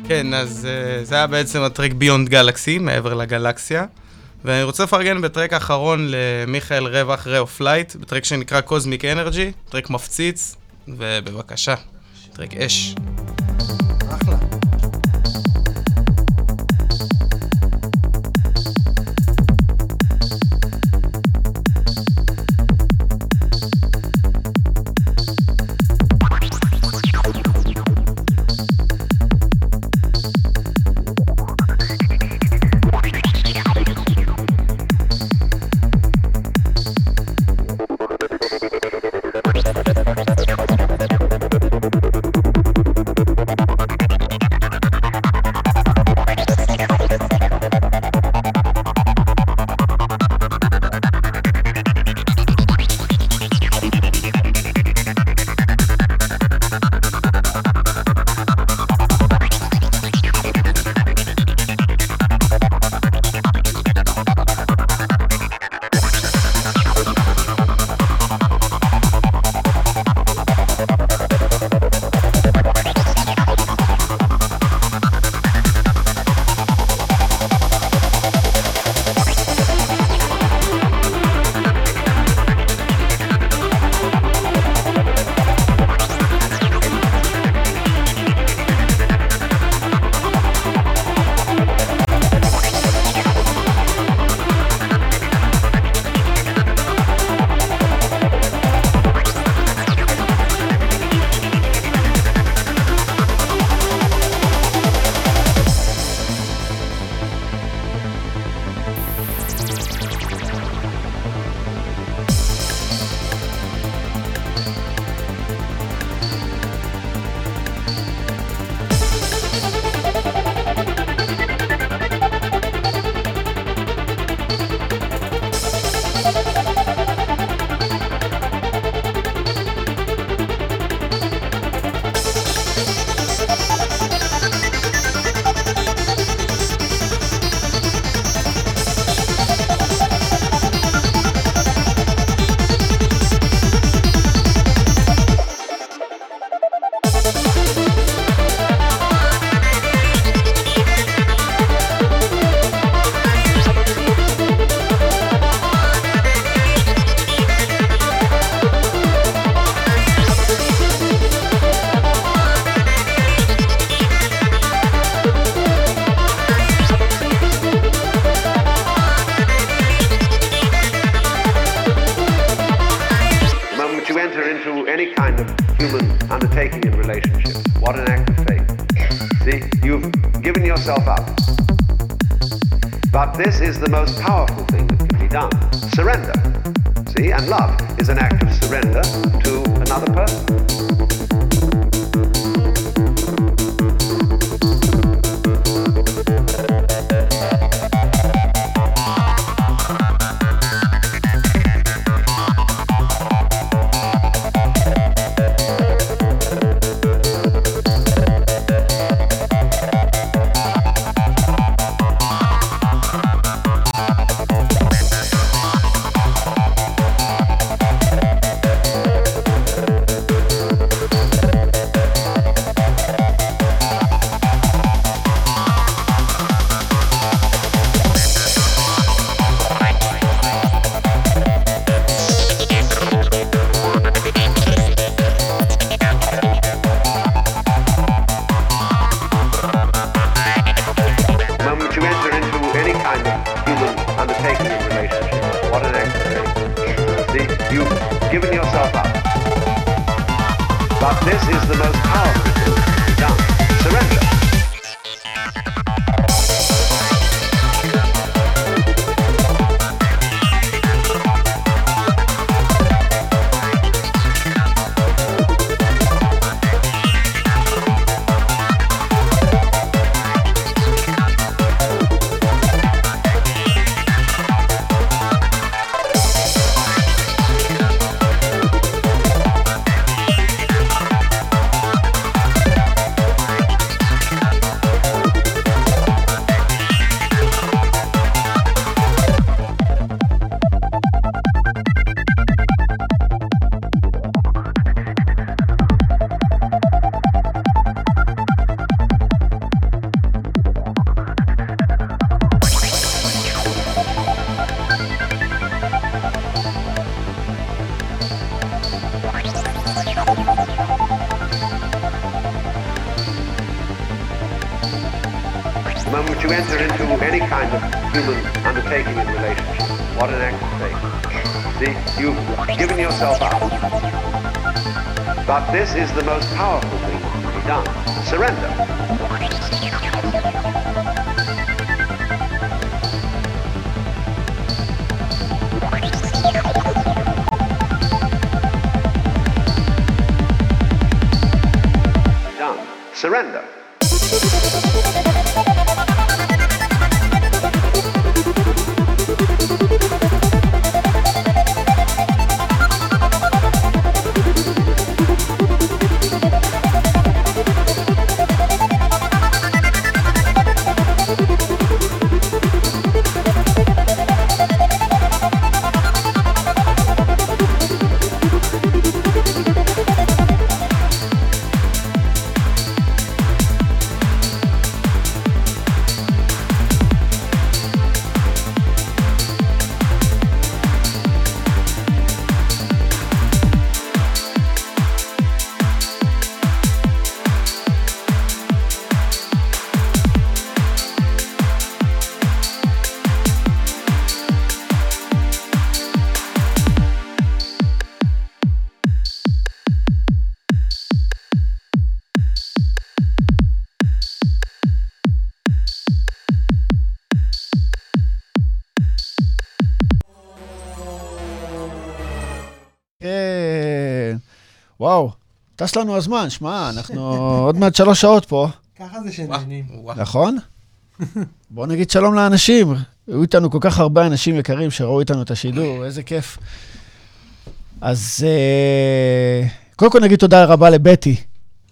כן, 0.09 0.35
אז 0.35 0.69
אה, 0.71 1.05
זה 1.05 1.15
היה 1.15 1.27
בעצם 1.27 1.63
הטרק 1.63 1.93
Beyond 1.93 2.29
Galaxy, 2.29 2.79
מעבר 2.79 3.15
לגלקסיה. 3.15 3.85
ואני 4.45 4.63
רוצה 4.63 4.83
לפרגן 4.85 5.21
בטרק 5.21 5.53
האחרון 5.53 6.09
למיכאל 6.11 6.87
רווח 6.87 7.27
Ray 7.27 7.47
Flight, 7.47 7.97
בטרק 7.97 8.25
שנקרא 8.25 8.61
Cosmic 8.61 9.05
Energy, 9.05 9.53
טרק 9.69 9.91
מפציץ, 9.91 10.57
ובבקשה, 10.89 11.75
טרק 12.33 12.55
אש. 12.55 12.95
This 183.45 183.61
is 183.61 183.81
the 183.81 183.89
most 183.89 184.21
powerful. 184.21 184.52
וואו, 415.03 415.31
טס 415.77 415.97
לנו 415.97 416.17
הזמן, 416.17 416.51
שמע, 416.51 416.91
אנחנו 416.91 417.37
עוד 417.65 417.79
מעט 417.79 417.95
שלוש 417.95 418.21
שעות 418.21 418.45
פה, 418.45 418.69
ככה 418.99 419.21
זה 419.23 419.33
שנהנים. 419.33 419.85
נכון? 420.17 420.59
בואו 421.71 421.87
נגיד 421.87 422.11
שלום 422.11 422.35
לאנשים. 422.35 422.95
היו 423.29 423.43
איתנו 423.43 423.71
כל 423.71 423.79
כך 423.81 423.99
הרבה 423.99 424.27
אנשים 424.27 424.57
יקרים 424.57 424.91
שראו 424.91 425.21
איתנו 425.21 425.43
את 425.43 425.51
השידור, 425.51 426.05
איזה 426.05 426.23
כיף. 426.23 426.59
אז 428.01 428.45
אה, 428.47 429.69
קודם 429.97 430.13
כל 430.13 430.21
נגיד 430.21 430.39
תודה 430.39 430.65
רבה 430.65 430.91
לבטי. 430.91 431.37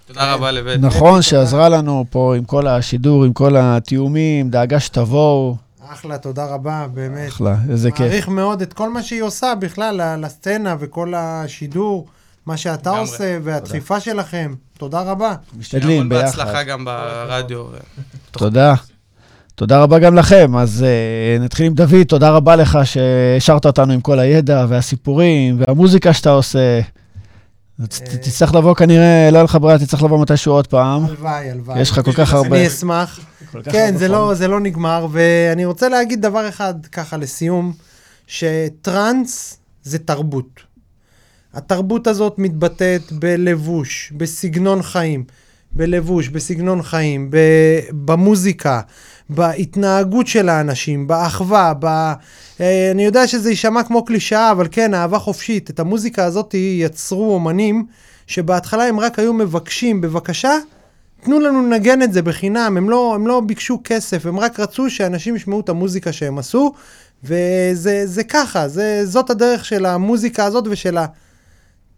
תודה 0.06 0.34
רבה 0.34 0.50
לבית. 0.50 0.80
נכון, 0.80 1.22
שעזרה 1.22 1.68
לנו 1.68 2.04
פה 2.10 2.34
עם 2.36 2.44
כל 2.44 2.66
השידור, 2.66 3.24
עם 3.24 3.32
כל 3.32 3.56
התיאומים, 3.58 4.50
דאגה 4.50 4.80
שתבואו. 4.80 5.56
אחלה, 5.88 6.18
תודה 6.18 6.46
רבה, 6.46 6.86
באמת. 6.94 7.28
אחלה, 7.28 7.56
איזה 7.70 7.90
כיף. 7.90 8.00
מעריך 8.00 8.28
מאוד 8.28 8.62
את 8.62 8.72
כל 8.72 8.88
מה 8.88 9.02
שהיא 9.02 9.22
עושה 9.22 9.54
בכלל, 9.54 10.16
לסצנה 10.18 10.76
וכל 10.80 11.14
השידור, 11.16 12.06
מה 12.46 12.56
שאתה 12.56 12.90
לגמרי. 12.90 13.00
עושה 13.10 13.38
והדחיפה 13.44 14.00
שלכם. 14.00 14.54
תודה 14.78 15.00
רבה. 15.00 15.34
משתדלים 15.58 16.08
ביחד. 16.08 16.24
בהצלחה 16.24 16.62
גם 16.62 16.84
ברדיו. 16.84 17.64
תודה. 18.30 18.74
תודה 19.54 19.82
רבה 19.82 19.98
גם 19.98 20.14
לכם. 20.14 20.56
אז 20.56 20.84
uh, 21.38 21.42
נתחיל 21.42 21.66
עם 21.66 21.74
דוד, 21.74 22.02
תודה 22.08 22.30
רבה 22.30 22.56
לך 22.56 22.78
שהשארת 22.84 23.66
אותנו 23.66 23.92
עם 23.92 24.00
כל 24.00 24.18
הידע 24.18 24.66
והסיפורים 24.68 25.60
והמוזיקה 25.60 26.12
שאתה 26.12 26.30
עושה. 26.30 26.80
ת- 27.88 28.02
תצטרך 28.02 28.54
לבוא 28.54 28.74
כנראה, 28.74 29.28
לא 29.32 29.36
יהיה 29.36 29.44
לך 29.44 29.58
ברירה, 29.60 29.78
תצטרך 29.78 30.02
לבוא 30.02 30.22
מתישהו 30.22 30.52
עוד 30.52 30.66
פעם. 30.66 31.04
הלוואי, 31.06 31.50
הלוואי. 31.50 31.80
יש 31.80 31.90
לך 31.90 32.00
כל 32.04 32.12
כך 32.12 32.32
הרבה. 32.34 32.56
אני 32.56 32.66
אשמח. 32.66 33.20
כן. 33.64 33.94
לא, 34.08 34.34
זה 34.34 34.48
לא 34.48 34.60
נגמר, 34.60 35.06
ואני 35.10 35.64
רוצה 35.64 35.88
להגיד 35.88 36.22
דבר 36.22 36.48
אחד 36.48 36.74
ככה 36.92 37.16
לסיום, 37.16 37.72
שטראנס 38.26 39.56
זה 39.82 39.98
תרבות. 39.98 40.60
התרבות 41.54 42.06
הזאת 42.06 42.34
מתבטאת 42.38 43.12
בלבוש, 43.12 44.12
בסגנון 44.16 44.82
חיים, 44.82 45.24
בלבוש, 45.72 46.28
בסגנון 46.28 46.82
חיים, 46.82 47.30
במוזיקה, 47.92 48.80
בהתנהגות 49.30 50.26
של 50.26 50.48
האנשים, 50.48 51.06
באחווה, 51.06 51.72
ב... 51.78 51.86
אה, 52.60 52.90
אני 52.90 53.04
יודע 53.04 53.26
שזה 53.26 53.50
יישמע 53.50 53.82
כמו 53.82 54.04
קלישאה, 54.04 54.50
אבל 54.50 54.68
כן, 54.70 54.94
אהבה 54.94 55.18
חופשית. 55.18 55.70
את 55.70 55.80
המוזיקה 55.80 56.24
הזאת 56.24 56.54
יצרו 56.54 57.34
אומנים 57.34 57.86
שבהתחלה 58.26 58.84
הם 58.84 59.00
רק 59.00 59.18
היו 59.18 59.32
מבקשים, 59.32 60.00
בבקשה, 60.00 60.58
תנו 61.22 61.40
לנו 61.40 61.62
לנגן 61.62 62.02
את 62.02 62.12
זה 62.12 62.22
בחינם, 62.22 62.76
הם 62.76 62.90
לא, 62.90 63.14
הם 63.14 63.26
לא 63.26 63.40
ביקשו 63.46 63.80
כסף, 63.84 64.26
הם 64.26 64.38
רק 64.38 64.60
רצו 64.60 64.90
שאנשים 64.90 65.36
ישמעו 65.36 65.60
את 65.60 65.68
המוזיקה 65.68 66.12
שהם 66.12 66.38
עשו, 66.38 66.72
וזה 67.24 68.06
זה 68.06 68.24
ככה, 68.24 68.68
זה, 68.68 69.06
זאת 69.06 69.30
הדרך 69.30 69.64
של 69.64 69.86
המוזיקה 69.86 70.44
הזאת 70.44 70.64
ושל 70.70 70.98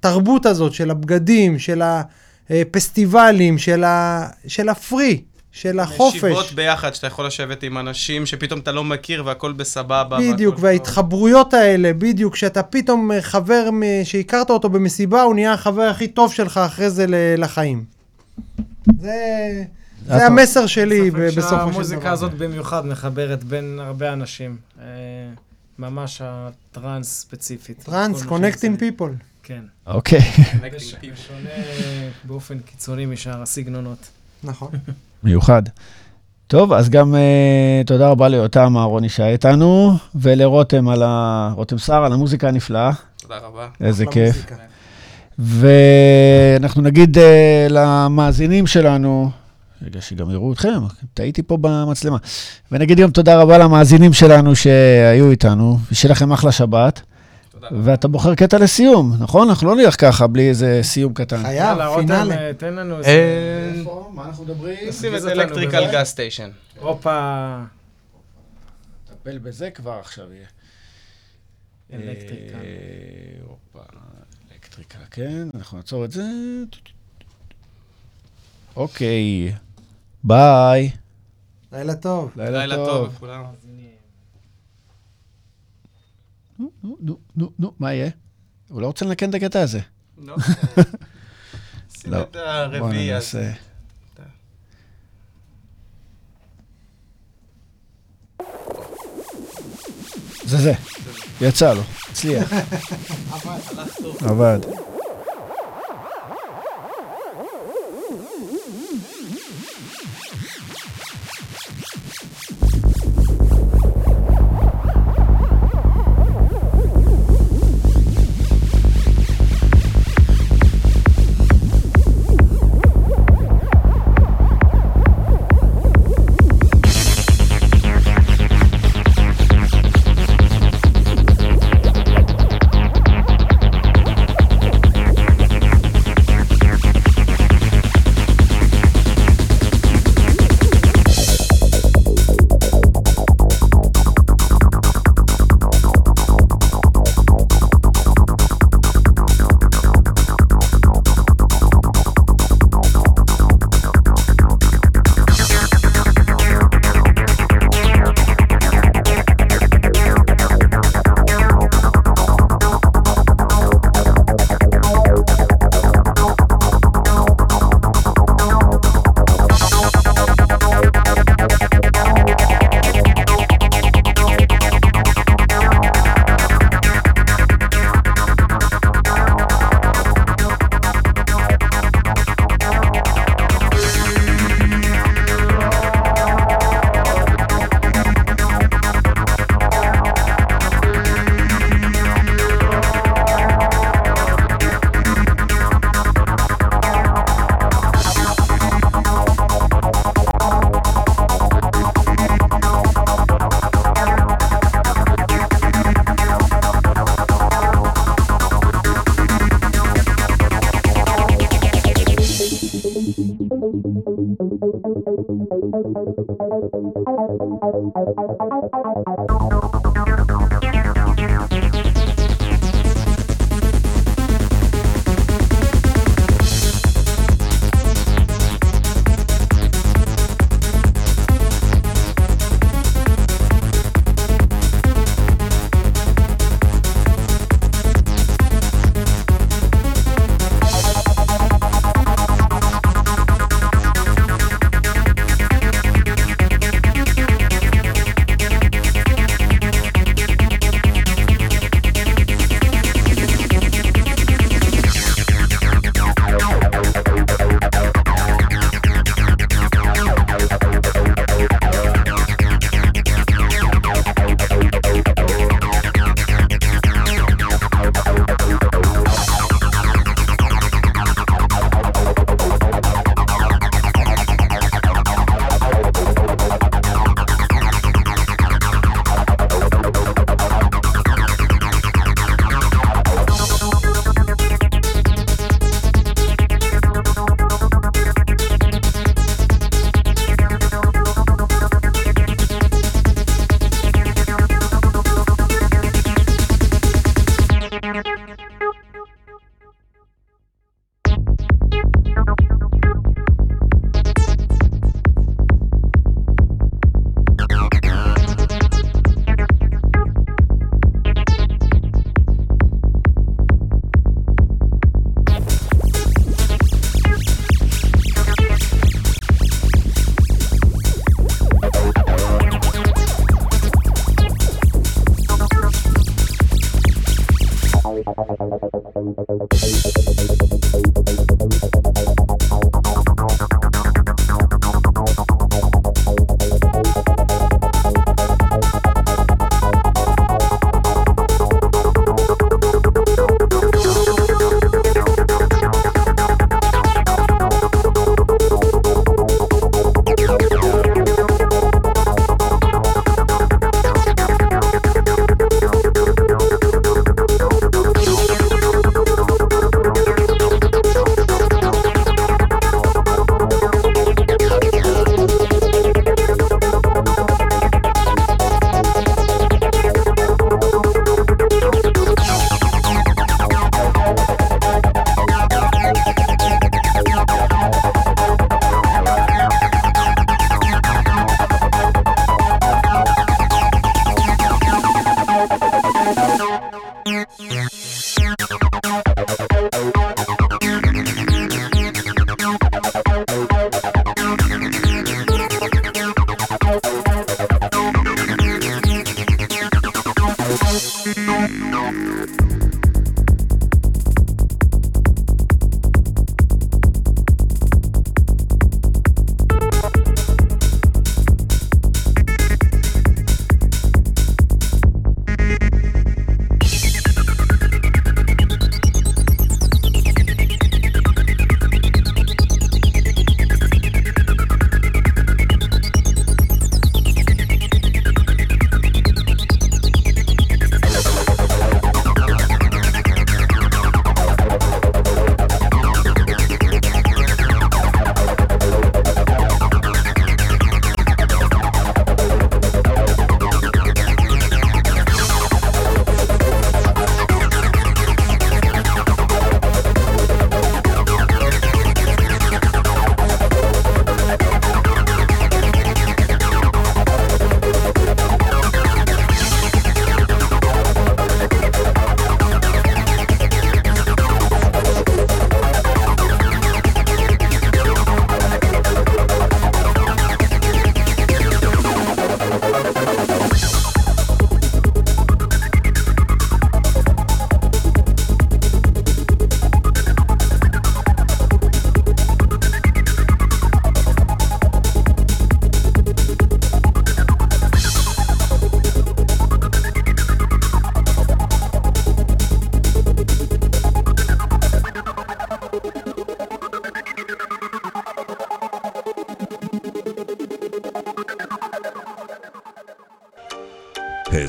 התרבות 0.07 0.47
הזאת, 0.47 0.73
של 0.75 0.91
הבגדים, 0.91 1.59
של 1.59 1.83
הפסטיבלים, 2.51 3.59
של, 3.59 3.85
ה, 3.85 4.27
של 4.47 4.69
הפרי, 4.69 5.21
של 5.53 5.81
החופש. 5.81 6.17
ישיבות 6.17 6.53
ביחד, 6.53 6.95
שאתה 6.95 7.07
יכול 7.07 7.27
לשבת 7.27 7.63
עם 7.63 7.79
אנשים 7.79 8.27
שפתאום 8.27 8.61
אתה 8.61 8.73
לא 8.73 8.85
מכיר 8.85 9.23
והכל 9.27 9.53
בסבבה. 9.53 10.19
בדיוק, 10.33 10.55
וההתחברויות 10.61 11.55
האלה, 11.55 11.93
בדיוק, 11.93 12.37
שאתה 12.37 12.63
פתאום 12.63 13.13
אה, 13.13 13.23
חבר 13.23 13.69
מ- 13.73 13.83
שהכרת 14.05 14.51
אותו 14.51 14.69
במסיבה, 14.69 15.23
הוא 15.23 15.35
נהיה 15.35 15.53
החבר 15.53 15.83
הכי 15.83 16.09
טוב 16.09 16.33
שלך 16.33 16.59
אחרי 16.59 16.91
זה 16.91 17.07
לחיים. 17.39 17.85
זה, 19.01 19.13
זה 20.07 20.27
המסר 20.27 20.67
שלי 20.67 21.11
בסופו 21.11 21.31
של 21.33 21.41
דבר. 21.51 21.61
המוזיקה 21.63 22.11
הזאת 22.11 22.35
במיוחד 22.35 22.87
מחברת 22.87 23.45
בין 23.45 23.79
הרבה 23.83 24.13
אנשים. 24.13 24.57
אה, 24.81 24.85
ממש 25.79 26.23
הטראנס 26.25 27.21
ספציפית. 27.21 27.83
טראנס, 27.83 28.17
שזה- 28.19 28.29
people. 28.99 29.32
כן. 29.43 29.63
אוקיי. 29.87 30.21
שונה 31.01 31.51
באופן 32.25 32.59
קיצוני 32.59 33.07
משאר 33.07 33.43
הסגנונות. 33.43 34.11
נכון. 34.45 34.71
מיוחד. 35.25 35.63
טוב, 36.47 36.73
אז 36.73 36.89
גם 36.89 37.15
uh, 37.15 37.87
תודה 37.87 38.09
רבה 38.09 38.29
ליותם 38.29 38.77
אהרוני 38.77 39.09
שהיה 39.09 39.29
איתנו, 39.29 39.93
ולרותם 40.15 40.89
על 40.89 41.03
ה... 41.03 41.53
רותם 41.57 41.79
סער 41.79 42.05
על 42.05 42.13
המוזיקה 42.13 42.49
הנפלאה. 42.49 42.91
תודה 43.17 43.39
רבה. 43.39 43.69
איזה 43.81 44.05
כיף. 44.07 44.47
ואנחנו 45.39 46.83
נגיד 46.83 47.17
uh, 47.17 47.21
למאזינים 47.69 48.67
שלנו, 48.67 49.31
רגע, 49.87 50.01
שגם 50.01 50.31
יראו 50.31 50.53
אתכם, 50.53 50.81
טעיתי 51.15 51.43
פה 51.43 51.57
במצלמה. 51.61 52.17
ונגיד 52.73 52.99
גם 52.99 53.11
תודה 53.11 53.41
רבה 53.41 53.59
למאזינים 53.59 54.13
שלנו 54.13 54.57
שהיו 54.57 55.31
איתנו, 55.31 55.79
ושיהיה 55.93 56.13
לכם 56.13 56.33
אחלה 56.33 56.53
שבת. 56.53 57.03
ואתה 57.71 58.09
בוחר 58.09 58.35
קטע 58.35 58.59
לסיום, 58.59 59.13
נכון? 59.19 59.49
אנחנו 59.49 59.69
לא 59.69 59.77
נלך 59.77 60.01
ככה 60.01 60.27
בלי 60.27 60.49
איזה 60.49 60.81
סיום 60.83 61.15
קטן. 61.15 61.43
חייב, 61.43 61.79
פינאלה. 61.97 62.35
אה, 62.35 62.55
תן 62.55 62.75
לנו 62.75 62.99
איזה... 62.99 63.09
אה, 63.09 63.83
מה 64.11 64.25
אנחנו 64.25 64.45
מדברים? 64.45 64.89
נשים 64.89 65.17
את 65.17 65.25
אלקטריקל. 65.25 65.93
גז 65.93 66.07
סטיישן. 66.07 66.51
הופה, 66.81 67.59
טפל 69.05 69.39
בזה 69.39 69.71
כבר 69.71 69.93
עכשיו 70.01 70.25
יהיה. 70.33 70.47
אה, 71.93 71.99
הופה, 73.43 73.85
אלקטריקה, 74.53 74.99
כן, 75.11 75.49
אנחנו 75.55 75.77
נעצור 75.77 76.05
את 76.05 76.13
זה. 76.13 76.25
אוקיי, 78.77 79.53
ביי. 80.25 80.91
לילה 81.73 81.95
טוב. 81.95 82.31
לילה 82.37 82.77
טוב. 82.77 83.25
נו, 86.59 86.71
נו, 86.83 87.19
נו, 87.37 87.51
נו, 87.59 87.73
מה 87.79 87.93
יהיה? 87.93 88.11
הוא 88.69 88.83
לא 88.83 88.87
רוצה 88.87 89.05
לנקן 89.05 89.31
את 89.31 89.35
הקטע 89.35 89.61
הזה. 89.61 89.81
לא. 90.19 90.37
שים 91.99 92.13
לא. 92.13 92.21
את 92.23 92.37
הרביעי 92.37 92.81
בוא 92.81 93.17
הזה. 93.17 93.43
ננסה. 93.43 93.53
זה 100.45 100.57
זה, 100.59 100.73
יצא 101.41 101.73
לו, 101.73 101.83
הצליח, 102.11 102.53
עבד. 104.31 104.59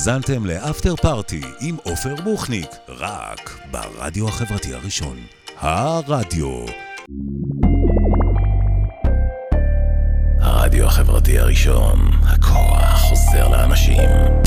האזנתם 0.06 0.46
לאפטר 0.46 0.96
פארטי 0.96 1.40
עם 1.60 1.76
עופר 1.82 2.14
בוכניק, 2.24 2.70
רק 2.88 3.58
ברדיו 3.70 4.28
החברתי 4.28 4.74
הראשון. 4.74 5.16
הרדיו. 5.60 6.64
הרדיו 10.40 10.86
החברתי 10.86 11.38
הראשון, 11.38 12.10
הכוח 12.22 13.00
חוזר 13.00 13.48
לאנשים. 13.48 14.43